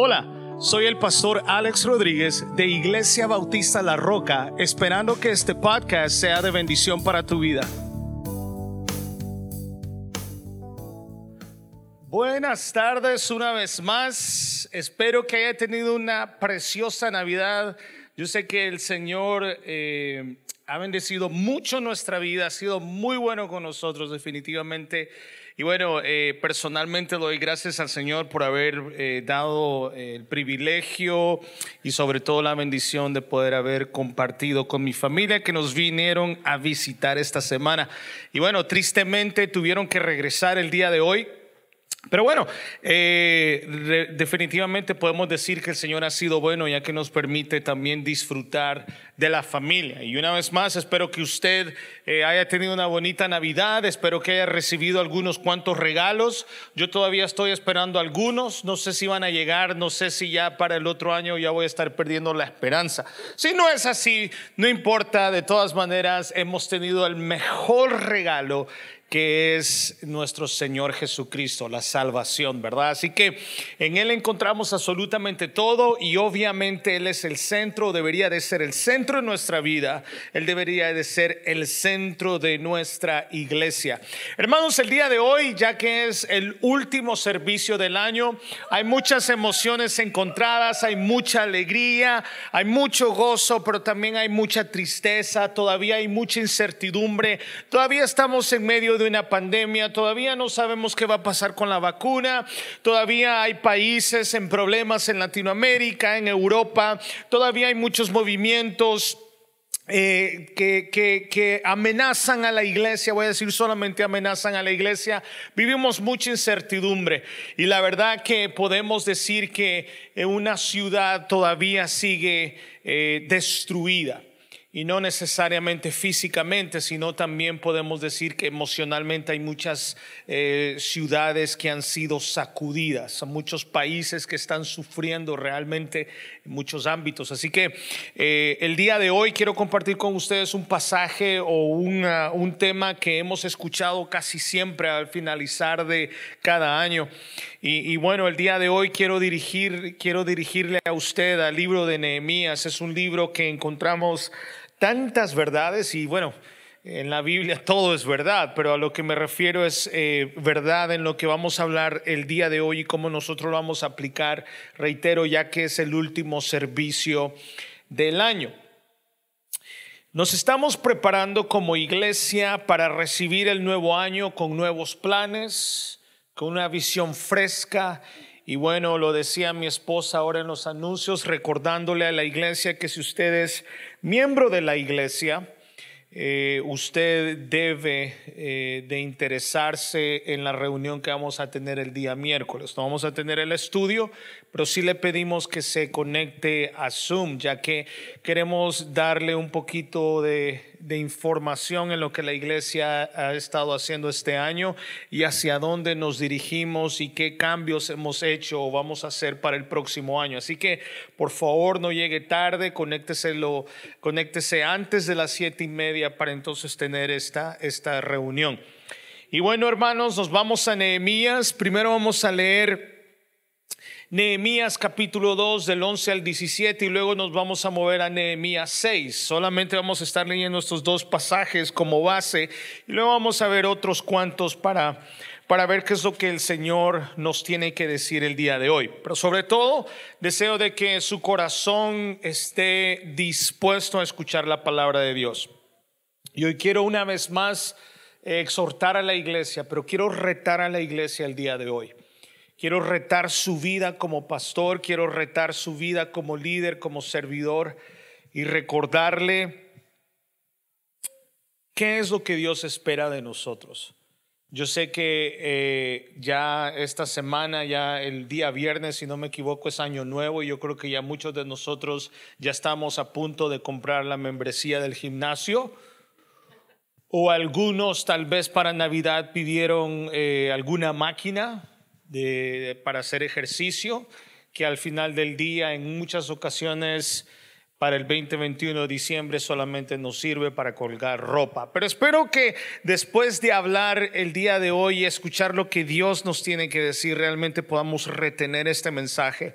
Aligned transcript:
Hola, 0.00 0.56
soy 0.60 0.86
el 0.86 0.96
pastor 0.96 1.42
Alex 1.48 1.84
Rodríguez 1.84 2.44
de 2.54 2.66
Iglesia 2.66 3.26
Bautista 3.26 3.82
La 3.82 3.96
Roca, 3.96 4.52
esperando 4.56 5.18
que 5.18 5.32
este 5.32 5.56
podcast 5.56 6.14
sea 6.14 6.40
de 6.40 6.52
bendición 6.52 7.02
para 7.02 7.26
tu 7.26 7.40
vida. 7.40 7.62
Buenas 12.06 12.72
tardes 12.72 13.28
una 13.32 13.50
vez 13.50 13.82
más. 13.82 14.68
Espero 14.70 15.26
que 15.26 15.38
haya 15.38 15.56
tenido 15.56 15.96
una 15.96 16.38
preciosa 16.38 17.10
Navidad. 17.10 17.76
Yo 18.16 18.26
sé 18.26 18.46
que 18.46 18.68
el 18.68 18.78
Señor 18.78 19.42
eh, 19.64 20.36
ha 20.68 20.78
bendecido 20.78 21.28
mucho 21.28 21.80
nuestra 21.80 22.20
vida, 22.20 22.46
ha 22.46 22.50
sido 22.50 22.78
muy 22.78 23.16
bueno 23.16 23.48
con 23.48 23.64
nosotros 23.64 24.12
definitivamente. 24.12 25.08
Y 25.60 25.64
bueno, 25.64 26.00
eh, 26.04 26.38
personalmente 26.40 27.16
doy 27.16 27.38
gracias 27.38 27.80
al 27.80 27.88
Señor 27.88 28.28
por 28.28 28.44
haber 28.44 28.80
eh, 28.96 29.24
dado 29.26 29.92
el 29.92 30.24
privilegio 30.24 31.40
y 31.82 31.90
sobre 31.90 32.20
todo 32.20 32.42
la 32.42 32.54
bendición 32.54 33.12
de 33.12 33.22
poder 33.22 33.54
haber 33.54 33.90
compartido 33.90 34.68
con 34.68 34.84
mi 34.84 34.92
familia 34.92 35.42
que 35.42 35.52
nos 35.52 35.74
vinieron 35.74 36.38
a 36.44 36.58
visitar 36.58 37.18
esta 37.18 37.40
semana. 37.40 37.88
Y 38.32 38.38
bueno, 38.38 38.66
tristemente 38.66 39.48
tuvieron 39.48 39.88
que 39.88 39.98
regresar 39.98 40.58
el 40.58 40.70
día 40.70 40.92
de 40.92 41.00
hoy. 41.00 41.26
Pero 42.10 42.22
bueno, 42.22 42.46
eh, 42.82 44.06
definitivamente 44.12 44.94
podemos 44.94 45.28
decir 45.28 45.60
que 45.60 45.70
el 45.70 45.76
Señor 45.76 46.04
ha 46.04 46.10
sido 46.10 46.40
bueno 46.40 46.68
ya 46.68 46.80
que 46.80 46.92
nos 46.92 47.10
permite 47.10 47.60
también 47.60 48.04
disfrutar 48.04 48.86
de 49.16 49.28
la 49.28 49.42
familia. 49.42 50.02
Y 50.04 50.16
una 50.16 50.32
vez 50.32 50.52
más, 50.52 50.76
espero 50.76 51.10
que 51.10 51.20
usted 51.20 51.74
eh, 52.06 52.24
haya 52.24 52.46
tenido 52.46 52.72
una 52.72 52.86
bonita 52.86 53.26
Navidad, 53.26 53.84
espero 53.84 54.20
que 54.20 54.30
haya 54.30 54.46
recibido 54.46 55.00
algunos 55.00 55.40
cuantos 55.40 55.76
regalos. 55.76 56.46
Yo 56.76 56.88
todavía 56.88 57.24
estoy 57.24 57.50
esperando 57.50 57.98
algunos, 57.98 58.64
no 58.64 58.76
sé 58.76 58.92
si 58.92 59.08
van 59.08 59.24
a 59.24 59.30
llegar, 59.30 59.74
no 59.74 59.90
sé 59.90 60.12
si 60.12 60.30
ya 60.30 60.56
para 60.56 60.76
el 60.76 60.86
otro 60.86 61.12
año 61.12 61.36
ya 61.36 61.50
voy 61.50 61.64
a 61.64 61.66
estar 61.66 61.96
perdiendo 61.96 62.32
la 62.32 62.44
esperanza. 62.44 63.04
Si 63.34 63.52
no 63.54 63.68
es 63.68 63.86
así, 63.86 64.30
no 64.56 64.68
importa, 64.68 65.32
de 65.32 65.42
todas 65.42 65.74
maneras 65.74 66.32
hemos 66.36 66.68
tenido 66.68 67.06
el 67.06 67.16
mejor 67.16 68.04
regalo 68.04 68.68
que 69.08 69.56
es 69.56 69.96
nuestro 70.02 70.46
Señor 70.46 70.92
Jesucristo, 70.92 71.68
la 71.68 71.80
salvación, 71.80 72.60
¿verdad? 72.60 72.90
Así 72.90 73.10
que 73.10 73.38
en 73.78 73.96
Él 73.96 74.10
encontramos 74.10 74.74
absolutamente 74.74 75.48
todo 75.48 75.96
y 75.98 76.18
obviamente 76.18 76.96
Él 76.96 77.06
es 77.06 77.24
el 77.24 77.38
centro, 77.38 77.92
debería 77.92 78.28
de 78.28 78.42
ser 78.42 78.60
el 78.60 78.74
centro 78.74 79.16
de 79.16 79.22
nuestra 79.22 79.62
vida, 79.62 80.04
Él 80.34 80.44
debería 80.44 80.92
de 80.92 81.04
ser 81.04 81.42
el 81.46 81.66
centro 81.66 82.38
de 82.38 82.58
nuestra 82.58 83.28
iglesia. 83.30 84.00
Hermanos, 84.36 84.78
el 84.78 84.90
día 84.90 85.08
de 85.08 85.18
hoy, 85.18 85.54
ya 85.54 85.78
que 85.78 86.08
es 86.08 86.26
el 86.28 86.58
último 86.60 87.16
servicio 87.16 87.78
del 87.78 87.96
año, 87.96 88.38
hay 88.70 88.84
muchas 88.84 89.30
emociones 89.30 89.98
encontradas, 89.98 90.84
hay 90.84 90.96
mucha 90.96 91.44
alegría, 91.44 92.22
hay 92.52 92.66
mucho 92.66 93.12
gozo, 93.12 93.64
pero 93.64 93.80
también 93.80 94.16
hay 94.16 94.28
mucha 94.28 94.70
tristeza, 94.70 95.54
todavía 95.54 95.96
hay 95.96 96.08
mucha 96.08 96.40
incertidumbre, 96.40 97.40
todavía 97.70 98.04
estamos 98.04 98.52
en 98.52 98.66
medio 98.66 98.97
de 98.98 99.06
una 99.06 99.28
pandemia, 99.28 99.92
todavía 99.92 100.36
no 100.36 100.48
sabemos 100.48 100.94
qué 100.94 101.06
va 101.06 101.16
a 101.16 101.22
pasar 101.22 101.54
con 101.54 101.68
la 101.68 101.78
vacuna, 101.78 102.44
todavía 102.82 103.42
hay 103.42 103.54
países 103.54 104.34
en 104.34 104.48
problemas 104.48 105.08
en 105.08 105.18
Latinoamérica, 105.18 106.18
en 106.18 106.28
Europa, 106.28 107.00
todavía 107.28 107.68
hay 107.68 107.74
muchos 107.74 108.10
movimientos. 108.10 109.18
Eh, 109.90 110.52
que, 110.54 111.62
amenazan 111.64 112.44
a 112.44 112.52
la 112.52 112.62
iglesia, 112.62 113.14
voy 113.14 113.24
a 113.24 113.28
decir 113.28 113.50
solamente 113.52 114.02
amenazan 114.02 114.54
a 114.54 114.62
la 114.62 114.70
iglesia, 114.70 115.22
vivimos 115.56 116.00
mucha 116.00 116.28
incertidumbre 116.28 117.22
y 117.56 117.64
la 117.64 117.80
verdad 117.80 118.22
que 118.22 118.50
podemos 118.50 119.06
decir 119.06 119.50
que 119.50 119.88
una 120.14 120.58
ciudad 120.58 121.26
todavía 121.26 121.88
sigue 121.88 122.58
eh, 122.84 123.24
destruida 123.30 124.20
y 124.70 124.84
no 124.84 125.00
necesariamente 125.00 125.90
físicamente, 125.90 126.82
sino 126.82 127.14
también 127.14 127.58
podemos 127.58 128.02
decir 128.02 128.36
que 128.36 128.48
emocionalmente 128.48 129.32
hay 129.32 129.38
muchas 129.38 129.96
eh, 130.26 130.76
ciudades 130.78 131.56
que 131.56 131.70
han 131.70 131.82
sido 131.82 132.20
sacudidas, 132.20 133.22
muchos 133.22 133.64
países 133.64 134.26
que 134.26 134.36
están 134.36 134.66
sufriendo 134.66 135.36
realmente 135.36 136.08
en 136.37 136.37
muchos 136.48 136.86
ámbitos. 136.86 137.30
Así 137.30 137.50
que 137.50 137.74
eh, 138.14 138.58
el 138.60 138.76
día 138.76 138.98
de 138.98 139.10
hoy 139.10 139.32
quiero 139.32 139.54
compartir 139.54 139.96
con 139.96 140.14
ustedes 140.14 140.54
un 140.54 140.64
pasaje 140.64 141.40
o 141.40 141.66
un 141.68 142.56
tema 142.58 142.94
que 142.94 143.18
hemos 143.18 143.44
escuchado 143.44 144.08
casi 144.08 144.38
siempre 144.38 144.88
al 144.88 145.06
finalizar 145.06 145.86
de 145.86 146.10
cada 146.42 146.80
año. 146.80 147.08
Y, 147.60 147.92
y, 147.92 147.96
bueno, 147.96 148.28
el 148.28 148.36
día 148.36 148.58
de 148.58 148.68
hoy 148.68 148.90
quiero 148.90 149.18
dirigir, 149.18 149.96
quiero 149.98 150.24
dirigirle 150.24 150.80
a 150.84 150.92
usted 150.92 151.40
al 151.40 151.56
libro 151.56 151.86
de 151.86 151.98
Nehemías. 151.98 152.66
Es 152.66 152.80
un 152.80 152.94
libro 152.94 153.32
que 153.32 153.48
encontramos 153.48 154.32
tantas 154.78 155.34
verdades 155.34 155.94
y 155.94 156.06
bueno, 156.06 156.32
en 156.88 157.10
la 157.10 157.20
Biblia 157.20 157.62
todo 157.62 157.94
es 157.94 158.06
verdad, 158.06 158.54
pero 158.56 158.72
a 158.72 158.78
lo 158.78 158.94
que 158.94 159.02
me 159.02 159.14
refiero 159.14 159.66
es 159.66 159.90
eh, 159.92 160.32
verdad 160.38 160.90
en 160.90 161.04
lo 161.04 161.18
que 161.18 161.26
vamos 161.26 161.60
a 161.60 161.64
hablar 161.64 162.02
el 162.06 162.26
día 162.26 162.48
de 162.48 162.62
hoy 162.62 162.80
y 162.80 162.84
cómo 162.84 163.10
nosotros 163.10 163.50
lo 163.50 163.58
vamos 163.58 163.82
a 163.82 163.88
aplicar, 163.88 164.46
reitero, 164.74 165.26
ya 165.26 165.50
que 165.50 165.64
es 165.64 165.78
el 165.78 165.94
último 165.94 166.40
servicio 166.40 167.34
del 167.90 168.22
año. 168.22 168.54
Nos 170.12 170.32
estamos 170.32 170.78
preparando 170.78 171.46
como 171.46 171.76
iglesia 171.76 172.66
para 172.66 172.88
recibir 172.88 173.48
el 173.48 173.62
nuevo 173.64 173.94
año 173.94 174.34
con 174.34 174.56
nuevos 174.56 174.96
planes, 174.96 176.00
con 176.32 176.48
una 176.48 176.68
visión 176.68 177.14
fresca 177.14 178.00
y 178.46 178.56
bueno, 178.56 178.96
lo 178.96 179.12
decía 179.12 179.52
mi 179.52 179.66
esposa 179.66 180.16
ahora 180.16 180.40
en 180.40 180.46
los 180.46 180.66
anuncios, 180.66 181.26
recordándole 181.26 182.06
a 182.06 182.12
la 182.12 182.24
iglesia 182.24 182.78
que 182.78 182.88
si 182.88 183.00
usted 183.00 183.34
es 183.34 183.66
miembro 184.00 184.48
de 184.48 184.62
la 184.62 184.78
iglesia, 184.78 185.54
eh, 186.10 186.62
usted 186.64 187.36
debe 187.36 188.16
eh, 188.28 188.84
de 188.88 189.00
interesarse 189.00 190.32
en 190.32 190.42
la 190.42 190.52
reunión 190.52 191.02
que 191.02 191.10
vamos 191.10 191.38
a 191.38 191.50
tener 191.50 191.78
el 191.78 191.92
día 191.92 192.14
miércoles. 192.14 192.74
No 192.78 192.84
vamos 192.84 193.04
a 193.04 193.12
tener 193.12 193.38
el 193.38 193.52
estudio, 193.52 194.10
pero 194.50 194.64
sí 194.64 194.80
le 194.80 194.94
pedimos 194.94 195.46
que 195.46 195.60
se 195.60 195.90
conecte 195.90 196.72
a 196.76 196.90
Zoom, 196.90 197.38
ya 197.38 197.60
que 197.60 197.86
queremos 198.22 198.94
darle 198.94 199.34
un 199.34 199.50
poquito 199.50 200.22
de, 200.22 200.77
información 200.96 201.92
en 201.92 202.00
lo 202.00 202.12
que 202.12 202.22
la 202.22 202.32
iglesia 202.32 203.10
ha 203.14 203.34
estado 203.34 203.74
haciendo 203.74 204.08
este 204.08 204.36
año 204.36 204.76
y 205.10 205.24
hacia 205.24 205.58
dónde 205.58 205.94
nos 205.94 206.18
dirigimos 206.18 207.00
y 207.00 207.10
qué 207.10 207.36
cambios 207.36 207.90
hemos 207.90 208.22
hecho 208.22 208.62
o 208.62 208.70
vamos 208.70 209.04
a 209.04 209.08
hacer 209.08 209.40
para 209.40 209.56
el 209.56 209.66
próximo 209.66 210.20
año. 210.20 210.38
Así 210.38 210.56
que 210.56 210.80
por 211.16 211.30
favor 211.30 211.80
no 211.80 211.92
llegue 211.92 212.20
tarde, 212.20 212.72
conéctese, 212.72 213.34
conéctese 214.00 214.64
antes 214.64 215.06
de 215.06 215.14
las 215.14 215.30
siete 215.30 215.64
y 215.64 215.68
media 215.68 216.16
para 216.16 216.32
entonces 216.32 216.76
tener 216.76 217.10
esta, 217.10 217.56
esta 217.60 218.00
reunión. 218.00 218.60
Y 219.30 219.40
bueno, 219.40 219.68
hermanos, 219.68 220.16
nos 220.16 220.30
vamos 220.30 220.68
a 220.68 220.76
Nehemías. 220.76 221.52
Primero 221.52 221.90
vamos 221.90 222.24
a 222.24 222.32
leer 222.32 222.97
Nehemías 224.10 224.78
capítulo 224.78 225.34
2 225.34 225.66
del 225.66 225.82
11 225.82 226.12
al 226.12 226.24
17 226.24 226.86
y 226.86 226.88
luego 226.88 227.14
nos 227.14 227.30
vamos 227.30 227.66
a 227.66 227.70
mover 227.70 228.00
a 228.00 228.08
Nehemías 228.08 228.70
6. 228.70 229.14
Solamente 229.14 229.76
vamos 229.76 230.00
a 230.00 230.04
estar 230.04 230.26
leyendo 230.26 230.60
estos 230.60 230.82
dos 230.82 231.04
pasajes 231.04 231.70
como 231.70 232.00
base 232.00 232.48
y 232.86 232.92
luego 232.92 233.10
vamos 233.10 233.42
a 233.42 233.48
ver 233.48 233.66
otros 233.66 234.02
cuantos 234.02 234.56
para 234.56 235.06
para 235.46 235.66
ver 235.66 235.84
qué 235.84 235.92
es 235.92 236.04
lo 236.04 236.14
que 236.14 236.30
el 236.30 236.40
Señor 236.40 237.10
nos 237.18 237.44
tiene 237.44 237.74
que 237.74 237.86
decir 237.86 238.24
el 238.24 238.34
día 238.34 238.58
de 238.58 238.70
hoy. 238.70 238.90
Pero 239.02 239.14
sobre 239.14 239.42
todo, 239.42 239.84
deseo 240.20 240.56
de 240.56 240.74
que 240.74 241.02
su 241.02 241.20
corazón 241.20 242.18
esté 242.22 243.12
dispuesto 243.14 244.00
a 244.00 244.02
escuchar 244.02 244.46
la 244.46 244.62
palabra 244.62 245.00
de 245.00 245.12
Dios. 245.12 245.50
Y 246.32 246.46
hoy 246.46 246.56
quiero 246.56 246.82
una 246.82 247.04
vez 247.04 247.28
más 247.28 247.76
exhortar 248.22 248.96
a 248.96 249.02
la 249.02 249.14
iglesia, 249.14 249.68
pero 249.68 249.84
quiero 249.84 250.08
retar 250.08 250.62
a 250.62 250.70
la 250.70 250.80
iglesia 250.80 251.26
el 251.26 251.34
día 251.34 251.58
de 251.58 251.68
hoy. 251.68 251.92
Quiero 252.58 252.80
retar 252.80 253.30
su 253.30 253.60
vida 253.60 253.98
como 253.98 254.26
pastor, 254.26 254.82
quiero 254.82 255.06
retar 255.06 255.54
su 255.54 255.76
vida 255.76 256.10
como 256.10 256.36
líder, 256.36 256.80
como 256.80 257.02
servidor 257.02 257.76
y 258.32 258.42
recordarle 258.42 259.84
qué 261.72 262.00
es 262.00 262.10
lo 262.10 262.24
que 262.24 262.34
Dios 262.34 262.64
espera 262.64 263.10
de 263.10 263.22
nosotros. 263.22 263.94
Yo 264.50 264.66
sé 264.66 264.90
que 264.90 265.36
eh, 265.38 266.14
ya 266.18 266.70
esta 266.70 267.06
semana, 267.06 267.64
ya 267.64 268.02
el 268.02 268.26
día 268.26 268.50
viernes, 268.50 268.96
si 268.96 269.06
no 269.06 269.16
me 269.16 269.28
equivoco, 269.28 269.68
es 269.68 269.78
año 269.78 270.04
nuevo 270.04 270.42
y 270.42 270.48
yo 270.48 270.58
creo 270.58 270.76
que 270.76 270.90
ya 270.90 271.00
muchos 271.00 271.34
de 271.34 271.44
nosotros 271.44 272.10
ya 272.38 272.50
estamos 272.50 272.98
a 272.98 273.12
punto 273.12 273.48
de 273.48 273.60
comprar 273.60 274.04
la 274.04 274.16
membresía 274.16 274.80
del 274.80 274.96
gimnasio. 274.96 275.72
O 277.06 277.30
algunos 277.30 278.04
tal 278.04 278.26
vez 278.26 278.48
para 278.48 278.72
Navidad 278.72 279.30
pidieron 279.32 280.10
eh, 280.12 280.50
alguna 280.52 280.92
máquina 280.92 281.77
de, 282.08 282.80
para 282.84 283.00
hacer 283.00 283.22
ejercicio, 283.22 284.08
que 284.52 284.66
al 284.66 284.78
final 284.78 285.14
del 285.14 285.36
día 285.36 285.74
en 285.74 285.98
muchas 285.98 286.30
ocasiones 286.30 287.28
para 287.78 287.94
el 287.94 288.08
2021 288.08 288.82
de 288.82 288.88
diciembre 288.88 289.38
solamente 289.38 289.98
nos 289.98 290.18
sirve 290.18 290.50
para 290.50 290.74
colgar 290.74 291.20
ropa. 291.20 291.72
Pero 291.72 291.86
espero 291.86 292.30
que 292.30 292.56
después 292.82 293.40
de 293.40 293.52
hablar 293.52 294.10
el 294.14 294.32
día 294.32 294.58
de 294.58 294.72
hoy 294.72 295.00
y 295.00 295.04
escuchar 295.04 295.54
lo 295.54 295.70
que 295.70 295.84
Dios 295.84 296.24
nos 296.24 296.42
tiene 296.42 296.68
que 296.68 296.80
decir, 296.80 297.16
realmente 297.16 297.62
podamos 297.62 298.08
retener 298.08 298.66
este 298.66 298.90
mensaje 298.90 299.54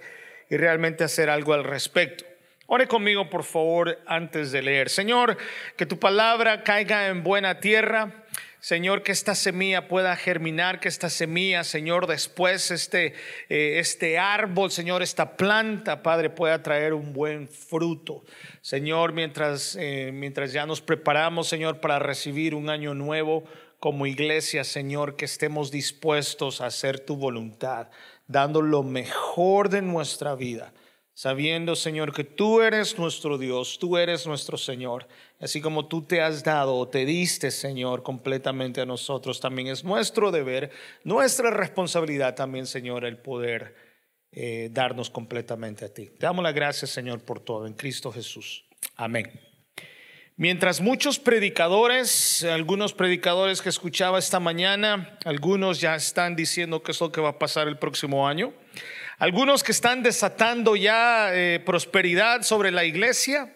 y 0.49 0.55
realmente 0.55 1.03
hacer 1.03 1.29
algo 1.29 1.53
al 1.53 1.65
respecto. 1.65 2.23
Ore 2.67 2.87
conmigo, 2.87 3.29
por 3.29 3.43
favor, 3.43 3.99
antes 4.07 4.53
de 4.53 4.61
leer. 4.61 4.89
Señor, 4.89 5.37
que 5.75 5.85
tu 5.85 5.99
palabra 5.99 6.63
caiga 6.63 7.07
en 7.07 7.23
buena 7.23 7.59
tierra. 7.59 8.22
Señor, 8.63 9.03
que 9.03 9.11
esta 9.11 9.35
semilla 9.35 9.89
pueda 9.89 10.15
germinar, 10.15 10.79
que 10.79 10.87
esta 10.87 11.09
semilla, 11.09 11.65
Señor, 11.65 12.07
después 12.07 12.71
este, 12.71 13.07
eh, 13.49 13.79
este 13.79 14.17
árbol, 14.17 14.71
Señor, 14.71 15.03
esta 15.03 15.35
planta, 15.35 16.01
Padre, 16.01 16.29
pueda 16.29 16.63
traer 16.63 16.93
un 16.93 17.11
buen 17.11 17.49
fruto. 17.49 18.23
Señor, 18.61 19.11
mientras, 19.11 19.75
eh, 19.77 20.11
mientras 20.13 20.53
ya 20.53 20.65
nos 20.65 20.79
preparamos, 20.79 21.49
Señor, 21.49 21.81
para 21.81 21.99
recibir 21.99 22.55
un 22.55 22.69
año 22.69 22.93
nuevo 22.93 23.43
como 23.79 24.05
iglesia, 24.05 24.63
Señor, 24.63 25.17
que 25.17 25.25
estemos 25.25 25.69
dispuestos 25.69 26.61
a 26.61 26.67
hacer 26.67 27.01
tu 27.01 27.17
voluntad, 27.17 27.89
dando 28.27 28.61
lo 28.61 28.81
mejor 28.81 29.67
de 29.67 29.81
nuestra 29.81 30.35
vida 30.35 30.71
sabiendo, 31.13 31.75
Señor, 31.75 32.13
que 32.13 32.23
tú 32.23 32.61
eres 32.61 32.97
nuestro 32.97 33.37
Dios, 33.37 33.77
tú 33.79 33.97
eres 33.97 34.25
nuestro 34.25 34.57
Señor, 34.57 35.07
así 35.39 35.61
como 35.61 35.87
tú 35.87 36.01
te 36.01 36.21
has 36.21 36.43
dado 36.43 36.75
o 36.75 36.87
te 36.87 37.05
diste, 37.05 37.51
Señor, 37.51 38.03
completamente 38.03 38.81
a 38.81 38.85
nosotros, 38.85 39.39
también 39.39 39.67
es 39.67 39.83
nuestro 39.83 40.31
deber, 40.31 40.71
nuestra 41.03 41.51
responsabilidad 41.51 42.35
también, 42.35 42.65
Señor, 42.65 43.05
el 43.05 43.17
poder 43.17 43.75
eh, 44.31 44.69
darnos 44.71 45.09
completamente 45.09 45.85
a 45.85 45.93
ti. 45.93 46.07
Te 46.07 46.25
damos 46.25 46.43
las 46.43 46.55
gracias, 46.55 46.89
Señor, 46.89 47.21
por 47.21 47.39
todo, 47.39 47.67
en 47.67 47.73
Cristo 47.73 48.11
Jesús. 48.11 48.65
Amén. 48.95 49.31
Mientras 50.35 50.81
muchos 50.81 51.19
predicadores, 51.19 52.43
algunos 52.43 52.93
predicadores 52.93 53.61
que 53.61 53.69
escuchaba 53.69 54.17
esta 54.17 54.39
mañana, 54.39 55.19
algunos 55.25 55.79
ya 55.79 55.95
están 55.95 56.35
diciendo 56.35 56.81
que 56.81 56.91
es 56.91 56.99
lo 56.99 57.11
que 57.11 57.21
va 57.21 57.29
a 57.29 57.39
pasar 57.39 57.67
el 57.67 57.77
próximo 57.77 58.27
año, 58.27 58.51
algunos 59.17 59.63
que 59.63 59.71
están 59.71 60.03
desatando 60.03 60.75
ya 60.75 61.29
eh, 61.33 61.61
prosperidad 61.65 62.43
sobre 62.43 62.71
la 62.71 62.83
iglesia. 62.83 63.55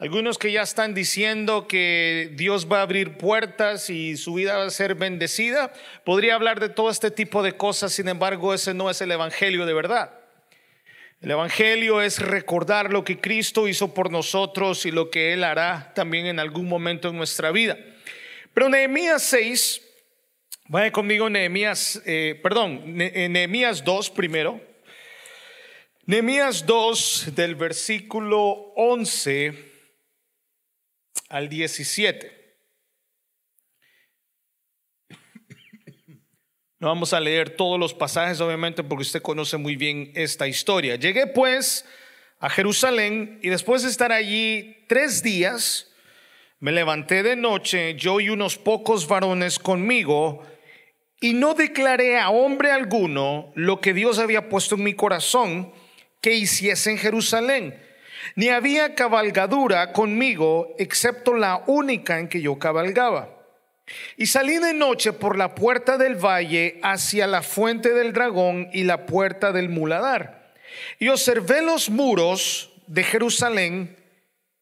Algunos 0.00 0.38
que 0.38 0.52
ya 0.52 0.62
están 0.62 0.94
diciendo 0.94 1.66
que 1.66 2.30
Dios 2.34 2.70
va 2.70 2.78
a 2.78 2.82
abrir 2.82 3.16
puertas 3.18 3.90
y 3.90 4.16
su 4.16 4.34
vida 4.34 4.56
va 4.56 4.66
a 4.66 4.70
ser 4.70 4.94
bendecida. 4.94 5.72
Podría 6.04 6.36
hablar 6.36 6.60
de 6.60 6.68
todo 6.68 6.88
este 6.88 7.10
tipo 7.10 7.42
de 7.42 7.56
cosas, 7.56 7.92
sin 7.92 8.06
embargo, 8.06 8.54
ese 8.54 8.74
no 8.74 8.90
es 8.90 9.00
el 9.00 9.10
Evangelio 9.10 9.66
de 9.66 9.74
verdad. 9.74 10.12
El 11.20 11.32
Evangelio 11.32 12.00
es 12.00 12.20
recordar 12.20 12.92
lo 12.92 13.02
que 13.02 13.18
Cristo 13.18 13.66
hizo 13.66 13.92
por 13.92 14.12
nosotros 14.12 14.86
y 14.86 14.92
lo 14.92 15.10
que 15.10 15.32
Él 15.32 15.42
hará 15.42 15.92
también 15.96 16.26
en 16.26 16.38
algún 16.38 16.68
momento 16.68 17.08
en 17.08 17.16
nuestra 17.16 17.50
vida. 17.50 17.76
Pero 18.54 18.68
Nehemías 18.68 19.24
6, 19.24 19.82
vaya 20.68 20.92
conmigo 20.92 21.28
Nehemías, 21.28 22.02
eh, 22.06 22.38
perdón, 22.42 22.96
Nehemías 22.96 23.84
2 23.84 24.10
primero. 24.10 24.60
Nehemías 26.06 26.64
2 26.64 27.34
del 27.34 27.54
versículo 27.54 28.72
11 28.76 29.52
al 31.28 31.48
17. 31.48 32.38
No 36.80 36.86
vamos 36.86 37.12
a 37.12 37.18
leer 37.18 37.50
todos 37.50 37.78
los 37.78 37.92
pasajes, 37.92 38.40
obviamente, 38.40 38.84
porque 38.84 39.02
usted 39.02 39.20
conoce 39.20 39.56
muy 39.56 39.74
bien 39.74 40.12
esta 40.14 40.46
historia. 40.46 40.94
Llegué 40.94 41.26
pues 41.26 41.84
a 42.38 42.48
Jerusalén 42.48 43.40
y 43.42 43.48
después 43.48 43.82
de 43.82 43.88
estar 43.88 44.12
allí 44.12 44.76
tres 44.86 45.22
días, 45.24 45.92
me 46.60 46.70
levanté 46.70 47.24
de 47.24 47.34
noche, 47.34 47.96
yo 47.96 48.20
y 48.20 48.28
unos 48.30 48.56
pocos 48.58 49.08
varones 49.08 49.58
conmigo, 49.58 50.46
y 51.20 51.34
no 51.34 51.54
declaré 51.54 52.18
a 52.18 52.30
hombre 52.30 52.70
alguno 52.70 53.52
lo 53.54 53.80
que 53.80 53.92
Dios 53.92 54.18
había 54.18 54.48
puesto 54.48 54.76
en 54.76 54.84
mi 54.84 54.94
corazón 54.94 55.72
que 56.20 56.34
hiciese 56.34 56.90
en 56.90 56.98
Jerusalén. 56.98 57.82
Ni 58.36 58.48
había 58.48 58.94
cabalgadura 58.94 59.92
conmigo, 59.92 60.74
excepto 60.78 61.34
la 61.34 61.62
única 61.66 62.18
en 62.18 62.28
que 62.28 62.40
yo 62.40 62.58
cabalgaba. 62.58 63.34
Y 64.16 64.26
salí 64.26 64.58
de 64.58 64.74
noche 64.74 65.12
por 65.12 65.36
la 65.36 65.54
puerta 65.54 65.96
del 65.96 66.14
valle 66.14 66.78
hacia 66.82 67.26
la 67.26 67.42
fuente 67.42 67.94
del 67.94 68.12
dragón 68.12 68.68
y 68.72 68.84
la 68.84 69.06
puerta 69.06 69.50
del 69.52 69.70
muladar. 69.70 70.52
Y 70.98 71.08
observé 71.08 71.62
los 71.62 71.88
muros 71.90 72.70
de 72.86 73.02
Jerusalén 73.02 73.96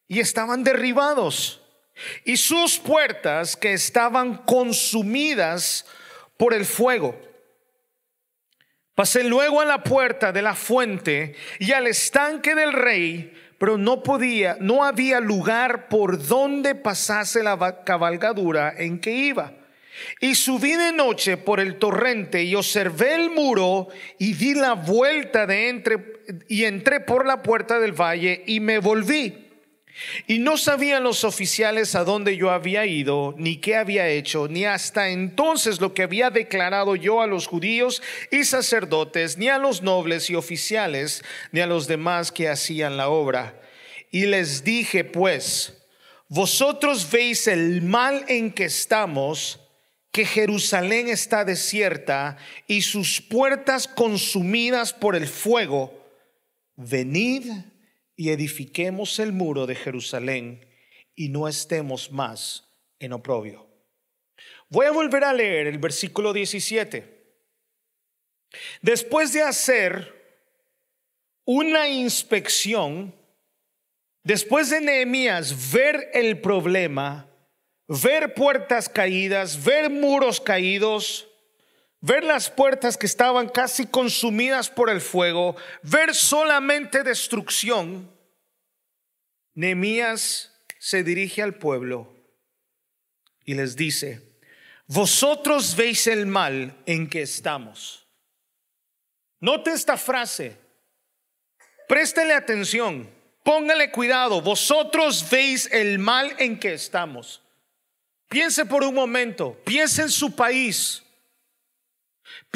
y 0.08 0.20
estaban 0.20 0.64
derribados. 0.64 1.60
Y 2.24 2.36
sus 2.36 2.78
puertas 2.78 3.56
que 3.56 3.72
estaban 3.72 4.36
consumidas 4.44 5.86
por 6.36 6.54
el 6.54 6.64
fuego. 6.64 7.18
Pasé 8.94 9.24
luego 9.24 9.60
a 9.60 9.66
la 9.66 9.82
puerta 9.82 10.32
de 10.32 10.42
la 10.42 10.54
fuente 10.54 11.34
y 11.58 11.72
al 11.72 11.86
estanque 11.86 12.54
del 12.54 12.72
rey, 12.72 13.32
pero 13.58 13.76
no 13.76 14.02
podía, 14.02 14.56
no 14.60 14.84
había 14.84 15.20
lugar 15.20 15.88
por 15.88 16.26
donde 16.26 16.74
pasase 16.74 17.42
la 17.42 17.84
cabalgadura 17.84 18.74
en 18.76 18.98
que 18.98 19.12
iba. 19.12 19.52
Y 20.20 20.34
subí 20.34 20.72
de 20.72 20.92
noche 20.92 21.36
por 21.36 21.60
el 21.60 21.78
torrente 21.78 22.42
y 22.42 22.54
observé 22.54 23.14
el 23.14 23.30
muro 23.30 23.88
y 24.18 24.34
di 24.34 24.54
la 24.54 24.74
vuelta 24.74 25.46
de 25.46 25.68
entre 25.68 26.16
y 26.48 26.64
entré 26.64 27.00
por 27.00 27.26
la 27.26 27.42
puerta 27.42 27.78
del 27.78 27.92
valle 27.92 28.42
y 28.46 28.60
me 28.60 28.78
volví. 28.78 29.45
Y 30.26 30.38
no 30.38 30.56
sabían 30.58 31.02
los 31.02 31.24
oficiales 31.24 31.94
a 31.94 32.04
dónde 32.04 32.36
yo 32.36 32.50
había 32.50 32.86
ido, 32.86 33.34
ni 33.38 33.56
qué 33.56 33.76
había 33.76 34.08
hecho, 34.08 34.48
ni 34.48 34.64
hasta 34.64 35.08
entonces 35.08 35.80
lo 35.80 35.94
que 35.94 36.02
había 36.02 36.30
declarado 36.30 36.96
yo 36.96 37.22
a 37.22 37.26
los 37.26 37.46
judíos 37.46 38.02
y 38.30 38.44
sacerdotes, 38.44 39.38
ni 39.38 39.48
a 39.48 39.58
los 39.58 39.82
nobles 39.82 40.28
y 40.30 40.34
oficiales, 40.34 41.24
ni 41.52 41.60
a 41.60 41.66
los 41.66 41.86
demás 41.86 42.30
que 42.30 42.48
hacían 42.48 42.96
la 42.96 43.08
obra. 43.08 43.60
Y 44.10 44.26
les 44.26 44.64
dije, 44.64 45.04
pues, 45.04 45.76
vosotros 46.28 47.10
veis 47.10 47.46
el 47.46 47.82
mal 47.82 48.24
en 48.28 48.52
que 48.52 48.64
estamos, 48.64 49.60
que 50.10 50.24
Jerusalén 50.24 51.08
está 51.08 51.44
desierta 51.44 52.36
y 52.66 52.82
sus 52.82 53.20
puertas 53.20 53.86
consumidas 53.86 54.92
por 54.92 55.14
el 55.14 55.28
fuego. 55.28 55.92
Venid 56.76 57.50
y 58.16 58.30
edifiquemos 58.30 59.18
el 59.18 59.32
muro 59.32 59.66
de 59.66 59.74
Jerusalén 59.74 60.66
y 61.14 61.28
no 61.28 61.46
estemos 61.46 62.10
más 62.10 62.68
en 62.98 63.12
oprobio. 63.12 63.66
Voy 64.68 64.86
a 64.86 64.90
volver 64.90 65.24
a 65.24 65.32
leer 65.32 65.66
el 65.66 65.78
versículo 65.78 66.32
17. 66.32 67.16
Después 68.80 69.32
de 69.32 69.42
hacer 69.42 70.16
una 71.44 71.88
inspección, 71.88 73.14
después 74.24 74.70
de 74.70 74.80
Nehemías 74.80 75.72
ver 75.72 76.10
el 76.12 76.40
problema, 76.40 77.30
ver 77.86 78.34
puertas 78.34 78.88
caídas, 78.88 79.62
ver 79.62 79.90
muros 79.90 80.40
caídos, 80.40 81.28
ver 82.00 82.24
las 82.24 82.50
puertas 82.50 82.96
que 82.96 83.06
estaban 83.06 83.48
casi 83.48 83.86
consumidas 83.86 84.70
por 84.70 84.90
el 84.90 85.00
fuego, 85.00 85.56
ver 85.82 86.14
solamente 86.14 87.02
destrucción, 87.02 88.10
Nehemías 89.54 90.52
se 90.78 91.02
dirige 91.02 91.42
al 91.42 91.54
pueblo 91.54 92.14
y 93.44 93.54
les 93.54 93.74
dice, 93.74 94.20
vosotros 94.86 95.74
veis 95.74 96.06
el 96.06 96.26
mal 96.26 96.76
en 96.84 97.08
que 97.08 97.22
estamos. 97.22 98.06
Note 99.40 99.72
esta 99.72 99.96
frase, 99.96 100.56
préstele 101.88 102.34
atención, 102.34 103.10
póngale 103.42 103.90
cuidado, 103.90 104.42
vosotros 104.42 105.26
veis 105.30 105.70
el 105.72 105.98
mal 105.98 106.34
en 106.38 106.58
que 106.58 106.74
estamos. 106.74 107.42
Piense 108.28 108.66
por 108.66 108.84
un 108.84 108.94
momento, 108.94 109.58
piense 109.64 110.02
en 110.02 110.10
su 110.10 110.34
país, 110.36 111.02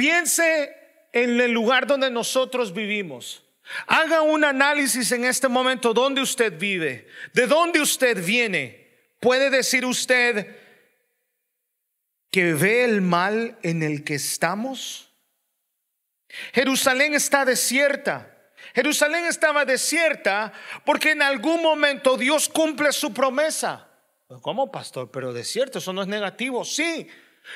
Piense 0.00 0.74
en 1.12 1.38
el 1.38 1.50
lugar 1.50 1.86
donde 1.86 2.10
nosotros 2.10 2.72
vivimos. 2.72 3.44
Haga 3.86 4.22
un 4.22 4.44
análisis 4.44 5.12
en 5.12 5.26
este 5.26 5.46
momento 5.46 5.92
dónde 5.92 6.22
usted 6.22 6.58
vive, 6.58 7.06
de 7.34 7.46
dónde 7.46 7.82
usted 7.82 8.24
viene. 8.24 8.88
¿Puede 9.20 9.50
decir 9.50 9.84
usted 9.84 10.56
que 12.30 12.54
ve 12.54 12.84
el 12.84 13.02
mal 13.02 13.58
en 13.62 13.82
el 13.82 14.02
que 14.02 14.14
estamos? 14.14 15.12
Jerusalén 16.54 17.12
está 17.12 17.44
desierta. 17.44 18.34
Jerusalén 18.74 19.26
estaba 19.26 19.66
desierta 19.66 20.54
porque 20.86 21.10
en 21.10 21.20
algún 21.20 21.60
momento 21.60 22.16
Dios 22.16 22.48
cumple 22.48 22.90
su 22.92 23.12
promesa. 23.12 23.86
¿Cómo, 24.40 24.72
pastor? 24.72 25.10
Pero 25.10 25.34
desierto, 25.34 25.78
eso 25.78 25.92
no 25.92 26.00
es 26.00 26.08
negativo. 26.08 26.64
Sí, 26.64 27.06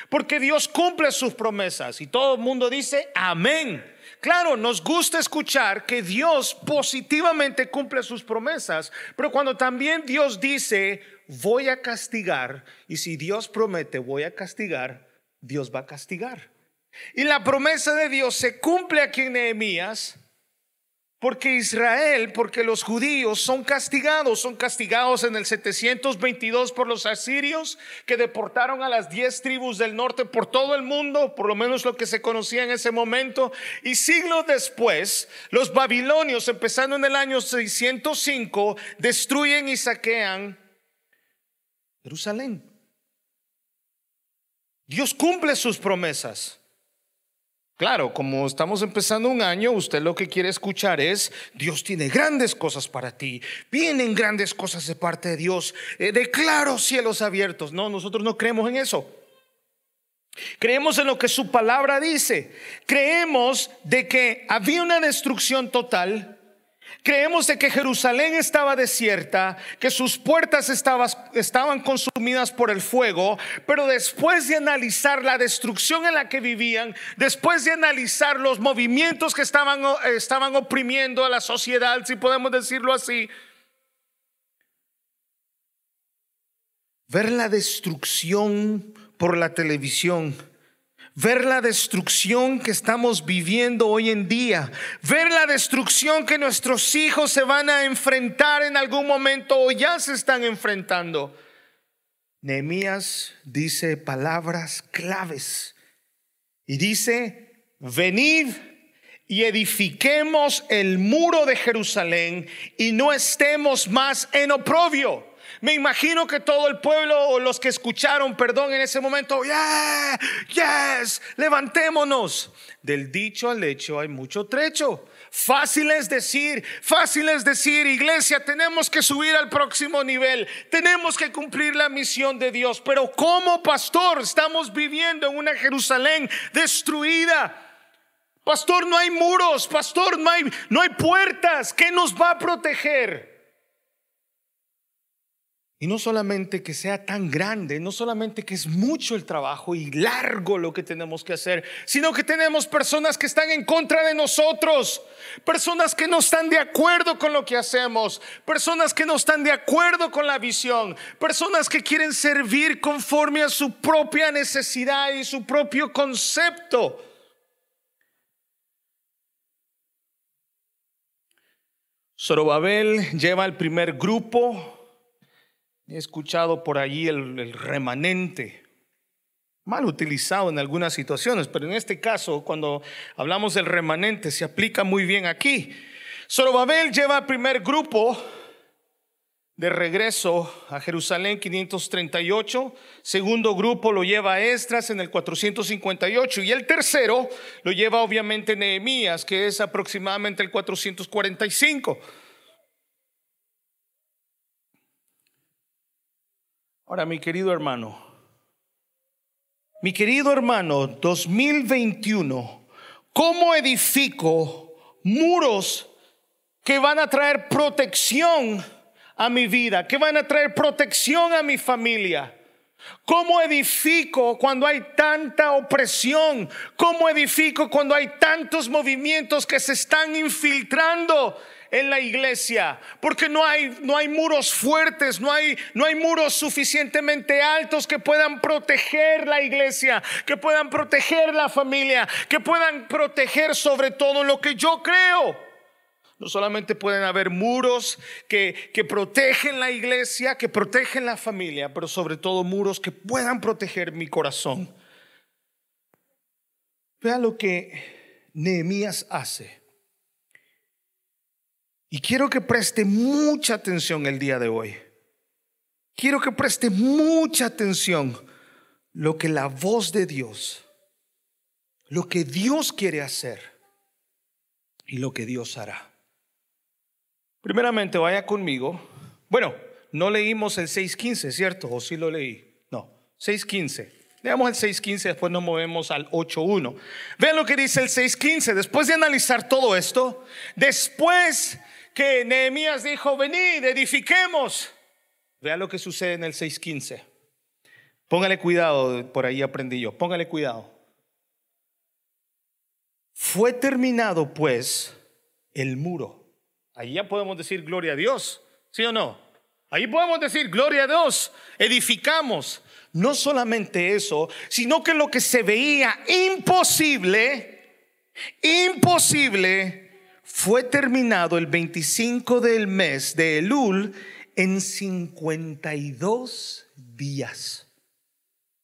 porque 0.09 0.39
Dios 0.39 0.67
cumple 0.67 1.11
sus 1.11 1.33
promesas 1.33 2.01
y 2.01 2.07
todo 2.07 2.35
el 2.35 2.41
mundo 2.41 2.69
dice 2.69 3.09
amén. 3.15 3.83
Claro, 4.21 4.57
nos 4.57 4.83
gusta 4.83 5.19
escuchar 5.19 5.85
que 5.85 6.01
Dios 6.01 6.55
positivamente 6.65 7.69
cumple 7.69 8.01
sus 8.03 8.23
promesas, 8.23 8.91
pero 9.15 9.31
cuando 9.31 9.55
también 9.55 10.03
Dios 10.05 10.39
dice 10.39 11.01
voy 11.27 11.69
a 11.69 11.81
castigar, 11.81 12.65
y 12.87 12.97
si 12.97 13.17
Dios 13.17 13.47
promete 13.47 13.99
voy 13.99 14.23
a 14.23 14.33
castigar, 14.33 15.07
Dios 15.41 15.71
va 15.73 15.79
a 15.79 15.85
castigar. 15.85 16.51
Y 17.13 17.23
la 17.23 17.43
promesa 17.43 17.93
de 17.93 18.09
Dios 18.09 18.35
se 18.35 18.59
cumple 18.59 19.01
aquí 19.01 19.21
en 19.21 19.33
Nehemías, 19.33 20.17
porque 21.25 21.55
Israel, 21.55 22.31
porque 22.33 22.63
los 22.63 22.83
judíos 22.83 23.41
son 23.41 23.63
castigados, 23.63 24.41
son 24.41 24.55
castigados 24.55 25.23
en 25.23 25.35
el 25.35 25.47
722 25.47 26.71
por 26.71 26.85
los 26.85 27.07
asirios 27.07 27.79
que 28.05 28.15
deportaron 28.15 28.83
a 28.83 28.89
las 28.89 29.09
10 29.09 29.41
tribus 29.41 29.79
del 29.79 29.95
norte 29.95 30.25
por 30.25 30.45
todo 30.45 30.75
el 30.75 30.83
mundo, 30.83 31.33
por 31.33 31.47
lo 31.47 31.55
menos 31.55 31.83
lo 31.83 31.97
que 31.97 32.05
se 32.05 32.21
conocía 32.21 32.63
en 32.63 32.69
ese 32.69 32.91
momento, 32.91 33.51
y 33.81 33.95
siglos 33.95 34.45
después, 34.45 35.27
los 35.49 35.73
babilonios, 35.73 36.47
empezando 36.47 36.95
en 36.95 37.05
el 37.05 37.15
año 37.15 37.41
605, 37.41 38.77
destruyen 38.99 39.67
y 39.67 39.77
saquean 39.77 40.59
Jerusalén. 42.03 42.71
Dios 44.85 45.15
cumple 45.15 45.55
sus 45.55 45.79
promesas. 45.79 46.59
Claro, 47.77 48.13
como 48.13 48.47
estamos 48.47 48.81
empezando 48.81 49.27
un 49.27 49.41
año, 49.41 49.71
usted 49.71 50.01
lo 50.01 50.15
que 50.15 50.29
quiere 50.29 50.47
escuchar 50.47 51.01
es, 51.01 51.33
Dios 51.53 51.83
tiene 51.83 52.07
grandes 52.07 52.55
cosas 52.55 52.87
para 52.87 53.17
ti, 53.17 53.41
vienen 53.69 54.15
grandes 54.15 54.53
cosas 54.53 54.87
de 54.87 54.95
parte 54.95 55.29
de 55.29 55.37
Dios, 55.37 55.75
eh, 55.99 56.13
declaro 56.13 56.77
cielos 56.77 57.21
abiertos. 57.21 57.73
No, 57.73 57.89
nosotros 57.89 58.23
no 58.23 58.37
creemos 58.37 58.69
en 58.69 58.77
eso. 58.77 59.09
Creemos 60.59 60.97
en 60.99 61.07
lo 61.07 61.17
que 61.17 61.27
su 61.27 61.51
palabra 61.51 61.99
dice. 61.99 62.55
Creemos 62.85 63.69
de 63.83 64.07
que 64.07 64.45
había 64.47 64.81
una 64.81 65.01
destrucción 65.01 65.69
total 65.69 66.34
Creemos 67.03 67.47
de 67.47 67.59
que 67.59 67.69
Jerusalén 67.69 68.35
estaba 68.35 68.75
desierta, 68.75 69.57
que 69.79 69.91
sus 69.91 70.17
puertas 70.17 70.69
estaban 70.69 71.79
consumidas 71.81 72.51
por 72.51 72.71
el 72.71 72.81
fuego, 72.81 73.37
pero 73.67 73.85
después 73.87 74.47
de 74.47 74.57
analizar 74.57 75.23
la 75.23 75.37
destrucción 75.37 76.05
en 76.05 76.15
la 76.15 76.29
que 76.29 76.39
vivían, 76.39 76.95
después 77.17 77.63
de 77.65 77.71
analizar 77.71 78.39
los 78.39 78.59
movimientos 78.59 79.33
que 79.33 79.43
estaban, 79.43 79.81
estaban 80.15 80.55
oprimiendo 80.55 81.25
a 81.25 81.29
la 81.29 81.41
sociedad, 81.41 82.03
si 82.05 82.15
podemos 82.15 82.51
decirlo 82.51 82.93
así, 82.93 83.29
ver 87.07 87.31
la 87.31 87.49
destrucción 87.49 88.93
por 89.17 89.37
la 89.37 89.53
televisión 89.53 90.35
ver 91.15 91.45
la 91.45 91.61
destrucción 91.61 92.59
que 92.59 92.71
estamos 92.71 93.25
viviendo 93.25 93.87
hoy 93.87 94.09
en 94.09 94.27
día, 94.27 94.71
ver 95.01 95.31
la 95.31 95.45
destrucción 95.45 96.25
que 96.25 96.37
nuestros 96.37 96.93
hijos 96.93 97.31
se 97.31 97.43
van 97.43 97.69
a 97.69 97.85
enfrentar 97.85 98.63
en 98.63 98.75
algún 98.75 99.07
momento 99.07 99.57
o 99.57 99.71
ya 99.71 99.99
se 99.99 100.13
están 100.13 100.43
enfrentando. 100.43 101.35
Nehemías 102.41 103.33
dice 103.45 103.97
palabras 103.97 104.83
claves 104.91 105.75
y 106.67 106.77
dice, 106.77 107.65
venid 107.79 108.49
y 109.25 109.45
edifiquemos 109.45 110.65
el 110.69 110.99
muro 110.99 111.45
de 111.45 111.55
Jerusalén 111.55 112.47
y 112.77 112.91
no 112.91 113.13
estemos 113.13 113.87
más 113.87 114.27
en 114.33 114.51
oprobio. 114.51 115.34
Me 115.65 115.73
imagino 115.73 116.27
que 116.27 116.39
todo 116.41 116.67
el 116.67 116.77
pueblo 116.77 117.19
o 117.29 117.39
los 117.39 117.59
que 117.59 117.69
escucharon, 117.69 118.37
perdón, 118.37 118.71
en 118.71 118.81
ese 118.81 118.99
momento, 118.99 119.43
yeah, 119.43 120.15
yes, 120.47 121.23
levantémonos. 121.37 122.53
Del 122.83 123.11
dicho 123.11 123.49
al 123.49 123.63
hecho 123.63 123.99
hay 123.99 124.07
mucho 124.07 124.45
trecho. 124.45 125.09
Fácil 125.31 125.89
es 125.89 126.07
decir, 126.07 126.63
fácil 126.83 127.29
es 127.29 127.43
decir, 127.43 127.87
iglesia, 127.87 128.45
tenemos 128.45 128.91
que 128.91 129.01
subir 129.01 129.35
al 129.35 129.49
próximo 129.49 130.03
nivel, 130.03 130.47
tenemos 130.69 131.17
que 131.17 131.31
cumplir 131.31 131.75
la 131.75 131.89
misión 131.89 132.37
de 132.37 132.51
Dios, 132.51 132.79
pero 132.79 133.11
como 133.13 133.63
pastor 133.63 134.21
estamos 134.21 134.71
viviendo 134.71 135.25
en 135.31 135.35
una 135.35 135.55
Jerusalén 135.55 136.29
destruida. 136.53 137.59
Pastor, 138.43 138.85
no 138.85 138.99
hay 138.99 139.09
muros, 139.09 139.67
pastor, 139.67 140.19
no 140.19 140.29
hay, 140.29 140.43
no 140.69 140.81
hay 140.81 140.89
puertas. 140.89 141.73
¿Qué 141.73 141.89
nos 141.89 142.13
va 142.13 142.29
a 142.29 142.37
proteger? 142.37 143.34
Y 145.77 145.87
no 145.87 145.99
solamente 145.99 146.63
que 146.63 146.73
sea 146.73 147.05
tan 147.05 147.29
grande, 147.29 147.81
no 147.81 147.91
solamente 147.91 148.45
que 148.45 148.53
es 148.53 148.65
mucho 148.65 149.13
el 149.13 149.25
trabajo 149.25 149.75
y 149.75 149.91
largo 149.91 150.57
lo 150.57 150.71
que 150.71 150.83
tenemos 150.83 151.25
que 151.25 151.33
hacer, 151.33 151.65
sino 151.85 152.13
que 152.13 152.23
tenemos 152.23 152.65
personas 152.65 153.17
que 153.17 153.25
están 153.25 153.51
en 153.51 153.65
contra 153.65 154.07
de 154.07 154.13
nosotros, 154.13 155.01
personas 155.43 155.93
que 155.93 156.07
no 156.07 156.19
están 156.19 156.49
de 156.49 156.59
acuerdo 156.59 157.19
con 157.19 157.33
lo 157.33 157.43
que 157.43 157.57
hacemos, 157.57 158.21
personas 158.45 158.93
que 158.93 159.05
no 159.05 159.17
están 159.17 159.43
de 159.43 159.51
acuerdo 159.51 160.11
con 160.11 160.25
la 160.25 160.39
visión, 160.39 160.95
personas 161.19 161.67
que 161.67 161.83
quieren 161.83 162.13
servir 162.13 162.79
conforme 162.79 163.43
a 163.43 163.49
su 163.49 163.73
propia 163.73 164.31
necesidad 164.31 165.13
y 165.13 165.25
su 165.25 165.45
propio 165.45 165.91
concepto. 165.91 167.03
Zorobabel 172.17 173.11
lleva 173.19 173.43
el 173.43 173.57
primer 173.57 173.97
grupo 173.97 174.74
He 175.87 175.97
escuchado 175.97 176.63
por 176.63 176.79
allí 176.79 177.07
el, 177.07 177.53
remanente, 177.53 178.63
mal 179.65 179.85
utilizado 179.85 180.49
en 180.49 180.57
algunas 180.57 180.93
situaciones, 180.93 181.47
pero 181.47 181.67
en 181.67 181.73
este 181.73 181.99
caso, 181.99 182.43
cuando 182.43 182.81
hablamos 183.15 183.53
del 183.53 183.67
remanente, 183.67 184.31
se 184.31 184.43
aplica 184.43 184.83
muy 184.83 185.05
bien 185.05 185.27
aquí. 185.27 185.71
Zorobabel 186.27 186.91
lleva 186.91 187.19
el 187.19 187.25
primer 187.25 187.59
grupo 187.59 188.17
de 189.57 189.69
regreso 189.69 190.51
a 190.69 190.81
Jerusalén 190.81 191.39
538, 191.39 192.73
segundo 193.03 193.55
grupo 193.55 193.91
lo 193.91 194.03
lleva 194.03 194.41
Estras 194.41 194.89
en 194.89 194.99
el 194.99 195.11
458 195.11 196.41
y 196.41 196.51
el 196.51 196.65
tercero 196.65 197.29
lo 197.61 197.71
lleva 197.71 198.01
obviamente 198.01 198.55
Nehemías, 198.55 199.23
que 199.23 199.45
es 199.45 199.61
aproximadamente 199.61 200.41
el 200.41 200.49
445. 200.49 201.99
Ahora, 206.87 207.03
mi 207.03 207.17
querido 207.17 207.51
hermano, 207.51 207.99
mi 209.81 209.91
querido 209.91 210.31
hermano, 210.31 210.85
2021, 210.85 212.67
¿cómo 213.11 213.55
edifico 213.55 214.99
muros 215.03 215.89
que 216.63 216.77
van 216.77 216.99
a 216.99 217.07
traer 217.07 217.49
protección 217.49 218.63
a 219.15 219.29
mi 219.29 219.47
vida, 219.47 219.87
que 219.87 219.97
van 219.97 220.15
a 220.15 220.27
traer 220.27 220.53
protección 220.53 221.33
a 221.33 221.41
mi 221.41 221.57
familia? 221.57 222.31
¿Cómo 223.03 223.41
edifico 223.41 224.37
cuando 224.37 224.67
hay 224.67 224.81
tanta 224.95 225.53
opresión? 225.53 226.47
¿Cómo 226.75 227.09
edifico 227.09 227.67
cuando 227.67 227.95
hay 227.95 228.11
tantos 228.19 228.69
movimientos 228.69 229.47
que 229.47 229.59
se 229.59 229.73
están 229.73 230.15
infiltrando 230.15 231.35
en 231.75 231.89
la 231.89 231.99
iglesia, 231.99 232.79
porque 233.01 233.27
no 233.27 233.45
hay, 233.45 233.77
no 233.81 233.97
hay 233.97 234.07
muros 234.07 234.53
fuertes, 234.53 235.19
no 235.19 235.29
hay, 235.29 235.57
no 235.73 235.83
hay 235.83 235.95
muros 235.95 236.33
suficientemente 236.33 237.41
altos 237.41 237.85
que 237.85 237.99
puedan 237.99 238.39
proteger 238.39 239.27
la 239.27 239.41
iglesia, 239.41 240.01
que 240.25 240.37
puedan 240.37 240.69
proteger 240.69 241.35
la 241.35 241.49
familia, 241.49 242.07
que 242.29 242.39
puedan 242.39 242.87
proteger 242.87 243.55
sobre 243.55 243.91
todo 243.91 244.23
lo 244.23 244.39
que 244.39 244.55
yo 244.55 244.81
creo. 244.81 245.37
No 246.17 246.29
solamente 246.29 246.75
pueden 246.75 247.03
haber 247.03 247.29
muros 247.29 247.99
que, 248.29 248.71
que 248.73 248.85
protegen 248.85 249.59
la 249.59 249.69
iglesia, 249.69 250.37
que 250.37 250.47
protegen 250.47 251.05
la 251.05 251.17
familia, 251.17 251.73
pero 251.73 251.89
sobre 251.89 252.15
todo 252.15 252.45
muros 252.45 252.79
que 252.79 252.93
puedan 252.93 253.41
proteger 253.41 253.91
mi 253.91 254.07
corazón. 254.07 254.73
Vea 257.01 257.17
lo 257.17 257.37
que 257.37 258.29
Nehemías 258.33 259.05
hace. 259.09 259.64
Y 261.89 262.01
quiero 262.01 262.29
que 262.29 262.41
preste 262.41 262.85
mucha 262.85 263.55
atención 263.55 264.05
el 264.05 264.19
día 264.19 264.39
de 264.39 264.47
hoy. 264.47 264.75
Quiero 265.95 266.19
que 266.19 266.31
preste 266.31 266.69
mucha 266.69 267.45
atención 267.45 268.19
lo 268.93 269.17
que 269.17 269.29
la 269.29 269.47
voz 269.47 269.91
de 269.91 270.05
Dios, 270.05 270.65
lo 271.87 272.07
que 272.07 272.23
Dios 272.23 272.73
quiere 272.73 273.01
hacer 273.01 273.39
y 274.85 274.97
lo 274.97 275.13
que 275.13 275.25
Dios 275.25 275.57
hará. 275.57 275.91
Primeramente, 277.41 277.97
vaya 277.97 278.25
conmigo. 278.25 278.81
Bueno, 279.29 279.55
no 279.91 280.09
leímos 280.09 280.57
el 280.57 280.67
6.15, 280.67 281.31
¿cierto? 281.31 281.71
¿O 281.71 281.79
sí 281.79 281.95
lo 281.95 282.11
leí? 282.11 282.65
No, 282.71 282.89
6.15. 283.19 283.91
Leamos 284.23 284.63
el 284.63 284.73
6.15, 284.73 285.03
después 285.03 285.31
nos 285.31 285.43
movemos 285.43 285.91
al 285.91 286.09
8.1. 286.09 286.75
Vean 287.19 287.35
lo 287.35 287.45
que 287.45 287.55
dice 287.55 287.81
el 287.81 287.89
6.15. 287.89 288.55
Después 288.55 288.87
de 288.87 288.95
analizar 288.95 289.47
todo 289.47 289.75
esto, 289.75 290.25
después 290.55 291.59
que 291.95 292.25
Nehemías 292.25 292.83
dijo, 292.83 293.15
venid, 293.17 293.63
edifiquemos. 293.63 294.69
Vea 295.39 295.55
lo 295.55 295.69
que 295.69 295.79
sucede 295.79 296.13
en 296.13 296.25
el 296.25 296.33
6.15. 296.33 297.01
Póngale 298.09 298.37
cuidado, 298.37 299.11
por 299.11 299.25
ahí 299.25 299.41
aprendí 299.41 299.79
yo, 299.79 299.97
póngale 299.97 300.27
cuidado. 300.27 300.69
Fue 303.13 303.53
terminado 303.53 304.33
pues 304.33 304.95
el 305.53 305.77
muro. 305.77 306.21
Ahí 306.75 306.93
ya 306.93 307.07
podemos 307.07 307.37
decir 307.37 307.63
gloria 307.63 307.93
a 307.93 307.95
Dios, 307.95 308.41
¿sí 308.71 308.83
o 308.83 308.91
no? 308.91 309.17
Ahí 309.69 309.87
podemos 309.87 310.19
decir 310.19 310.49
gloria 310.49 310.83
a 310.83 310.87
Dios, 310.87 311.31
edificamos. 311.57 312.61
No 312.91 313.13
solamente 313.13 313.95
eso, 313.95 314.29
sino 314.49 314.83
que 314.83 314.93
lo 314.93 315.09
que 315.09 315.21
se 315.21 315.43
veía 315.43 315.97
imposible, 316.07 317.91
imposible, 318.41 319.84
fue 320.25 320.63
terminado 320.63 321.37
el 321.37 321.45
25 321.45 322.41
del 322.41 322.67
mes 322.67 323.15
de 323.15 323.37
Elul 323.37 323.93
en 324.35 324.59
52 324.59 326.65
días. 326.75 327.61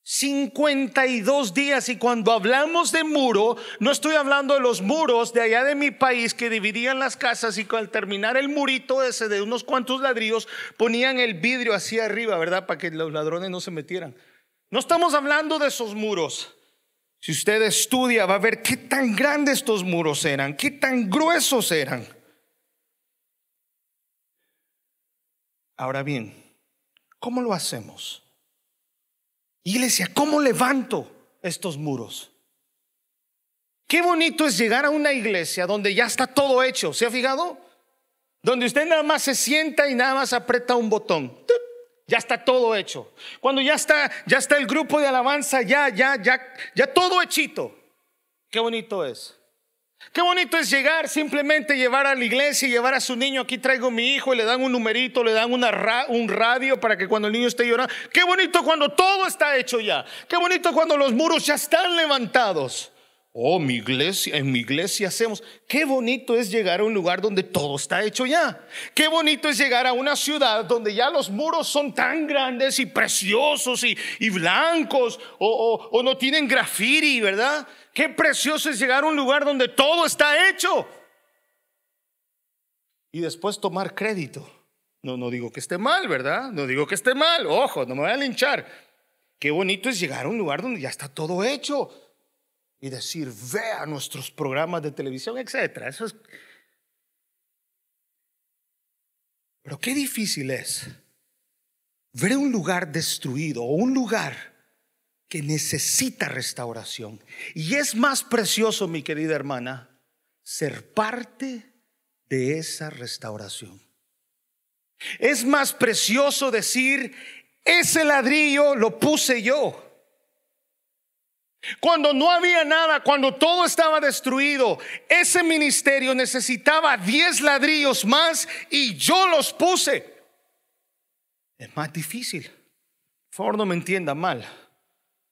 52 0.03 1.53
días 1.53 1.88
y 1.88 1.98
cuando 1.98 2.34
hablamos 2.34 2.91
de 2.91 3.06
muro, 3.06 3.56
no 3.80 3.91
estoy 3.91 4.15
hablando 4.15 4.56
de 4.56 4.60
los 4.60 4.82
muros 4.82 5.32
de 5.34 5.41
allá 5.41 5.63
de 5.63 5.75
mi 5.75 5.91
país 5.91 6.34
que 6.34 6.50
dividían 6.50 7.00
las 7.00 7.15
casas 7.15 7.58
y 7.58 7.65
al 7.77 7.89
terminar 7.89 8.36
el 8.36 8.50
murito 8.50 9.03
ese 9.03 9.30
de 9.30 9.41
unos 9.41 9.63
cuantos 9.63 10.01
ladrillos 10.01 10.50
ponían 10.75 11.20
el 11.20 11.36
vidrio 11.36 11.74
hacia 11.74 12.03
arriba, 12.06 12.38
¿verdad? 12.38 12.65
Para 12.65 12.80
que 12.80 12.91
los 12.91 13.13
ladrones 13.13 13.51
no 13.51 13.62
se 13.62 13.72
metieran. 13.72 14.13
No 14.72 14.80
estamos 14.80 15.13
hablando 15.13 15.60
de 15.60 15.68
esos 15.68 15.96
muros. 15.96 16.58
Si 17.22 17.32
usted 17.32 17.62
estudia 17.62 18.25
va 18.25 18.36
a 18.36 18.40
ver 18.40 18.63
qué 18.63 18.75
tan 18.75 19.16
grandes 19.16 19.60
estos 19.60 19.84
muros 19.84 20.25
eran, 20.25 20.58
qué 20.58 20.72
tan 20.72 21.08
gruesos 21.08 21.72
eran. 21.72 22.08
Ahora 25.78 26.01
bien, 26.01 26.34
¿cómo 27.20 27.42
lo 27.42 27.54
hacemos? 27.54 28.24
Iglesia, 29.63 30.10
¿cómo 30.12 30.42
levanto 30.42 31.38
estos 31.44 31.78
muros? 31.78 32.32
Qué 33.88 34.01
bonito 34.01 34.48
es 34.48 34.58
llegar 34.58 34.86
a 34.86 34.90
una 34.90 35.13
iglesia 35.13 35.68
donde 35.68 35.94
ya 35.94 36.06
está 36.06 36.25
todo 36.25 36.63
hecho. 36.63 36.92
¿Se 36.92 37.06
ha 37.06 37.12
fijado? 37.12 37.60
Donde 38.42 38.66
usted 38.66 38.88
nada 38.88 39.04
más 39.04 39.22
se 39.22 39.36
sienta 39.36 39.88
y 39.88 39.94
nada 39.94 40.16
más 40.16 40.34
aprieta 40.34 40.75
un 40.75 40.90
botón. 40.90 41.38
Ya 42.12 42.18
está 42.18 42.44
todo 42.44 42.75
hecho. 42.75 43.10
Cuando 43.39 43.62
ya 43.62 43.75
está, 43.75 44.12
ya 44.25 44.38
está 44.38 44.58
el 44.58 44.68
grupo 44.68 45.00
de 45.00 45.08
alabanza, 45.08 45.62
ya, 45.62 45.88
ya, 45.88 46.22
ya, 46.22 46.41
ya 46.75 46.88
todo 46.88 47.22
hechito. 47.22 47.74
Qué 48.50 48.60
bonito 48.60 49.06
es. 49.06 49.39
Qué 50.12 50.22
bonito 50.22 50.58
es 50.58 50.70
llegar, 50.70 51.08
simplemente 51.08 51.77
llevar 51.77 52.06
a 52.06 52.13
la 52.13 52.25
iglesia 52.25 52.68
y 52.68 52.72
llevar 52.72 52.96
a 52.96 53.00
su 53.00 53.15
niño. 53.15 53.39
Aquí 53.39 53.58
traigo 53.58 53.89
mi 53.89 54.13
hijo 54.13 54.34
y 54.34 54.38
le 54.38 54.44
dan 54.44 54.62
un 54.62 54.74
numerito, 54.74 55.24
le 55.24 55.32
dan 55.32 55.53
una 55.53 55.72
un 56.10 56.27
radio 56.27 56.77
para 56.82 56.98
que 56.98 57.08
cuando 57.08 57.30
el 57.30 57.34
niño 57.34 57.48
esté 57.48 57.65
llorando. 57.65 57.94
Qué 58.12 58.25
bonito 58.25 58.62
cuando 58.62 58.89
todo 58.89 59.25
está 59.25 59.56
hecho 59.56 59.80
ya. 59.80 60.03
Qué 60.27 60.36
bonito 60.36 60.74
cuando 60.74 60.98
los 60.98 61.13
muros 61.13 61.46
ya 61.46 61.53
están 61.53 61.96
levantados. 61.96 62.91
Oh, 63.34 63.60
mi 63.60 63.76
iglesia, 63.76 64.36
en 64.36 64.52
mi 64.52 64.60
iglesia 64.60 65.08
hacemos. 65.08 65.42
Qué 65.66 65.86
bonito 65.86 66.36
es 66.36 66.52
llegar 66.52 66.82
a 66.82 66.84
un 66.84 66.94
lugar 66.94 67.22
donde 67.22 67.44
todo 67.44 67.78
está 67.78 68.04
hecho 68.04 68.26
ya. 68.26 68.68
Qué 68.94 69.08
bonito 69.08 69.48
es 69.48 69.58
llegar 69.58 69.88
a 69.88 69.94
una 69.94 70.18
ciudad 70.18 70.66
donde 70.66 70.94
ya 70.94 71.10
los 71.10 71.30
muros 71.30 71.68
son 71.68 71.94
tan 71.94 72.28
grandes 72.28 72.78
y 72.80 72.88
preciosos 72.88 73.86
y, 73.86 74.30
blancos 74.30 75.18
o, 75.40 75.90
o 75.92 76.04
no 76.04 76.18
tienen 76.18 76.46
grafiti, 76.46 77.22
¿verdad? 77.22 77.66
Qué 77.94 78.10
precioso 78.10 78.70
es 78.70 78.78
llegar 78.78 79.06
a 79.06 79.08
un 79.08 79.16
lugar 79.16 79.46
donde 79.46 79.70
todo 79.70 80.06
está 80.06 80.50
hecho. 80.50 80.86
Y 83.14 83.22
después 83.22 83.62
tomar 83.62 83.96
crédito. 83.96 84.46
No, 85.04 85.16
no 85.16 85.30
digo 85.30 85.52
que 85.52 85.62
esté 85.62 85.78
mal, 85.78 86.08
¿verdad? 86.10 86.52
No 86.52 86.68
digo 86.68 86.86
que 86.86 86.96
esté 86.96 87.16
mal. 87.16 87.48
Ojo, 87.48 87.86
no 87.86 87.96
me 87.96 88.02
voy 88.02 88.12
a 88.12 88.18
linchar. 88.18 88.66
Qué 89.40 89.52
bonito 89.52 89.90
es 89.90 90.00
llegar 90.00 90.26
a 90.26 90.30
un 90.30 90.38
lugar 90.38 90.62
donde 90.62 90.82
ya 90.82 90.90
está 90.90 91.08
todo 91.08 91.44
hecho. 91.44 91.90
Y 92.82 92.90
decir, 92.90 93.32
vea 93.54 93.86
nuestros 93.86 94.30
programas 94.30 94.82
de 94.82 94.92
televisión, 94.92 95.38
etcétera. 95.38 95.88
Eso 95.88 96.06
es. 96.06 96.16
Pero 99.62 99.80
qué 99.80 99.94
difícil 99.94 100.52
es 100.52 100.88
ver 102.14 102.36
un 102.36 102.52
lugar 102.52 102.92
destruido 102.92 103.64
o 103.64 103.76
un 103.76 103.94
lugar 103.94 104.52
que 105.28 105.42
necesita 105.42 106.28
restauración. 106.28 107.24
Y 107.56 107.76
es 107.76 107.96
más 107.96 108.24
precioso, 108.24 108.88
mi 108.88 109.04
querida 109.04 109.36
hermana, 109.36 110.02
ser 110.44 110.94
parte 110.94 111.72
de 112.25 112.58
esa 112.58 112.90
restauración. 112.90 113.82
Es 115.20 115.46
más 115.46 115.74
precioso 115.74 116.51
decir, 116.51 117.16
ese 117.64 118.03
ladrillo 118.03 118.75
lo 118.75 119.00
puse 119.00 119.42
yo. 119.42 119.91
Cuando 121.80 122.14
no 122.14 122.32
había 122.32 122.64
nada, 122.64 123.02
cuando 123.02 123.36
todo 123.36 123.66
estaba 123.66 124.00
destruido, 124.00 124.80
ese 125.08 125.44
ministerio 125.44 126.16
necesitaba 126.16 126.98
10 126.98 127.42
ladrillos 127.42 128.04
más 128.04 128.48
y 128.70 128.96
yo 128.96 129.28
los 129.28 129.54
puse. 129.54 130.12
Es 131.58 131.76
más 131.76 131.94
difícil. 131.94 132.50
Por 133.30 133.36
favor, 133.36 133.58
no 133.58 133.66
me 133.66 133.76
entienda 133.76 134.16
mal. 134.16 134.46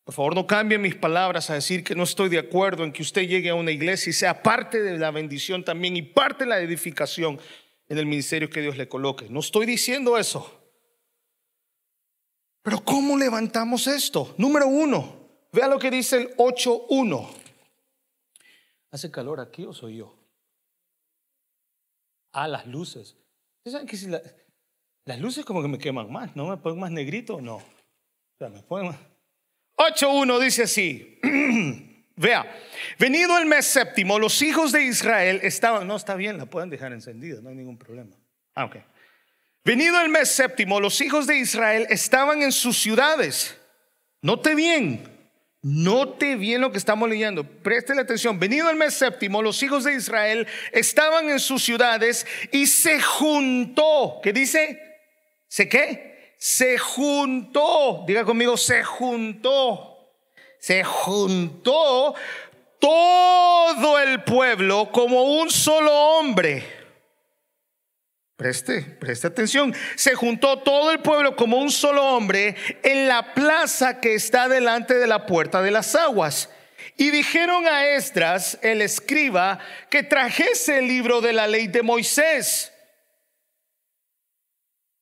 Por 0.03 0.13
favor, 0.13 0.35
no 0.35 0.45
cambie 0.45 0.77
mis 0.77 0.95
palabras 0.95 1.49
a 1.49 1.55
decir 1.55 1.83
que 1.83 1.95
no 1.95 2.03
estoy 2.03 2.29
de 2.29 2.39
acuerdo 2.39 2.83
en 2.83 2.91
que 2.91 3.01
usted 3.01 3.27
llegue 3.27 3.49
a 3.49 3.55
una 3.55 3.71
iglesia 3.71 4.11
y 4.11 4.13
sea 4.13 4.41
parte 4.41 4.81
de 4.81 4.97
la 4.97 5.11
bendición 5.11 5.63
también 5.63 5.95
y 5.97 6.03
parte 6.03 6.43
de 6.43 6.49
la 6.49 6.59
edificación 6.59 7.39
en 7.87 7.97
el 7.97 8.05
ministerio 8.05 8.49
que 8.49 8.61
Dios 8.61 8.77
le 8.77 8.87
coloque. 8.87 9.27
No 9.29 9.39
estoy 9.39 9.65
diciendo 9.65 10.17
eso. 10.17 10.59
Pero 12.61 12.79
¿cómo 12.79 13.17
levantamos 13.17 13.87
esto? 13.87 14.33
Número 14.37 14.67
uno, 14.67 15.18
vea 15.51 15.67
lo 15.67 15.79
que 15.79 15.91
dice 15.91 16.17
el 16.17 16.35
8.1. 16.37 17.29
¿Hace 18.91 19.11
calor 19.11 19.39
aquí 19.39 19.65
o 19.65 19.73
soy 19.73 19.97
yo? 19.97 20.15
Ah, 22.31 22.47
las 22.47 22.65
luces. 22.67 23.15
¿Saben 23.65 23.87
que 23.87 23.97
si 23.97 24.07
las 24.07 25.19
luces 25.19 25.45
como 25.45 25.61
que 25.61 25.67
me 25.67 25.77
queman 25.77 26.11
más? 26.11 26.35
¿No 26.35 26.47
me 26.47 26.57
ponen 26.57 26.79
más 26.79 26.91
negrito? 26.91 27.39
No. 27.39 27.57
O 27.57 28.37
sea, 28.37 28.49
me 28.49 28.63
ponen 28.63 28.87
más. 28.87 28.97
8.1 29.77 30.39
dice 30.39 30.63
así. 30.63 31.19
Vea, 32.19 32.53
venido 32.99 33.37
el 33.37 33.45
mes 33.45 33.65
séptimo, 33.65 34.19
los 34.19 34.41
hijos 34.41 34.73
de 34.73 34.83
Israel 34.83 35.39
estaban, 35.41 35.87
no 35.87 35.95
está 35.95 36.15
bien, 36.15 36.37
la 36.37 36.47
pueden 36.47 36.69
dejar 36.69 36.91
encendida, 36.91 37.39
no 37.41 37.47
hay 37.47 37.55
ningún 37.55 37.77
problema. 37.77 38.13
Ah, 38.55 38.65
ok. 38.65 38.75
Venido 39.63 40.01
el 40.01 40.09
mes 40.09 40.29
séptimo, 40.29 40.81
los 40.81 40.99
hijos 40.99 41.27
de 41.27 41.37
Israel 41.37 41.87
estaban 41.89 42.41
en 42.41 42.51
sus 42.51 42.77
ciudades. 42.77 43.57
Note 44.21 44.53
bien, 44.53 45.18
note 45.61 46.35
bien 46.35 46.61
lo 46.61 46.71
que 46.71 46.77
estamos 46.77 47.09
leyendo. 47.09 47.43
Preste 47.43 47.95
la 47.95 48.01
atención. 48.01 48.39
Venido 48.39 48.69
el 48.69 48.77
mes 48.77 48.93
séptimo, 48.93 49.41
los 49.41 49.61
hijos 49.63 49.83
de 49.83 49.95
Israel 49.95 50.47
estaban 50.71 51.29
en 51.29 51.39
sus 51.39 51.63
ciudades 51.63 52.25
y 52.51 52.67
se 52.67 53.01
juntó. 53.01 54.19
¿Qué 54.23 54.33
dice? 54.33 54.81
¿Se 55.47 55.67
qué? 55.67 56.09
se 56.39 56.77
juntó, 56.77 58.05
diga 58.07 58.23
conmigo, 58.23 58.55
se 58.55 58.81
juntó, 58.81 60.13
se 60.57 60.85
juntó 60.85 62.15
todo 62.79 63.99
el 63.99 64.23
pueblo 64.23 64.89
como 64.89 65.21
un 65.41 65.51
solo 65.51 65.91
hombre. 65.93 66.78
Preste, 68.39 68.81
preste 68.81 69.27
atención. 69.27 69.75
Se 69.95 70.15
juntó 70.15 70.59
todo 70.59 70.91
el 70.91 70.99
pueblo 70.99 71.35
como 71.35 71.57
un 71.57 71.69
solo 71.69 72.03
hombre 72.03 72.55
en 72.81 73.07
la 73.07 73.35
plaza 73.35 73.99
que 73.99 74.15
está 74.15 74.47
delante 74.47 74.95
de 74.95 75.05
la 75.05 75.27
puerta 75.27 75.61
de 75.61 75.69
las 75.69 75.93
aguas. 75.93 76.49
Y 76.97 77.11
dijeron 77.11 77.67
a 77.67 77.85
Esdras, 77.85 78.57
el 78.63 78.81
escriba, 78.81 79.59
que 79.91 80.01
trajese 80.01 80.79
el 80.79 80.87
libro 80.87 81.21
de 81.21 81.33
la 81.33 81.45
ley 81.45 81.67
de 81.67 81.83
Moisés 81.83 82.71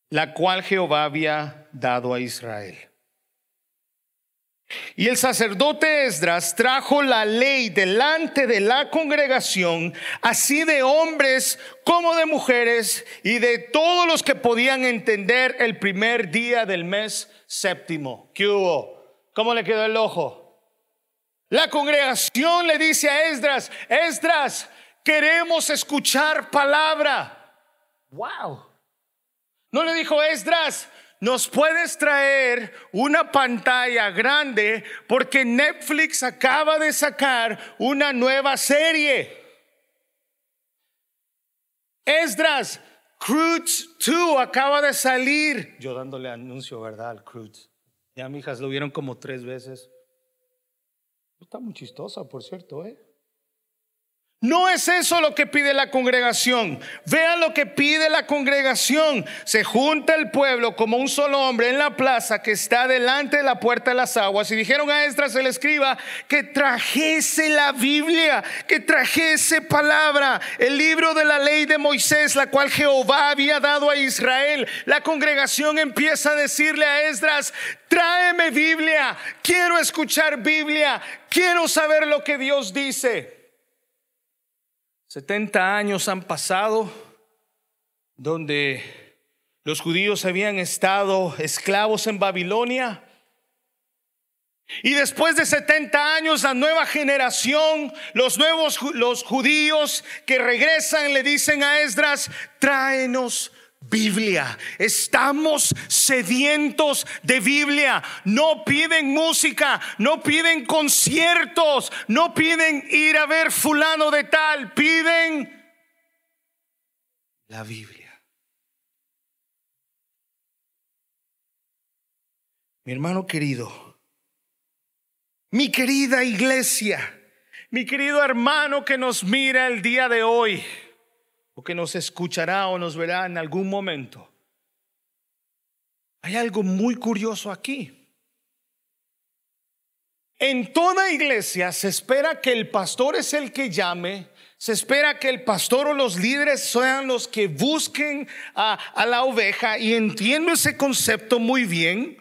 la 0.09 0.33
cual 0.33 0.63
Jehová 0.63 1.03
había 1.03 1.67
dado 1.71 2.13
a 2.13 2.19
Israel. 2.19 2.86
Y 4.95 5.07
el 5.07 5.15
sacerdote 5.15 6.05
Esdras 6.05 6.55
trajo 6.55 7.01
la 7.01 7.23
ley 7.23 7.69
delante 7.69 8.47
de 8.47 8.59
la 8.59 8.89
congregación, 8.89 9.93
así 10.21 10.65
de 10.65 10.83
hombres 10.83 11.57
como 11.85 12.15
de 12.15 12.25
mujeres 12.25 13.05
y 13.23 13.39
de 13.39 13.59
todos 13.59 14.07
los 14.07 14.23
que 14.23 14.35
podían 14.35 14.83
entender 14.83 15.55
el 15.59 15.79
primer 15.79 16.31
día 16.31 16.65
del 16.65 16.83
mes 16.83 17.29
séptimo. 17.45 18.29
¿Qué 18.33 18.47
hubo? 18.47 18.97
¿Cómo 19.33 19.53
le 19.53 19.63
quedó 19.63 19.85
el 19.85 19.95
ojo? 19.95 20.47
La 21.49 21.69
congregación 21.69 22.67
le 22.67 22.77
dice 22.77 23.09
a 23.09 23.29
Esdras, 23.29 23.71
Esdras, 23.87 24.69
queremos 25.03 25.69
escuchar 25.69 26.49
palabra. 26.51 27.55
Wow. 28.09 28.65
No 29.71 29.83
le 29.85 29.93
dijo 29.93 30.21
Esdras, 30.21 30.89
nos 31.19 31.47
puedes 31.47 31.97
traer 31.97 32.73
una 32.91 33.31
pantalla 33.31 34.11
grande 34.11 34.83
porque 35.07 35.43
Netflix 35.43 36.23
acaba 36.23 36.77
de 36.77 36.93
sacar 36.93 37.75
una 37.79 38.13
nueva 38.13 38.57
serie. 38.57 39.45
Esdras, 42.05 42.79
Cruz 43.19 43.97
2 44.05 44.39
acaba 44.39 44.81
de 44.81 44.93
salir. 44.93 45.75
Yo 45.79 45.93
dándole 45.93 46.29
anuncio, 46.29 46.79
¿verdad? 46.79 47.09
Al 47.09 47.23
Cruz. 47.23 47.69
Ya 48.15 48.29
mis 48.29 48.39
hijas 48.39 48.59
lo 48.59 48.69
vieron 48.69 48.91
como 48.91 49.17
tres 49.17 49.43
veces. 49.43 49.89
Está 51.39 51.59
muy 51.59 51.73
chistosa, 51.73 52.27
por 52.27 52.43
cierto, 52.43 52.85
¿eh? 52.85 53.06
No 54.41 54.69
es 54.69 54.87
eso 54.87 55.19
lo 55.19 55.33
que 55.33 55.47
pide 55.47 55.73
la 55.73 55.89
congregación. 55.89 56.79
Vean 57.05 57.39
lo 57.39 57.55
que 57.55 57.65
pide 57.65 58.07
la 58.07 58.27
congregación. 58.27 59.25
Se 59.45 59.63
junta 59.63 60.13
el 60.13 60.29
pueblo 60.29 60.75
como 60.75 60.97
un 60.97 61.09
solo 61.09 61.39
hombre 61.39 61.69
en 61.69 61.79
la 61.79 61.95
plaza 61.95 62.43
que 62.43 62.51
está 62.51 62.87
delante 62.87 63.37
de 63.37 63.43
la 63.43 63.59
puerta 63.59 63.89
de 63.89 63.95
las 63.95 64.15
aguas 64.15 64.51
y 64.51 64.55
dijeron 64.55 64.91
a 64.91 65.05
Esdras 65.05 65.33
el 65.33 65.47
escriba 65.47 65.97
que 66.27 66.43
trajese 66.43 67.49
la 67.49 67.71
Biblia, 67.71 68.43
que 68.67 68.79
trajese 68.79 69.61
palabra, 69.61 70.39
el 70.59 70.77
libro 70.77 71.15
de 71.15 71.25
la 71.25 71.39
ley 71.39 71.65
de 71.65 71.79
Moisés, 71.79 72.35
la 72.35 72.51
cual 72.51 72.69
Jehová 72.69 73.31
había 73.31 73.59
dado 73.59 73.89
a 73.89 73.95
Israel. 73.95 74.67
La 74.85 75.01
congregación 75.01 75.79
empieza 75.79 76.33
a 76.33 76.35
decirle 76.35 76.85
a 76.85 77.09
Esdras, 77.09 77.55
tráeme 77.87 78.51
Biblia, 78.51 79.17
quiero 79.41 79.79
escuchar 79.79 80.37
Biblia, 80.37 81.01
quiero 81.27 81.67
saber 81.67 82.05
lo 82.05 82.23
que 82.23 82.37
Dios 82.37 82.71
dice. 82.71 83.36
70 85.17 85.75
años 85.75 86.07
han 86.09 86.21
pasado 86.21 86.91
donde 88.17 88.83
los 89.63 89.81
judíos 89.81 90.23
habían 90.25 90.59
estado 90.59 91.33
esclavos 91.39 92.05
en 92.05 92.19
Babilonia. 92.19 93.03
Y 94.83 94.93
después 94.93 95.35
de 95.35 95.47
70 95.47 96.15
años, 96.17 96.43
la 96.43 96.53
nueva 96.53 96.85
generación, 96.85 97.91
los 98.13 98.37
nuevos 98.37 98.79
los 98.93 99.23
judíos 99.23 100.03
que 100.27 100.37
regresan 100.37 101.11
le 101.11 101.23
dicen 101.23 101.63
a 101.63 101.79
Esdras, 101.79 102.29
tráenos 102.59 103.51
Biblia. 103.89 104.57
Estamos 104.77 105.73
sedientos 105.87 107.05
de 107.23 107.39
Biblia. 107.39 108.03
No 108.25 108.63
piden 108.65 109.13
música, 109.13 109.79
no 109.97 110.21
piden 110.21 110.65
conciertos, 110.65 111.91
no 112.07 112.33
piden 112.33 112.85
ir 112.89 113.17
a 113.17 113.25
ver 113.25 113.51
fulano 113.51 114.11
de 114.11 114.23
tal, 114.25 114.73
piden 114.73 115.53
la 117.47 117.63
Biblia. 117.63 118.23
Mi 122.83 122.93
hermano 122.93 123.27
querido, 123.27 123.99
mi 125.51 125.71
querida 125.71 126.23
iglesia, 126.23 126.99
mi 127.69 127.85
querido 127.85 128.23
hermano 128.23 128.85
que 128.85 128.97
nos 128.97 129.25
mira 129.25 129.67
el 129.67 129.81
día 129.81 130.07
de 130.07 130.23
hoy 130.23 130.63
o 131.57 131.63
que 131.63 131.73
nos 131.73 131.95
escuchará 131.95 132.67
o 132.67 132.77
nos 132.77 132.95
verá 132.95 133.25
en 133.25 133.35
algún 133.35 133.67
momento. 133.67 134.29
Hay 136.21 136.35
algo 136.35 136.61
muy 136.61 136.93
curioso 136.93 137.51
aquí. 137.51 138.07
En 140.37 140.71
toda 140.71 141.11
iglesia 141.11 141.71
se 141.71 141.87
espera 141.87 142.41
que 142.41 142.51
el 142.51 142.69
pastor 142.69 143.15
es 143.15 143.33
el 143.33 143.51
que 143.51 143.71
llame, 143.71 144.29
se 144.59 144.71
espera 144.71 145.17
que 145.17 145.29
el 145.29 145.43
pastor 145.43 145.87
o 145.87 145.93
los 145.95 146.17
líderes 146.17 146.63
sean 146.63 147.07
los 147.07 147.27
que 147.27 147.47
busquen 147.47 148.27
a, 148.53 148.77
la 149.07 149.23
oveja 149.23 149.79
y 149.79 149.95
entiendo 149.95 150.51
ese 150.51 150.77
concepto 150.77 151.39
muy 151.39 151.65
bien. 151.65 152.17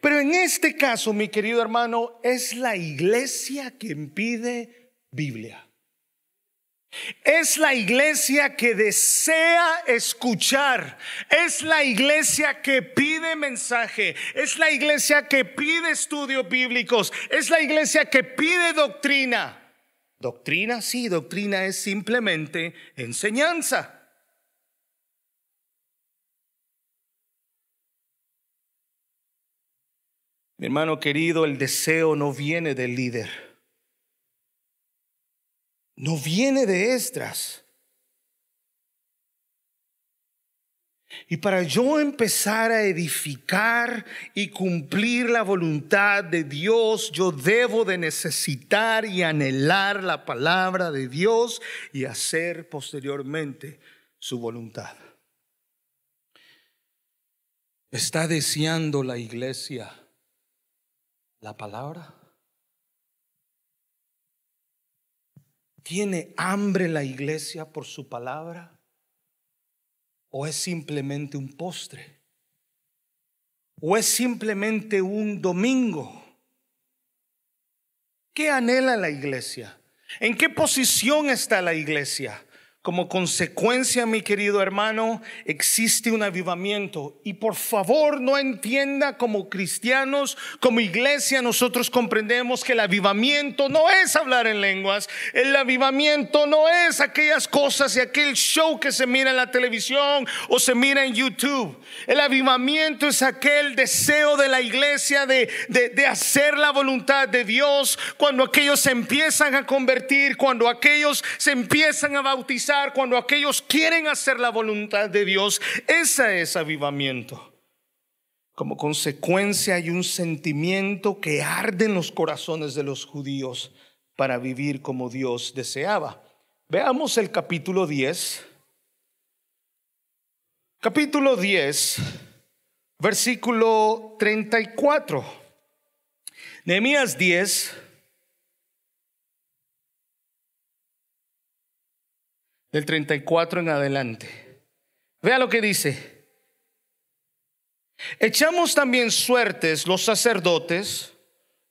Pero 0.00 0.20
en 0.20 0.34
este 0.34 0.74
caso, 0.74 1.12
mi 1.12 1.28
querido 1.28 1.60
hermano, 1.60 2.18
es 2.22 2.54
la 2.54 2.76
iglesia 2.76 3.76
quien 3.76 4.08
pide 4.08 4.94
Biblia. 5.10 5.69
Es 7.22 7.56
la 7.56 7.72
iglesia 7.72 8.56
que 8.56 8.74
desea 8.74 9.80
escuchar. 9.86 10.98
Es 11.28 11.62
la 11.62 11.84
iglesia 11.84 12.62
que 12.62 12.82
pide 12.82 13.36
mensaje. 13.36 14.16
Es 14.34 14.58
la 14.58 14.70
iglesia 14.70 15.28
que 15.28 15.44
pide 15.44 15.90
estudios 15.90 16.48
bíblicos. 16.48 17.12
Es 17.30 17.48
la 17.48 17.60
iglesia 17.60 18.06
que 18.06 18.24
pide 18.24 18.72
doctrina. 18.72 19.56
Doctrina, 20.18 20.82
sí, 20.82 21.08
doctrina 21.08 21.64
es 21.64 21.80
simplemente 21.80 22.74
enseñanza. 22.96 23.96
Mi 30.58 30.66
hermano 30.66 31.00
querido, 31.00 31.44
el 31.46 31.56
deseo 31.56 32.16
no 32.16 32.34
viene 32.34 32.74
del 32.74 32.96
líder 32.96 33.49
no 36.00 36.16
viene 36.16 36.64
de 36.64 36.94
Esdras. 36.94 37.62
Y 41.28 41.36
para 41.36 41.62
yo 41.62 42.00
empezar 42.00 42.70
a 42.70 42.84
edificar 42.84 44.06
y 44.32 44.48
cumplir 44.48 45.28
la 45.28 45.42
voluntad 45.42 46.24
de 46.24 46.44
Dios, 46.44 47.10
yo 47.12 47.32
debo 47.32 47.84
de 47.84 47.98
necesitar 47.98 49.04
y 49.04 49.22
anhelar 49.22 50.02
la 50.02 50.24
palabra 50.24 50.90
de 50.90 51.08
Dios 51.08 51.60
y 51.92 52.06
hacer 52.06 52.68
posteriormente 52.70 53.78
su 54.18 54.38
voluntad. 54.38 54.96
¿Está 57.90 58.26
deseando 58.26 59.02
la 59.02 59.18
iglesia 59.18 59.92
la 61.40 61.56
palabra? 61.56 62.19
¿Tiene 65.82 66.34
hambre 66.36 66.88
la 66.88 67.04
iglesia 67.04 67.72
por 67.72 67.86
su 67.86 68.08
palabra? 68.08 68.78
¿O 70.28 70.46
es 70.46 70.54
simplemente 70.54 71.36
un 71.36 71.56
postre? 71.56 72.20
¿O 73.80 73.96
es 73.96 74.06
simplemente 74.06 75.00
un 75.02 75.40
domingo? 75.40 76.24
¿Qué 78.32 78.50
anhela 78.50 78.96
la 78.96 79.10
iglesia? 79.10 79.80
¿En 80.18 80.36
qué 80.36 80.48
posición 80.48 81.30
está 81.30 81.62
la 81.62 81.74
iglesia? 81.74 82.44
Como 82.82 83.10
consecuencia, 83.10 84.06
mi 84.06 84.22
querido 84.22 84.62
hermano, 84.62 85.20
existe 85.44 86.12
un 86.12 86.22
avivamiento. 86.22 87.20
Y 87.24 87.34
por 87.34 87.54
favor 87.54 88.22
no 88.22 88.38
entienda 88.38 89.18
como 89.18 89.50
cristianos, 89.50 90.38
como 90.60 90.80
iglesia, 90.80 91.42
nosotros 91.42 91.90
comprendemos 91.90 92.64
que 92.64 92.72
el 92.72 92.80
avivamiento 92.80 93.68
no 93.68 93.90
es 93.90 94.16
hablar 94.16 94.46
en 94.46 94.62
lenguas. 94.62 95.10
El 95.34 95.54
avivamiento 95.54 96.46
no 96.46 96.70
es 96.70 97.02
aquellas 97.02 97.46
cosas 97.46 97.94
y 97.96 98.00
aquel 98.00 98.32
show 98.32 98.80
que 98.80 98.92
se 98.92 99.06
mira 99.06 99.28
en 99.28 99.36
la 99.36 99.50
televisión 99.50 100.26
o 100.48 100.58
se 100.58 100.74
mira 100.74 101.04
en 101.04 101.14
YouTube. 101.14 101.78
El 102.06 102.18
avivamiento 102.18 103.08
es 103.08 103.20
aquel 103.20 103.76
deseo 103.76 104.38
de 104.38 104.48
la 104.48 104.62
iglesia 104.62 105.26
de, 105.26 105.50
de, 105.68 106.06
hacer 106.06 106.56
la 106.56 106.70
voluntad 106.70 107.28
de 107.28 107.44
Dios 107.44 107.98
cuando 108.16 108.42
aquellos 108.42 108.80
se 108.80 108.90
empiezan 108.90 109.54
a 109.54 109.66
convertir, 109.66 110.38
cuando 110.38 110.66
aquellos 110.66 111.22
se 111.36 111.50
empiezan 111.50 112.16
a 112.16 112.22
bautizar 112.22 112.69
cuando 112.94 113.16
aquellos 113.16 113.62
quieren 113.62 114.06
hacer 114.06 114.38
la 114.38 114.50
voluntad 114.50 115.10
de 115.10 115.24
Dios. 115.24 115.60
Ese 115.86 116.40
es 116.40 116.56
avivamiento. 116.56 117.52
Como 118.54 118.76
consecuencia 118.76 119.74
hay 119.74 119.90
un 119.90 120.04
sentimiento 120.04 121.20
que 121.20 121.42
arde 121.42 121.86
en 121.86 121.94
los 121.94 122.12
corazones 122.12 122.74
de 122.74 122.82
los 122.82 123.06
judíos 123.06 123.72
para 124.16 124.38
vivir 124.38 124.82
como 124.82 125.08
Dios 125.08 125.54
deseaba. 125.54 126.22
Veamos 126.68 127.16
el 127.18 127.30
capítulo 127.30 127.86
10. 127.86 128.46
Capítulo 130.80 131.36
10, 131.36 131.96
versículo 132.98 134.16
34. 134.18 135.24
Nehemías 136.64 137.18
10, 137.18 137.74
del 142.72 142.86
34 142.86 143.60
en 143.60 143.68
adelante. 143.68 144.60
Vea 145.22 145.38
lo 145.38 145.48
que 145.48 145.60
dice. 145.60 146.20
Echamos 148.18 148.74
también 148.74 149.10
suertes 149.10 149.86
los 149.86 150.02
sacerdotes, 150.02 151.12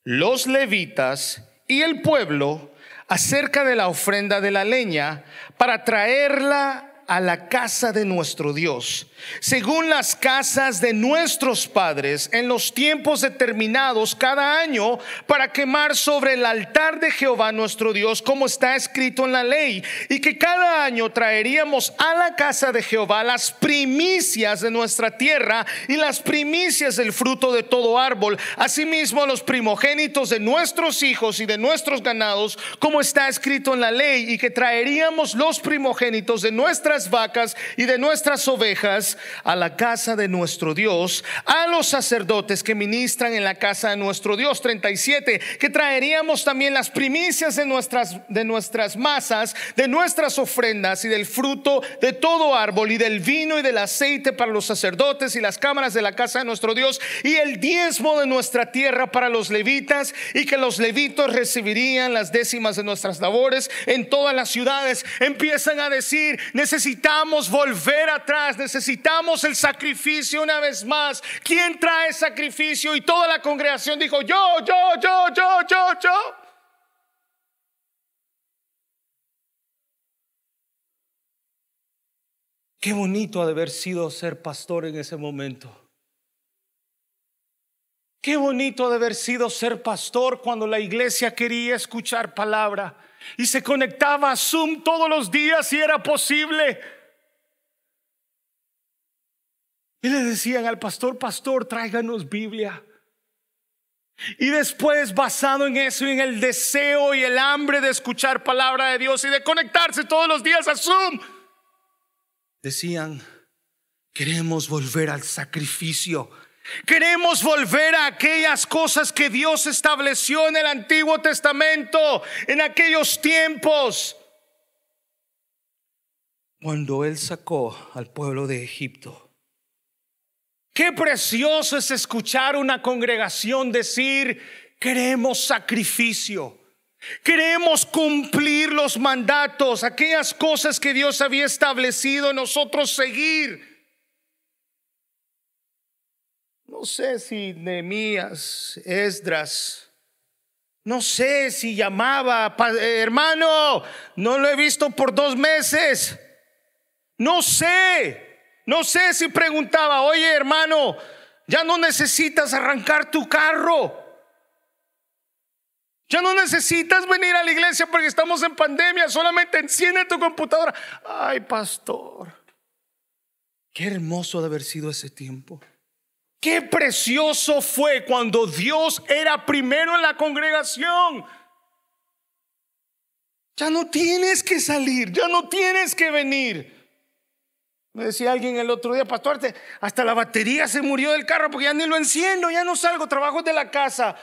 los 0.03 0.47
levitas 0.47 1.43
y 1.67 1.81
el 1.81 2.01
pueblo 2.01 2.71
acerca 3.07 3.63
de 3.63 3.75
la 3.75 3.87
ofrenda 3.87 4.39
de 4.39 4.51
la 4.51 4.63
leña 4.63 5.23
para 5.57 5.83
traerla 5.83 6.88
a 7.09 7.19
la 7.19 7.49
casa 7.49 7.91
de 7.91 8.05
nuestro 8.05 8.53
Dios, 8.53 9.07
según 9.39 9.89
las 9.89 10.15
casas 10.15 10.79
de 10.79 10.93
nuestros 10.93 11.67
padres, 11.67 12.29
en 12.31 12.47
los 12.47 12.71
tiempos 12.71 13.21
determinados 13.21 14.13
cada 14.13 14.59
año, 14.61 14.99
para 15.25 15.51
quemar 15.51 15.97
sobre 15.97 16.33
el 16.33 16.45
altar 16.45 16.99
de 16.99 17.09
Jehová 17.09 17.51
nuestro 17.51 17.93
Dios, 17.93 18.21
como 18.21 18.45
está 18.45 18.75
escrito 18.75 19.25
en 19.25 19.31
la 19.31 19.43
ley, 19.43 19.83
y 20.07 20.21
que 20.21 20.37
cada 20.37 20.85
año 20.85 21.11
traeríamos 21.11 21.93
a 21.97 22.13
la 22.13 22.35
casa 22.35 22.71
de 22.71 22.83
Jehová 22.83 23.23
las 23.23 23.51
primicias 23.51 24.61
de 24.61 24.69
nuestra 24.69 25.17
tierra 25.17 25.65
y 25.87 25.95
las 25.95 26.19
primicias 26.19 26.95
del 26.95 27.11
fruto 27.11 27.51
de 27.51 27.63
todo 27.63 27.97
árbol, 27.97 28.37
asimismo 28.55 29.25
los 29.25 29.41
primogénitos 29.41 30.29
de 30.29 30.39
nuestros 30.39 31.01
hijos 31.01 31.39
y 31.39 31.47
de 31.47 31.57
nuestros 31.57 32.03
ganados, 32.03 32.59
como 32.77 33.01
está 33.01 33.27
escrito 33.27 33.73
en 33.73 33.81
la 33.81 33.89
ley, 33.89 34.31
y 34.31 34.37
que 34.37 34.51
traeríamos 34.51 35.33
los 35.33 35.59
primogénitos 35.59 36.43
de 36.43 36.51
nuestras 36.51 36.98
vacas 37.07 37.55
y 37.77 37.85
de 37.85 37.99
nuestras 37.99 38.47
ovejas 38.47 39.17
a 39.43 39.55
la 39.55 39.75
casa 39.75 40.15
de 40.15 40.27
nuestro 40.27 40.73
Dios, 40.73 41.23
a 41.45 41.67
los 41.67 41.85
sacerdotes 41.85 42.63
que 42.63 42.73
ministran 42.73 43.33
en 43.33 43.43
la 43.43 43.55
casa 43.55 43.91
de 43.91 43.97
nuestro 43.97 44.35
Dios. 44.35 44.61
37, 44.61 45.39
que 45.59 45.69
traeríamos 45.69 46.43
también 46.43 46.73
las 46.73 46.89
primicias 46.89 47.55
de 47.55 47.65
nuestras, 47.65 48.17
de 48.27 48.43
nuestras 48.43 48.97
masas, 48.97 49.55
de 49.75 49.87
nuestras 49.87 50.39
ofrendas 50.39 51.05
y 51.05 51.07
del 51.07 51.25
fruto 51.25 51.81
de 52.01 52.13
todo 52.13 52.55
árbol 52.55 52.91
y 52.91 52.97
del 52.97 53.19
vino 53.19 53.59
y 53.59 53.61
del 53.61 53.77
aceite 53.77 54.33
para 54.33 54.51
los 54.51 54.65
sacerdotes 54.65 55.35
y 55.35 55.41
las 55.41 55.57
cámaras 55.57 55.93
de 55.93 56.01
la 56.01 56.15
casa 56.15 56.39
de 56.39 56.45
nuestro 56.45 56.73
Dios 56.73 56.99
y 57.23 57.35
el 57.35 57.59
diezmo 57.59 58.19
de 58.19 58.27
nuestra 58.27 58.71
tierra 58.71 59.11
para 59.11 59.29
los 59.29 59.49
levitas 59.49 60.13
y 60.33 60.45
que 60.45 60.57
los 60.57 60.79
levitos 60.79 61.33
recibirían 61.33 62.13
las 62.13 62.31
décimas 62.31 62.75
de 62.75 62.83
nuestras 62.83 63.19
labores 63.19 63.69
en 63.85 64.09
todas 64.09 64.35
las 64.35 64.49
ciudades. 64.49 65.05
Empiezan 65.19 65.79
a 65.79 65.89
decir, 65.89 66.39
necesitamos 66.53 66.88
volver 67.49 68.09
atrás, 68.09 68.57
necesitamos 68.57 69.43
el 69.43 69.55
sacrificio 69.55 70.41
una 70.41 70.59
vez 70.59 70.83
más. 70.83 71.21
¿Quién 71.43 71.79
trae 71.79 72.13
sacrificio? 72.13 72.95
Y 72.95 73.01
toda 73.01 73.27
la 73.27 73.41
congregación 73.41 73.99
dijo, 73.99 74.21
yo, 74.21 74.59
yo, 74.65 74.99
yo, 75.01 75.27
yo, 75.35 75.67
yo, 75.67 75.99
yo. 76.01 76.35
Qué 82.79 82.93
bonito 82.93 83.41
ha 83.41 83.45
de 83.45 83.51
haber 83.51 83.69
sido 83.69 84.09
ser 84.09 84.41
pastor 84.41 84.85
en 84.85 84.95
ese 84.95 85.17
momento. 85.17 85.75
Qué 88.21 88.37
bonito 88.37 88.89
de 88.89 88.95
haber 88.95 89.15
sido 89.15 89.49
ser 89.49 89.81
pastor 89.81 90.41
cuando 90.41 90.67
la 90.67 90.79
iglesia 90.79 91.33
quería 91.33 91.75
escuchar 91.75 92.33
palabra 92.33 92.97
y 93.37 93.45
se 93.45 93.63
conectaba 93.63 94.31
a 94.31 94.35
Zoom 94.35 94.83
todos 94.83 95.09
los 95.09 95.31
días 95.31 95.67
si 95.67 95.79
era 95.79 96.01
posible. 96.01 96.79
Y 100.01 100.09
le 100.09 100.23
decían 100.23 100.65
al 100.65 100.79
pastor, 100.79 101.17
pastor, 101.17 101.65
tráiganos 101.65 102.29
Biblia. 102.29 102.83
Y 104.37 104.49
después, 104.49 105.13
basado 105.13 105.67
en 105.67 105.77
eso 105.77 106.05
y 106.05 106.11
en 106.11 106.19
el 106.19 106.39
deseo 106.39 107.13
y 107.13 107.23
el 107.23 107.37
hambre 107.37 107.79
de 107.79 107.89
escuchar 107.89 108.43
palabra 108.43 108.91
de 108.91 108.97
Dios 108.97 109.23
y 109.23 109.29
de 109.29 109.43
conectarse 109.43 110.03
todos 110.03 110.27
los 110.27 110.43
días 110.43 110.67
a 110.67 110.75
Zoom, 110.75 111.19
decían, 112.61 113.21
queremos 114.13 114.67
volver 114.67 115.09
al 115.09 115.23
sacrificio 115.23 116.29
Queremos 116.85 117.43
volver 117.43 117.95
a 117.95 118.07
aquellas 118.07 118.65
cosas 118.65 119.11
que 119.11 119.29
Dios 119.29 119.67
estableció 119.67 120.47
en 120.47 120.57
el 120.57 120.65
Antiguo 120.65 121.19
Testamento, 121.19 122.21
en 122.47 122.61
aquellos 122.61 123.19
tiempos, 123.21 124.15
cuando 126.61 127.05
Él 127.05 127.17
sacó 127.17 127.91
al 127.93 128.11
pueblo 128.11 128.45
de 128.45 128.63
Egipto. 128.63 129.31
Qué 130.73 130.91
precioso 130.91 131.77
es 131.77 131.91
escuchar 131.91 132.55
una 132.55 132.81
congregación 132.81 133.71
decir, 133.71 134.41
queremos 134.79 135.43
sacrificio. 135.43 136.57
Queremos 137.23 137.85
cumplir 137.85 138.73
los 138.73 138.97
mandatos, 138.97 139.83
aquellas 139.83 140.33
cosas 140.33 140.79
que 140.79 140.93
Dios 140.93 141.21
había 141.21 141.45
establecido, 141.45 142.33
nosotros 142.33 142.91
seguir. 142.91 143.68
No 146.79 146.85
sé 146.85 147.19
si 147.19 147.53
Nehemías, 147.55 148.79
Esdras, 148.85 149.91
no 150.85 151.01
sé 151.01 151.51
si 151.51 151.75
llamaba, 151.75 152.55
eh, 152.79 152.99
hermano, 153.01 153.83
no 154.15 154.37
lo 154.37 154.47
he 154.47 154.55
visto 154.55 154.89
por 154.89 155.13
dos 155.13 155.35
meses. 155.35 156.17
No 157.17 157.41
sé, 157.41 158.63
no 158.65 158.85
sé 158.85 159.13
si 159.13 159.27
preguntaba, 159.27 160.03
oye 160.03 160.25
hermano, 160.31 160.95
ya 161.47 161.65
no 161.65 161.77
necesitas 161.77 162.53
arrancar 162.53 163.11
tu 163.11 163.27
carro. 163.27 164.01
Ya 166.07 166.21
no 166.21 166.33
necesitas 166.33 167.05
venir 167.09 167.35
a 167.35 167.43
la 167.43 167.51
iglesia 167.51 167.87
porque 167.87 168.07
estamos 168.07 168.41
en 168.41 168.55
pandemia, 168.55 169.09
solamente 169.09 169.59
enciende 169.59 170.05
tu 170.05 170.17
computadora. 170.17 170.73
Ay, 171.05 171.41
pastor, 171.41 172.31
qué 173.73 173.87
hermoso 173.87 174.39
de 174.39 174.47
haber 174.47 174.63
sido 174.63 174.89
ese 174.89 175.09
tiempo. 175.09 175.59
Qué 176.39 176.61
precioso 176.61 177.61
fue 177.61 178.05
cuando 178.05 178.47
Dios 178.47 179.01
era 179.07 179.45
primero 179.45 179.95
en 179.95 180.01
la 180.01 180.15
congregación. 180.15 181.25
Ya 183.57 183.69
no 183.69 183.87
tienes 183.87 184.41
que 184.41 184.61
salir, 184.61 185.11
ya 185.11 185.27
no 185.27 185.49
tienes 185.49 185.93
que 185.93 186.11
venir. 186.11 186.79
Me 187.91 188.05
decía 188.05 188.31
alguien 188.31 188.57
el 188.57 188.69
otro 188.69 188.93
día, 188.93 189.03
pastor, 189.03 189.39
hasta 189.81 190.05
la 190.05 190.13
batería 190.13 190.67
se 190.69 190.81
murió 190.81 191.11
del 191.11 191.25
carro 191.25 191.51
porque 191.51 191.65
ya 191.65 191.73
ni 191.73 191.85
lo 191.85 191.97
enciendo, 191.97 192.49
ya 192.49 192.63
no 192.63 192.77
salgo, 192.77 193.07
trabajo 193.07 193.41
de 193.41 193.51
la 193.51 193.69
casa, 193.69 194.15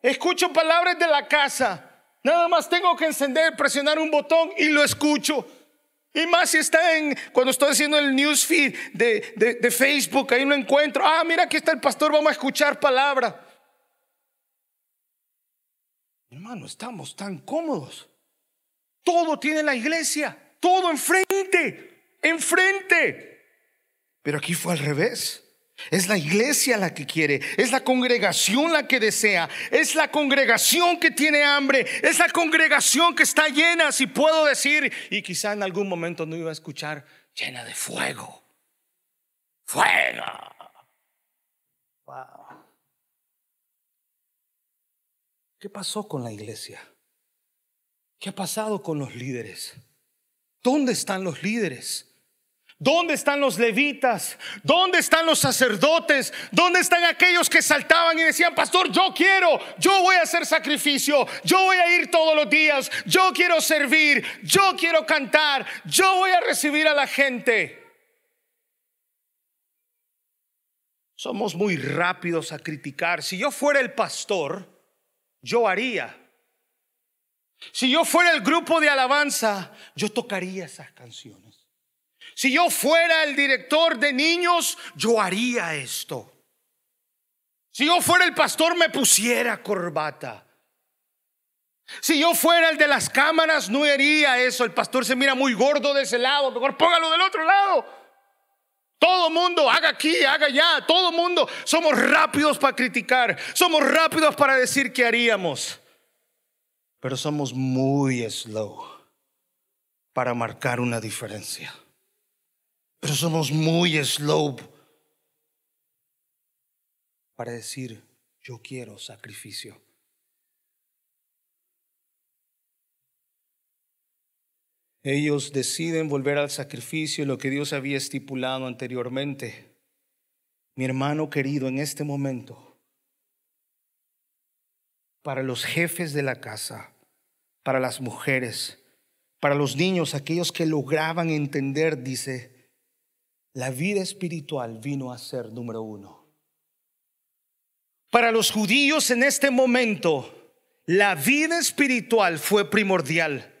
escucho 0.00 0.52
palabras 0.52 0.96
de 0.98 1.08
la 1.08 1.26
casa. 1.26 1.90
Nada 2.22 2.46
más 2.46 2.68
tengo 2.68 2.94
que 2.96 3.06
encender, 3.06 3.56
presionar 3.56 3.98
un 3.98 4.12
botón 4.12 4.50
y 4.56 4.68
lo 4.68 4.84
escucho. 4.84 5.44
Y 6.14 6.26
más 6.26 6.50
si 6.50 6.58
está 6.58 6.96
en, 6.96 7.16
cuando 7.32 7.50
estoy 7.50 7.70
haciendo 7.70 7.98
el 7.98 8.14
newsfeed 8.14 8.74
de, 8.94 9.58
de, 9.60 9.70
Facebook, 9.70 10.32
ahí 10.32 10.44
lo 10.44 10.54
encuentro. 10.54 11.06
Ah, 11.06 11.22
mira, 11.24 11.44
aquí 11.44 11.56
está 11.56 11.72
el 11.72 11.80
pastor, 11.80 12.12
vamos 12.12 12.28
a 12.28 12.32
escuchar 12.32 12.80
palabra. 12.80 13.44
Hermano, 16.30 16.66
estamos 16.66 17.14
tan 17.14 17.38
cómodos. 17.38 18.08
Todo 19.02 19.38
tiene 19.38 19.62
la 19.62 19.74
iglesia, 19.74 20.36
todo 20.60 20.90
enfrente, 20.90 22.16
enfrente. 22.22 23.38
Pero 24.22 24.38
aquí 24.38 24.54
fue 24.54 24.72
al 24.72 24.78
revés. 24.80 25.47
Es 25.90 26.08
la 26.08 26.18
iglesia 26.18 26.76
la 26.76 26.92
que 26.92 27.06
quiere, 27.06 27.40
es 27.56 27.70
la 27.70 27.84
congregación 27.84 28.72
la 28.72 28.86
que 28.88 28.98
desea, 28.98 29.48
es 29.70 29.94
la 29.94 30.10
congregación 30.10 30.98
que 30.98 31.12
tiene 31.12 31.44
hambre, 31.44 31.86
es 32.02 32.18
la 32.18 32.28
congregación 32.28 33.14
que 33.14 33.22
está 33.22 33.48
llena, 33.48 33.92
si 33.92 34.06
puedo 34.06 34.44
decir, 34.44 34.92
y 35.10 35.22
quizá 35.22 35.52
en 35.52 35.62
algún 35.62 35.88
momento 35.88 36.26
no 36.26 36.36
iba 36.36 36.50
a 36.50 36.52
escuchar, 36.52 37.06
llena 37.34 37.64
de 37.64 37.74
fuego. 37.74 38.44
Fuego. 39.64 40.24
Wow. 42.06 42.64
¿Qué 45.60 45.70
pasó 45.70 46.08
con 46.08 46.24
la 46.24 46.32
iglesia? 46.32 46.80
¿Qué 48.18 48.30
ha 48.30 48.34
pasado 48.34 48.82
con 48.82 48.98
los 48.98 49.14
líderes? 49.14 49.74
¿Dónde 50.62 50.92
están 50.92 51.22
los 51.22 51.42
líderes? 51.42 52.07
¿Dónde 52.80 53.14
están 53.14 53.40
los 53.40 53.58
levitas? 53.58 54.38
¿Dónde 54.62 54.98
están 54.98 55.26
los 55.26 55.40
sacerdotes? 55.40 56.32
¿Dónde 56.52 56.78
están 56.78 57.02
aquellos 57.04 57.50
que 57.50 57.60
saltaban 57.60 58.16
y 58.18 58.22
decían, 58.22 58.54
pastor, 58.54 58.92
yo 58.92 59.12
quiero, 59.12 59.58
yo 59.78 60.02
voy 60.02 60.14
a 60.14 60.22
hacer 60.22 60.46
sacrificio, 60.46 61.26
yo 61.42 61.64
voy 61.64 61.76
a 61.76 61.96
ir 61.96 62.08
todos 62.08 62.36
los 62.36 62.48
días, 62.48 62.88
yo 63.04 63.32
quiero 63.34 63.60
servir, 63.60 64.24
yo 64.44 64.76
quiero 64.78 65.04
cantar, 65.04 65.66
yo 65.86 66.16
voy 66.16 66.30
a 66.30 66.40
recibir 66.40 66.86
a 66.86 66.94
la 66.94 67.08
gente? 67.08 67.84
Somos 71.16 71.56
muy 71.56 71.76
rápidos 71.76 72.52
a 72.52 72.60
criticar. 72.60 73.24
Si 73.24 73.36
yo 73.36 73.50
fuera 73.50 73.80
el 73.80 73.92
pastor, 73.92 74.68
yo 75.42 75.66
haría. 75.66 76.16
Si 77.72 77.90
yo 77.90 78.04
fuera 78.04 78.30
el 78.30 78.42
grupo 78.42 78.80
de 78.80 78.88
alabanza, 78.88 79.74
yo 79.96 80.12
tocaría 80.12 80.66
esas 80.66 80.92
canciones. 80.92 81.47
Si 82.38 82.52
yo 82.52 82.70
fuera 82.70 83.24
el 83.24 83.34
director 83.34 83.98
de 83.98 84.12
niños, 84.12 84.78
yo 84.94 85.20
haría 85.20 85.74
esto. 85.74 86.32
Si 87.72 87.84
yo 87.84 88.00
fuera 88.00 88.24
el 88.24 88.32
pastor, 88.32 88.76
me 88.76 88.90
pusiera 88.90 89.60
corbata. 89.60 90.46
Si 92.00 92.20
yo 92.20 92.36
fuera 92.36 92.70
el 92.70 92.78
de 92.78 92.86
las 92.86 93.10
cámaras, 93.10 93.68
no 93.68 93.82
haría 93.82 94.38
eso. 94.38 94.62
El 94.62 94.72
pastor 94.72 95.04
se 95.04 95.16
mira 95.16 95.34
muy 95.34 95.52
gordo 95.52 95.92
de 95.92 96.02
ese 96.02 96.16
lado. 96.16 96.52
Mejor 96.52 96.76
póngalo 96.76 97.10
del 97.10 97.22
otro 97.22 97.44
lado. 97.44 97.84
Todo 99.00 99.30
mundo, 99.30 99.68
haga 99.68 99.88
aquí, 99.88 100.24
haga 100.24 100.46
allá. 100.46 100.86
Todo 100.86 101.10
mundo. 101.10 101.48
Somos 101.64 102.00
rápidos 102.00 102.56
para 102.56 102.76
criticar. 102.76 103.36
Somos 103.52 103.82
rápidos 103.82 104.36
para 104.36 104.54
decir 104.54 104.92
qué 104.92 105.04
haríamos. 105.04 105.80
Pero 107.00 107.16
somos 107.16 107.52
muy 107.52 108.30
slow 108.30 108.86
para 110.12 110.34
marcar 110.34 110.78
una 110.78 111.00
diferencia. 111.00 111.74
Pero 113.00 113.14
somos 113.14 113.52
muy 113.52 114.02
slow 114.04 114.56
para 117.36 117.52
decir, 117.52 118.02
yo 118.40 118.60
quiero 118.60 118.98
sacrificio. 118.98 119.80
Ellos 125.04 125.52
deciden 125.52 126.08
volver 126.08 126.38
al 126.38 126.50
sacrificio, 126.50 127.24
lo 127.24 127.38
que 127.38 127.50
Dios 127.50 127.72
había 127.72 127.96
estipulado 127.96 128.66
anteriormente. 128.66 129.76
Mi 130.74 130.84
hermano 130.84 131.30
querido, 131.30 131.68
en 131.68 131.78
este 131.78 132.04
momento, 132.04 132.76
para 135.22 135.42
los 135.42 135.64
jefes 135.64 136.12
de 136.12 136.22
la 136.22 136.40
casa, 136.40 136.92
para 137.62 137.80
las 137.80 138.00
mujeres, 138.00 138.82
Para 139.40 139.54
los 139.54 139.76
niños, 139.76 140.14
aquellos 140.14 140.50
que 140.50 140.66
lograban 140.66 141.30
entender, 141.30 142.02
dice, 142.02 142.57
la 143.58 143.70
vida 143.70 144.00
espiritual 144.00 144.78
vino 144.78 145.10
a 145.10 145.18
ser 145.18 145.52
número 145.52 145.82
uno. 145.82 146.32
Para 148.08 148.30
los 148.30 148.52
judíos 148.52 149.10
en 149.10 149.24
este 149.24 149.50
momento, 149.50 150.54
la 150.86 151.16
vida 151.16 151.58
espiritual 151.58 152.38
fue 152.38 152.70
primordial. 152.70 153.52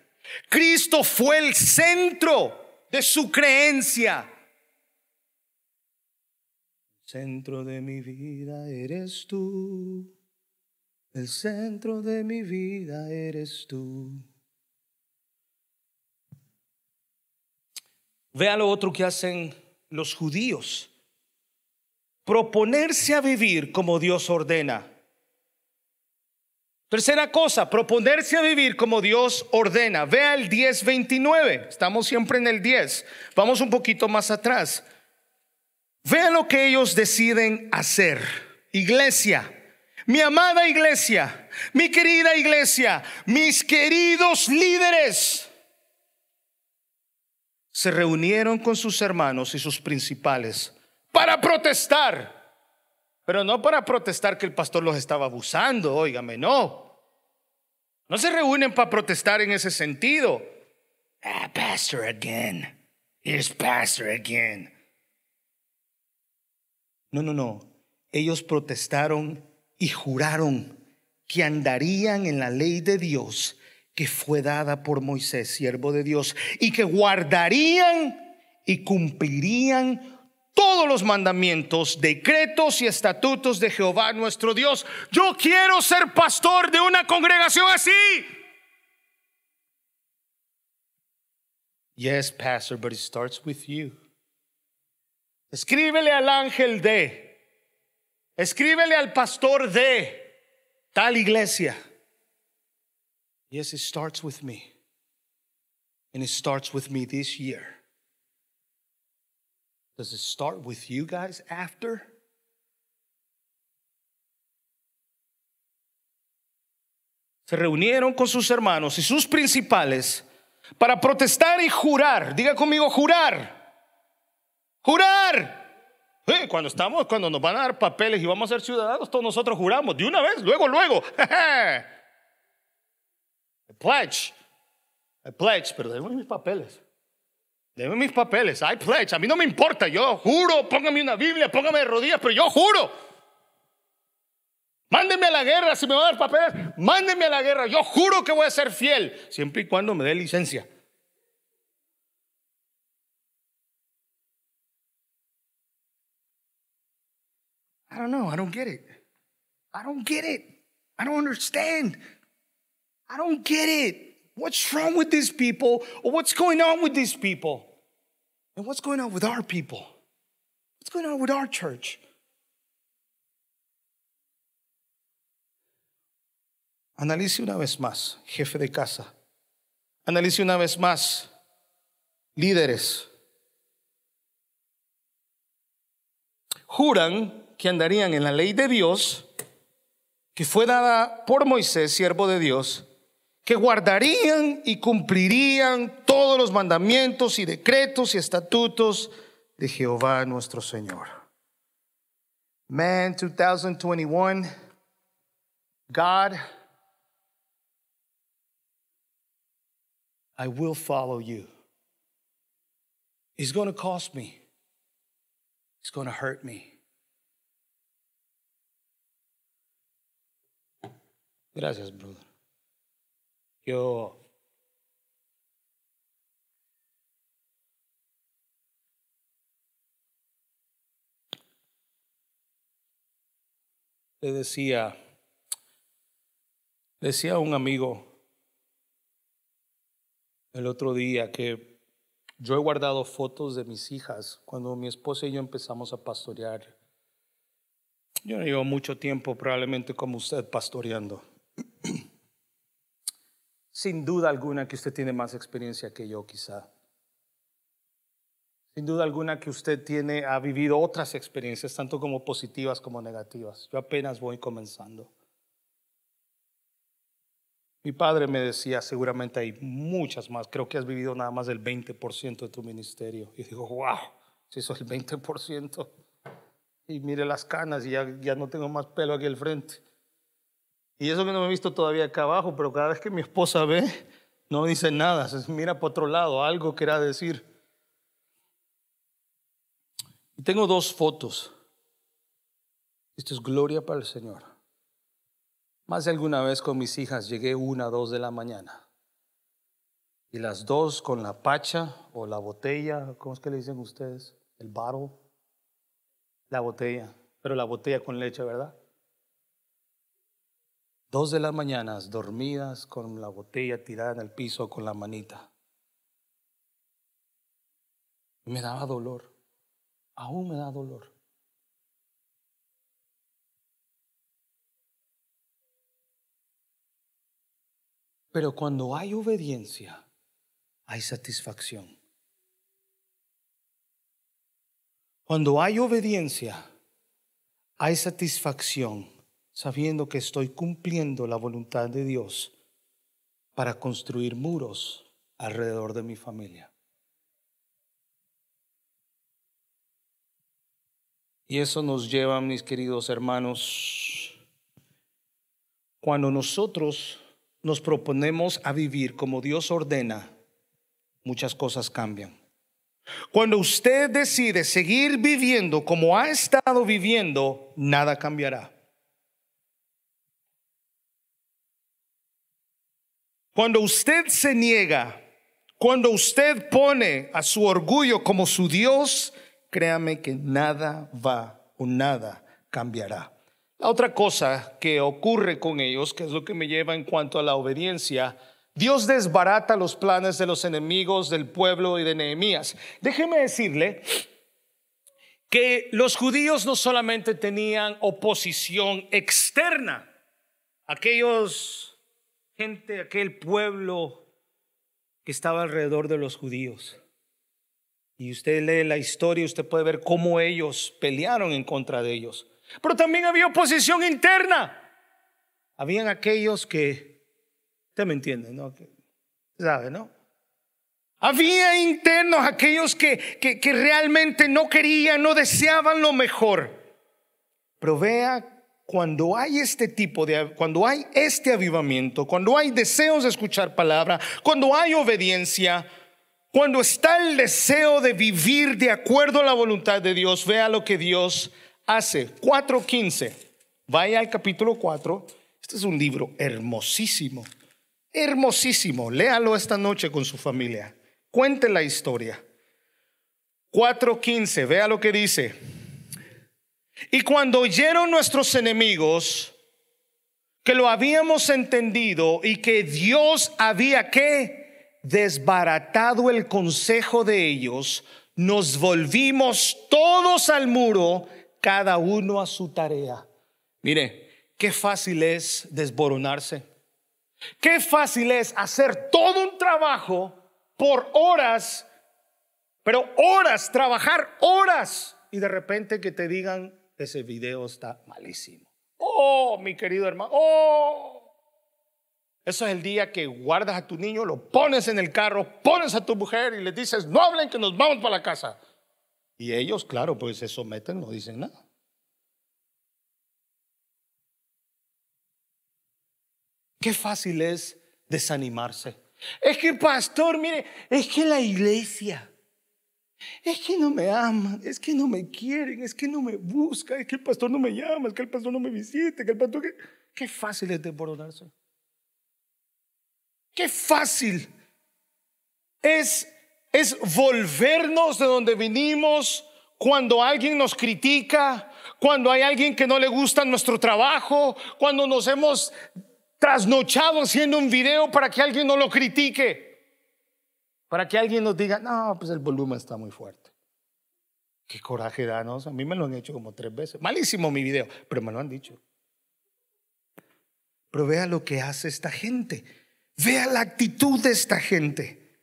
Cristo 0.48 1.02
fue 1.02 1.38
el 1.38 1.52
centro 1.52 2.86
de 2.92 3.02
su 3.02 3.28
creencia. 3.32 4.32
centro 7.04 7.64
de 7.64 7.80
mi 7.80 8.00
vida 8.00 8.70
eres 8.70 9.26
tú. 9.26 10.16
El 11.12 11.26
centro 11.26 12.02
de 12.02 12.22
mi 12.22 12.42
vida 12.42 13.12
eres 13.12 13.66
tú. 13.66 14.12
Vea 18.32 18.56
lo 18.56 18.68
otro 18.68 18.92
que 18.92 19.02
hacen 19.02 19.67
los 19.90 20.14
judíos. 20.14 20.90
Proponerse 22.24 23.14
a 23.14 23.20
vivir 23.20 23.72
como 23.72 23.98
Dios 23.98 24.28
ordena. 24.28 24.86
Tercera 26.88 27.30
cosa, 27.30 27.68
proponerse 27.68 28.36
a 28.36 28.42
vivir 28.42 28.76
como 28.76 29.02
Dios 29.02 29.46
ordena. 29.50 30.06
Vea 30.06 30.34
el 30.34 30.48
10:29. 30.48 31.68
Estamos 31.68 32.06
siempre 32.06 32.38
en 32.38 32.46
el 32.46 32.62
10. 32.62 33.04
Vamos 33.34 33.60
un 33.60 33.68
poquito 33.68 34.08
más 34.08 34.30
atrás. 34.30 34.82
Vea 36.04 36.30
lo 36.30 36.48
que 36.48 36.68
ellos 36.68 36.94
deciden 36.94 37.68
hacer. 37.72 38.22
Iglesia, 38.72 39.52
mi 40.06 40.20
amada 40.20 40.66
iglesia, 40.68 41.48
mi 41.74 41.90
querida 41.90 42.34
iglesia, 42.36 43.02
mis 43.26 43.64
queridos 43.64 44.48
líderes, 44.48 45.47
se 47.78 47.92
reunieron 47.92 48.58
con 48.58 48.74
sus 48.74 49.00
hermanos 49.02 49.54
y 49.54 49.60
sus 49.60 49.80
principales 49.80 50.74
para 51.12 51.40
protestar. 51.40 52.34
Pero 53.24 53.44
no 53.44 53.62
para 53.62 53.84
protestar 53.84 54.36
que 54.36 54.46
el 54.46 54.52
pastor 54.52 54.82
los 54.82 54.96
estaba 54.96 55.26
abusando, 55.26 55.94
óigame, 55.94 56.36
no. 56.36 57.00
No 58.08 58.18
se 58.18 58.32
reúnen 58.32 58.74
para 58.74 58.90
protestar 58.90 59.42
en 59.42 59.52
ese 59.52 59.70
sentido. 59.70 60.42
Ah, 61.22 61.52
pastor 61.54 62.02
again. 62.02 62.66
Here's 63.22 63.54
pastor 63.54 64.08
again. 64.08 64.72
No, 67.12 67.22
no, 67.22 67.32
no. 67.32 67.60
Ellos 68.10 68.42
protestaron 68.42 69.48
y 69.78 69.86
juraron 69.86 70.76
que 71.28 71.44
andarían 71.44 72.26
en 72.26 72.40
la 72.40 72.50
ley 72.50 72.80
de 72.80 72.98
Dios 72.98 73.56
que 73.98 74.06
fue 74.06 74.42
dada 74.42 74.84
por 74.84 75.00
Moisés, 75.00 75.50
siervo 75.50 75.90
de 75.90 76.04
Dios, 76.04 76.36
y 76.60 76.70
que 76.70 76.84
guardarían 76.84 78.16
y 78.64 78.84
cumplirían 78.84 80.20
todos 80.54 80.86
los 80.86 81.02
mandamientos, 81.02 82.00
decretos 82.00 82.80
y 82.80 82.86
estatutos 82.86 83.58
de 83.58 83.70
Jehová 83.70 84.12
nuestro 84.12 84.54
Dios. 84.54 84.86
Yo 85.10 85.36
quiero 85.36 85.82
ser 85.82 86.14
pastor 86.14 86.70
de 86.70 86.80
una 86.80 87.08
congregación 87.08 87.66
así. 87.70 87.90
Yes, 91.96 92.30
pastor, 92.30 92.78
but 92.78 92.92
it 92.92 93.00
starts 93.00 93.44
with 93.44 93.66
you. 93.66 93.90
Escríbele 95.50 96.12
al 96.12 96.28
ángel 96.28 96.80
de 96.80 97.36
Escríbele 98.36 98.94
al 98.94 99.12
pastor 99.12 99.68
de 99.72 100.36
tal 100.92 101.16
iglesia. 101.16 101.76
Yes, 103.50 103.72
it 103.72 103.78
starts 103.78 104.22
with 104.22 104.42
me. 104.42 104.72
And 106.14 106.22
it 106.22 106.28
starts 106.28 106.72
with 106.74 106.90
me 106.90 107.04
this 107.04 107.38
year. 107.38 107.62
Does 109.96 110.12
it 110.12 110.18
start 110.18 110.64
with 110.64 110.90
you 110.90 111.06
guys 111.06 111.42
after? 111.50 112.02
Se 117.46 117.56
reunieron 117.56 118.14
con 118.14 118.28
sus 118.28 118.50
hermanos 118.50 118.98
y 118.98 119.02
sus 119.02 119.26
principales 119.26 120.22
para 120.76 121.00
protestar 121.00 121.60
y 121.60 121.68
jurar. 121.68 122.34
Diga 122.36 122.54
conmigo, 122.54 122.90
jurar. 122.90 123.56
Jurar 124.82 125.58
cuando 126.48 126.68
estamos, 126.68 127.06
cuando 127.06 127.30
nos 127.30 127.40
van 127.40 127.56
a 127.56 127.60
dar 127.60 127.78
papeles 127.78 128.22
y 128.22 128.26
vamos 128.26 128.50
a 128.50 128.54
ser 128.54 128.60
ciudadanos, 128.60 129.10
todos 129.10 129.22
nosotros 129.22 129.56
juramos 129.56 129.96
de 129.96 130.04
una 130.04 130.20
vez, 130.20 130.42
luego, 130.42 130.68
luego. 130.68 131.02
I 133.70 133.74
pledge. 133.74 134.32
I 135.24 135.30
pledge, 135.30 135.74
pero 135.76 135.90
déme 135.90 136.08
mis 136.10 136.26
papeles. 136.26 136.80
Deme 137.76 137.96
mis 137.96 138.12
papeles. 138.12 138.62
I 138.62 138.76
pledge. 138.76 139.12
A 139.12 139.18
mí 139.18 139.28
no 139.28 139.36
me 139.36 139.44
importa. 139.44 139.86
Yo 139.88 140.16
juro. 140.16 140.68
Póngame 140.68 141.02
una 141.02 141.16
Biblia, 141.16 141.50
póngame 141.50 141.78
de 141.80 141.84
rodillas, 141.84 142.18
pero 142.20 142.32
yo 142.32 142.50
juro. 142.50 142.90
Mándeme 144.90 145.26
a 145.26 145.30
la 145.30 145.44
guerra 145.44 145.76
si 145.76 145.86
me 145.86 145.94
va 145.94 146.08
a 146.08 146.12
dar 146.12 146.18
papeles. 146.18 146.74
Mándeme 146.78 147.26
a 147.26 147.28
la 147.28 147.42
guerra. 147.42 147.66
Yo 147.66 147.84
juro 147.84 148.24
que 148.24 148.32
voy 148.32 148.46
a 148.46 148.50
ser 148.50 148.70
fiel, 148.70 149.14
siempre 149.30 149.62
y 149.62 149.68
cuando 149.68 149.94
me 149.94 150.04
dé 150.04 150.14
licencia. 150.14 150.66
I 157.90 157.96
don't 157.98 158.10
know. 158.10 158.28
I 158.28 158.36
don't 158.36 158.52
get 158.52 158.66
it. 158.66 158.86
I 159.74 159.82
don't 159.82 160.04
get 160.04 160.24
it. 160.24 160.42
I 160.98 161.04
don't 161.04 161.18
understand. 161.18 161.98
I 163.10 163.16
don't 163.16 163.44
get 163.44 163.68
it. 163.68 164.14
What's 164.34 164.72
wrong 164.72 164.96
with 164.96 165.10
these 165.10 165.30
people? 165.30 165.84
Or 166.02 166.12
what's 166.12 166.32
going 166.32 166.60
on 166.60 166.82
with 166.82 166.94
these 166.94 167.14
people? 167.14 167.64
And 168.56 168.66
what's 168.66 168.80
going 168.80 169.00
on 169.00 169.12
with 169.12 169.24
our 169.24 169.42
people? 169.42 169.86
What's 170.80 170.90
going 170.90 171.06
on 171.06 171.20
with 171.20 171.30
our 171.30 171.46
church? 171.46 171.98
Analice 176.98 177.40
una 177.40 177.56
vez 177.56 177.78
más, 177.78 178.18
jefe 178.26 178.58
de 178.58 178.68
casa. 178.68 179.06
Analice 180.04 180.42
una 180.42 180.56
vez 180.56 180.76
más, 180.76 181.28
líderes. 182.36 183.06
Juran 186.66 187.46
que 187.56 187.68
andarían 187.68 188.14
en 188.14 188.24
la 188.24 188.32
ley 188.32 188.52
de 188.52 188.66
Dios, 188.66 189.24
que 190.34 190.44
fue 190.44 190.66
dada 190.66 191.24
por 191.24 191.46
Moisés, 191.46 191.92
siervo 191.92 192.26
de 192.26 192.40
Dios, 192.40 192.87
que 193.48 193.54
guardarían 193.54 194.60
y 194.62 194.78
cumplirían 194.78 196.04
todos 196.04 196.36
los 196.36 196.52
mandamientos 196.52 197.38
y 197.38 197.46
decretos 197.46 198.14
y 198.14 198.18
estatutos 198.18 199.10
de 199.56 199.66
Jehová 199.68 200.26
nuestro 200.26 200.60
Señor. 200.60 201.08
Man 202.68 203.16
2021, 203.18 204.46
God, 205.90 206.38
I 210.36 210.48
will 210.48 210.74
follow 210.74 211.18
you. 211.18 211.46
It's 213.38 213.52
going 213.52 213.68
to 213.68 213.72
cost 213.72 214.14
me. 214.14 214.38
It's 215.80 215.90
going 215.90 216.06
to 216.06 216.12
hurt 216.12 216.44
me. 216.44 216.74
Gracias, 221.56 221.90
brother. 221.90 222.27
Yo 223.68 224.16
le 234.22 234.32
decía, 234.32 234.96
decía 237.02 237.38
un 237.38 237.52
amigo 237.52 238.06
el 240.54 240.66
otro 240.66 240.94
día 240.94 241.30
que 241.30 241.78
yo 242.38 242.54
he 242.54 242.58
guardado 242.58 243.04
fotos 243.04 243.54
de 243.54 243.66
mis 243.66 243.92
hijas 243.92 244.40
cuando 244.46 244.76
mi 244.76 244.88
esposa 244.88 245.26
y 245.26 245.32
yo 245.32 245.40
empezamos 245.40 245.92
a 245.92 246.02
pastorear. 246.02 246.74
Yo 248.24 248.38
no 248.38 248.44
llevo 248.44 248.64
mucho 248.64 248.98
tiempo 248.98 249.36
probablemente 249.36 249.92
como 249.92 250.16
usted 250.16 250.48
pastoreando. 250.48 251.22
Sin 253.78 254.04
duda 254.04 254.28
alguna 254.28 254.66
que 254.66 254.74
usted 254.74 254.92
tiene 254.92 255.12
más 255.12 255.34
experiencia 255.34 255.94
que 255.94 256.08
yo 256.08 256.26
quizá. 256.26 256.68
Sin 258.74 258.84
duda 258.84 259.04
alguna 259.04 259.38
que 259.38 259.50
usted 259.50 259.84
tiene, 259.84 260.24
ha 260.24 260.40
vivido 260.40 260.80
otras 260.80 261.14
experiencias, 261.14 261.76
tanto 261.76 262.00
como 262.00 262.24
positivas 262.24 262.80
como 262.80 263.00
negativas. 263.00 263.68
Yo 263.70 263.78
apenas 263.78 264.18
voy 264.18 264.38
comenzando. 264.38 265.12
Mi 267.84 267.92
padre 267.92 268.26
me 268.26 268.40
decía, 268.40 268.82
seguramente 268.82 269.38
hay 269.38 269.56
muchas 269.60 270.28
más, 270.28 270.48
creo 270.48 270.68
que 270.68 270.76
has 270.76 270.84
vivido 270.84 271.14
nada 271.14 271.30
más 271.30 271.46
del 271.46 271.62
20% 271.62 272.36
de 272.36 272.48
tu 272.48 272.64
ministerio. 272.64 273.32
Y 273.36 273.44
digo, 273.44 273.68
wow, 273.68 273.96
si 274.48 274.58
es 274.58 274.68
el 274.70 274.86
20%. 274.88 275.88
Y 276.88 276.98
mire 276.98 277.24
las 277.24 277.44
canas 277.44 277.86
y 277.86 277.90
ya, 277.90 278.18
ya 278.20 278.34
no 278.34 278.48
tengo 278.48 278.68
más 278.68 278.86
pelo 278.86 279.14
aquí 279.14 279.26
al 279.26 279.36
frente. 279.36 279.87
Y 280.98 281.10
eso 281.10 281.24
que 281.24 281.32
no 281.32 281.40
me 281.40 281.46
he 281.46 281.50
visto 281.50 281.72
todavía 281.72 282.04
acá 282.04 282.24
abajo, 282.24 282.56
pero 282.56 282.72
cada 282.72 282.88
vez 282.88 283.00
que 283.00 283.10
mi 283.10 283.20
esposa 283.20 283.64
ve, 283.64 283.84
No 284.50 284.64
dice 284.64 284.90
nada, 284.90 285.28
se 285.28 285.50
mira 285.52 285.78
por 285.78 285.90
otro 285.90 286.06
lado, 286.06 286.42
algo 286.42 286.74
querrá 286.74 286.98
decir. 286.98 287.44
Tengo 290.42 290.66
dos 290.66 290.94
fotos. 290.94 291.54
Esto 293.16 293.34
es 293.34 293.40
gloria 293.40 293.84
para 293.84 294.00
el 294.00 294.06
Señor. 294.06 294.42
Más 295.86 296.04
de 296.04 296.12
alguna 296.12 296.42
vez 296.42 296.62
con 296.62 296.78
mis 296.78 296.96
hijas 296.98 297.28
llegué 297.28 297.54
una, 297.54 297.86
dos 297.86 298.10
de 298.10 298.18
la 298.18 298.30
mañana. 298.30 298.88
Y 300.30 300.38
las 300.38 300.64
dos 300.64 301.02
con 301.02 301.22
la 301.22 301.42
pacha 301.42 301.96
o 302.12 302.26
la 302.26 302.38
botella, 302.38 303.14
¿cómo 303.18 303.34
es 303.34 303.40
que 303.40 303.50
le 303.50 303.56
dicen 303.56 303.78
ustedes? 303.78 304.36
El 304.58 304.68
bottle. 304.68 305.18
La 306.50 306.60
botella, 306.60 307.14
pero 307.42 307.54
la 307.54 307.64
botella 307.64 308.00
con 308.00 308.18
leche, 308.18 308.42
¿verdad? 308.42 308.74
Dos 311.10 311.30
de 311.30 311.40
las 311.40 311.54
mañanas 311.54 312.10
dormidas 312.10 312.86
con 312.86 313.18
la 313.18 313.28
botella 313.28 313.82
tirada 313.82 314.12
en 314.12 314.20
el 314.20 314.30
piso 314.30 314.68
con 314.68 314.84
la 314.84 314.92
manita. 314.92 315.50
Me 318.44 318.60
daba 318.60 318.84
dolor. 318.84 319.34
Aún 320.16 320.48
me 320.50 320.56
da 320.56 320.70
dolor. 320.70 321.10
Pero 328.30 328.54
cuando 328.54 328.94
hay 328.94 329.14
obediencia, 329.14 330.04
hay 330.84 331.00
satisfacción. 331.00 331.98
Cuando 335.24 335.62
hay 335.62 335.78
obediencia, 335.78 336.70
hay 337.78 337.96
satisfacción 337.96 339.17
sabiendo 339.58 340.08
que 340.08 340.18
estoy 340.18 340.50
cumpliendo 340.50 341.26
la 341.26 341.34
voluntad 341.34 341.90
de 341.90 342.04
Dios 342.04 342.52
para 343.56 343.74
construir 343.74 344.36
muros 344.36 345.10
alrededor 345.36 345.94
de 345.94 346.04
mi 346.04 346.14
familia. 346.14 346.70
Y 351.48 351.58
eso 351.58 351.82
nos 351.82 352.08
lleva, 352.08 352.40
mis 352.40 352.62
queridos 352.62 353.10
hermanos, 353.10 354.32
cuando 356.00 356.30
nosotros 356.30 357.18
nos 357.60 357.80
proponemos 357.80 358.60
a 358.62 358.70
vivir 358.70 359.16
como 359.16 359.40
Dios 359.40 359.72
ordena, 359.72 360.30
muchas 361.24 361.56
cosas 361.56 361.90
cambian. 361.90 362.38
Cuando 363.32 363.58
usted 363.58 364.08
decide 364.08 364.62
seguir 364.62 365.18
viviendo 365.18 365.84
como 365.84 366.16
ha 366.16 366.28
estado 366.30 366.84
viviendo, 366.84 367.72
nada 367.74 368.16
cambiará. 368.16 368.77
Cuando 373.58 373.80
usted 373.80 374.26
se 374.28 374.54
niega, 374.54 375.20
cuando 375.78 376.10
usted 376.10 376.68
pone 376.68 377.28
a 377.32 377.42
su 377.42 377.64
orgullo 377.64 378.22
como 378.22 378.46
su 378.46 378.68
Dios, 378.68 379.34
créame 379.68 380.20
que 380.20 380.36
nada 380.36 381.10
va 381.12 381.60
o 381.76 381.84
nada 381.84 382.44
cambiará. 382.70 383.32
La 383.78 383.88
otra 383.88 384.14
cosa 384.14 384.78
que 384.80 385.00
ocurre 385.00 385.58
con 385.58 385.80
ellos, 385.80 386.14
que 386.14 386.22
es 386.22 386.30
lo 386.30 386.44
que 386.44 386.54
me 386.54 386.68
lleva 386.68 386.94
en 386.94 387.02
cuanto 387.02 387.40
a 387.40 387.42
la 387.42 387.56
obediencia, 387.56 388.38
Dios 388.76 389.08
desbarata 389.08 389.74
los 389.74 389.96
planes 389.96 390.38
de 390.38 390.46
los 390.46 390.64
enemigos 390.64 391.28
del 391.28 391.48
pueblo 391.48 391.98
y 391.98 392.04
de 392.04 392.14
Nehemías. 392.14 392.76
Déjeme 393.00 393.40
decirle 393.40 394.02
que 395.50 395.88
los 395.90 396.14
judíos 396.14 396.64
no 396.64 396.76
solamente 396.76 397.34
tenían 397.34 397.96
oposición 398.02 399.08
externa, 399.10 400.08
aquellos 400.86 401.97
gente, 402.58 403.00
aquel 403.00 403.38
pueblo 403.38 404.26
que 405.24 405.30
estaba 405.30 405.62
alrededor 405.62 406.08
de 406.08 406.18
los 406.18 406.36
judíos. 406.36 407.00
Y 408.16 408.32
usted 408.32 408.62
lee 408.62 408.82
la 408.82 408.96
historia, 408.96 409.44
usted 409.44 409.64
puede 409.66 409.84
ver 409.84 410.00
cómo 410.00 410.40
ellos 410.40 410.92
pelearon 411.00 411.52
en 411.52 411.62
contra 411.62 412.02
de 412.02 412.12
ellos. 412.12 412.48
Pero 412.82 412.96
también 412.96 413.26
había 413.26 413.46
oposición 413.46 414.02
interna. 414.02 414.76
Habían 415.76 416.08
aquellos 416.08 416.66
que, 416.66 417.22
usted 417.90 418.04
me 418.04 418.14
entiende, 418.14 418.52
¿no? 418.52 418.74
¿Sabe, 419.56 419.92
no? 419.92 420.10
Había 421.20 421.80
internos 421.80 422.40
aquellos 422.40 422.96
que, 422.96 423.38
que, 423.40 423.60
que 423.60 423.72
realmente 423.72 424.48
no 424.48 424.68
querían, 424.68 425.22
no 425.22 425.34
deseaban 425.34 426.02
lo 426.02 426.12
mejor. 426.12 426.70
Pero 427.78 427.98
vea 428.00 428.57
cuando 428.90 429.36
hay 429.36 429.58
este 429.58 429.86
tipo 429.86 430.24
de, 430.24 430.54
cuando 430.54 430.86
hay 430.86 431.04
este 431.12 431.52
avivamiento, 431.52 432.24
cuando 432.24 432.56
hay 432.56 432.70
deseos 432.70 433.24
de 433.24 433.28
escuchar 433.28 433.74
palabra, 433.74 434.18
cuando 434.42 434.74
hay 434.74 434.94
obediencia, 434.94 435.86
cuando 436.50 436.80
está 436.80 437.28
el 437.28 437.36
deseo 437.36 438.00
de 438.00 438.14
vivir 438.14 438.78
de 438.78 438.90
acuerdo 438.90 439.40
a 439.40 439.44
la 439.44 439.52
voluntad 439.52 440.00
de 440.00 440.14
Dios, 440.14 440.46
vea 440.46 440.70
lo 440.70 440.86
que 440.86 440.96
Dios 440.96 441.50
hace. 441.84 442.34
4.15. 442.36 443.30
Vaya 443.88 444.20
al 444.20 444.30
capítulo 444.30 444.76
4. 444.76 445.26
Este 445.60 445.76
es 445.76 445.82
un 445.82 445.98
libro 445.98 446.30
hermosísimo. 446.38 447.44
Hermosísimo. 448.10 449.10
Léalo 449.10 449.54
esta 449.54 449.76
noche 449.76 450.10
con 450.10 450.24
su 450.24 450.38
familia. 450.38 450.96
Cuente 451.30 451.68
la 451.68 451.82
historia. 451.82 452.42
4.15. 453.70 454.66
Vea 454.66 454.88
lo 454.88 454.98
que 454.98 455.12
dice. 455.12 455.77
Y 457.10 457.22
cuando 457.22 457.60
oyeron 457.60 458.10
nuestros 458.10 458.54
enemigos 458.54 459.54
que 460.62 460.74
lo 460.74 460.88
habíamos 460.88 461.48
entendido 461.48 462.40
y 462.42 462.56
que 462.56 462.82
Dios 462.82 463.52
había 463.58 464.10
que 464.10 464.98
desbaratado 465.02 466.28
el 466.28 466.46
consejo 466.46 467.24
de 467.24 467.46
ellos, 467.46 468.04
nos 468.34 468.78
volvimos 468.78 469.76
todos 469.88 470.50
al 470.50 470.66
muro 470.68 471.26
cada 471.60 471.96
uno 471.96 472.40
a 472.40 472.46
su 472.46 472.72
tarea. 472.72 473.26
Mire, 473.82 474.52
qué 474.56 474.70
fácil 474.70 475.22
es 475.22 475.66
desboronarse. 475.70 476.62
Qué 477.60 477.80
fácil 477.80 478.30
es 478.30 478.52
hacer 478.56 479.10
todo 479.10 479.50
un 479.50 479.58
trabajo 479.58 480.34
por 480.76 481.08
horas, 481.12 481.86
pero 482.82 483.08
horas, 483.16 483.70
trabajar 483.72 484.36
horas 484.40 485.16
y 485.30 485.38
de 485.38 485.48
repente 485.48 486.00
que 486.00 486.12
te 486.12 486.28
digan, 486.28 486.77
ese 486.98 487.22
video 487.22 487.66
está 487.66 488.02
malísimo. 488.06 488.68
Oh, 488.98 489.58
mi 489.58 489.76
querido 489.76 490.06
hermano, 490.06 490.30
oh. 490.32 491.14
Eso 492.44 492.66
es 492.66 492.72
el 492.72 492.82
día 492.82 493.12
que 493.12 493.26
guardas 493.26 493.76
a 493.76 493.86
tu 493.86 493.96
niño, 493.96 494.24
lo 494.24 494.50
pones 494.50 494.88
en 494.88 494.98
el 494.98 495.12
carro, 495.12 495.60
pones 495.62 495.94
a 495.94 496.04
tu 496.04 496.16
mujer 496.16 496.54
y 496.54 496.62
le 496.62 496.72
dices, 496.72 497.06
no 497.06 497.20
hablen 497.20 497.50
que 497.50 497.58
nos 497.58 497.76
vamos 497.76 497.98
para 497.98 498.16
la 498.16 498.22
casa. 498.22 498.58
Y 499.36 499.52
ellos, 499.52 499.84
claro, 499.84 500.16
pues 500.16 500.38
se 500.38 500.48
someten, 500.48 501.00
no 501.00 501.10
dicen 501.10 501.40
nada. 501.40 501.68
Qué 506.80 506.94
fácil 506.94 507.42
es 507.42 507.78
desanimarse. 508.08 508.96
Es 509.40 509.58
que, 509.58 509.74
pastor, 509.74 510.38
mire, 510.38 510.64
es 510.88 511.06
que 511.08 511.24
la 511.24 511.40
iglesia, 511.40 512.32
es 513.42 513.58
que 513.58 513.76
no 513.78 513.90
me 513.90 514.10
aman, 514.10 514.60
es 514.64 514.78
que 514.78 514.94
no 514.94 515.06
me 515.06 515.28
quieren, 515.28 515.82
es 515.82 515.94
que 515.94 516.06
no 516.06 516.22
me 516.22 516.36
buscan, 516.36 517.00
es 517.00 517.06
que 517.06 517.16
el 517.16 517.22
pastor 517.22 517.50
no 517.50 517.58
me 517.58 517.70
llama, 517.70 518.08
es 518.08 518.14
que 518.14 518.22
el 518.22 518.30
pastor 518.30 518.52
no 518.52 518.60
me 518.60 518.70
visita, 518.70 519.24
que 519.24 519.32
el 519.32 519.38
pastor... 519.38 519.62
Qué 520.14 520.26
fácil 520.26 520.70
es 520.72 520.82
desboronarse. 520.82 521.44
Qué 523.54 523.68
fácil 523.68 524.48
es, 525.82 526.28
es 526.72 526.96
volvernos 527.14 528.18
de 528.18 528.26
donde 528.26 528.54
vinimos 528.54 529.44
cuando 529.76 530.22
alguien 530.22 530.58
nos 530.58 530.74
critica, 530.74 531.72
cuando 532.00 532.30
hay 532.30 532.42
alguien 532.42 532.74
que 532.74 532.86
no 532.86 532.98
le 532.98 533.08
gusta 533.08 533.44
nuestro 533.44 533.78
trabajo, 533.78 534.56
cuando 534.78 535.06
nos 535.06 535.26
hemos 535.28 535.72
trasnochado 536.38 537.22
haciendo 537.22 537.58
un 537.58 537.70
video 537.70 538.10
para 538.10 538.30
que 538.30 538.42
alguien 538.42 538.66
no 538.66 538.76
lo 538.76 538.88
critique, 538.88 539.67
para 540.88 541.06
que 541.06 541.18
alguien 541.18 541.44
nos 541.44 541.56
diga, 541.56 541.78
no, 541.78 542.16
pues 542.18 542.30
el 542.30 542.38
volumen 542.38 542.78
está 542.78 542.96
muy 542.96 543.10
fuerte. 543.10 543.50
Qué 544.66 544.80
coraje 544.80 545.24
danos. 545.26 545.66
A 545.66 545.70
mí 545.70 545.84
me 545.84 545.96
lo 545.96 546.06
han 546.06 546.14
hecho 546.14 546.32
como 546.32 546.52
tres 546.52 546.74
veces. 546.74 547.00
Malísimo 547.00 547.50
mi 547.50 547.62
video, 547.62 547.86
pero 548.08 548.20
me 548.20 548.32
lo 548.32 548.38
han 548.38 548.48
dicho. 548.48 548.80
Pero 550.90 551.06
vea 551.06 551.26
lo 551.26 551.44
que 551.44 551.60
hace 551.60 551.88
esta 551.88 552.10
gente. 552.10 552.64
Vea 553.16 553.46
la 553.46 553.60
actitud 553.60 554.20
de 554.22 554.30
esta 554.30 554.60
gente. 554.60 555.38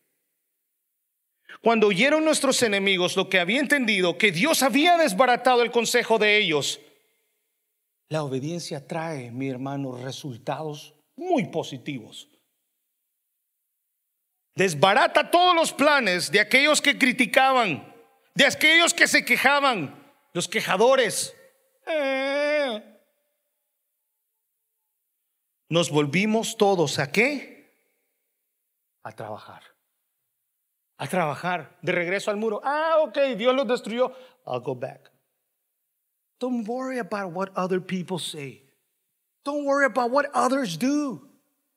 Cuando 1.61 1.87
oyeron 1.87 2.23
nuestros 2.23 2.61
enemigos 2.61 3.15
lo 3.15 3.29
que 3.29 3.39
había 3.39 3.59
entendido, 3.59 4.17
que 4.17 4.31
Dios 4.31 4.61
había 4.61 4.97
desbaratado 4.97 5.63
el 5.63 5.71
consejo 5.71 6.19
de 6.19 6.37
ellos, 6.37 6.79
la 8.07 8.23
obediencia 8.23 8.85
trae, 8.85 9.31
mi 9.31 9.49
hermano, 9.49 9.97
resultados 9.97 10.93
muy 11.15 11.45
positivos. 11.45 12.29
Desbarata 14.55 15.29
todos 15.29 15.55
los 15.55 15.73
planes 15.73 16.31
de 16.31 16.39
aquellos 16.39 16.81
que 16.81 16.97
criticaban, 16.97 17.93
de 18.33 18.45
aquellos 18.45 18.93
que 18.93 19.07
se 19.07 19.25
quejaban, 19.25 19.93
los 20.33 20.47
quejadores. 20.47 21.35
Nos 25.69 25.89
volvimos 25.89 26.57
todos 26.57 26.99
a 26.99 27.11
qué? 27.11 27.55
a 29.05 29.11
trabajar. 29.11 29.61
A 30.97 31.07
trabajar. 31.07 31.77
De 31.81 31.91
regreso 31.91 32.31
al 32.31 32.37
muro. 32.37 32.59
Ah, 32.63 32.97
ok, 33.01 33.37
Dios 33.37 33.55
los 33.55 33.67
destruyó. 33.67 34.11
I'll 34.45 34.59
go 34.59 34.75
back. 34.75 35.11
Don't 36.39 36.67
worry 36.67 36.99
about 36.99 37.31
what 37.31 37.51
other 37.55 37.79
people 37.79 38.17
say. 38.19 38.63
Don't 39.43 39.63
worry 39.65 39.85
about 39.85 40.11
what 40.11 40.25
others 40.33 40.75
do. 40.75 41.21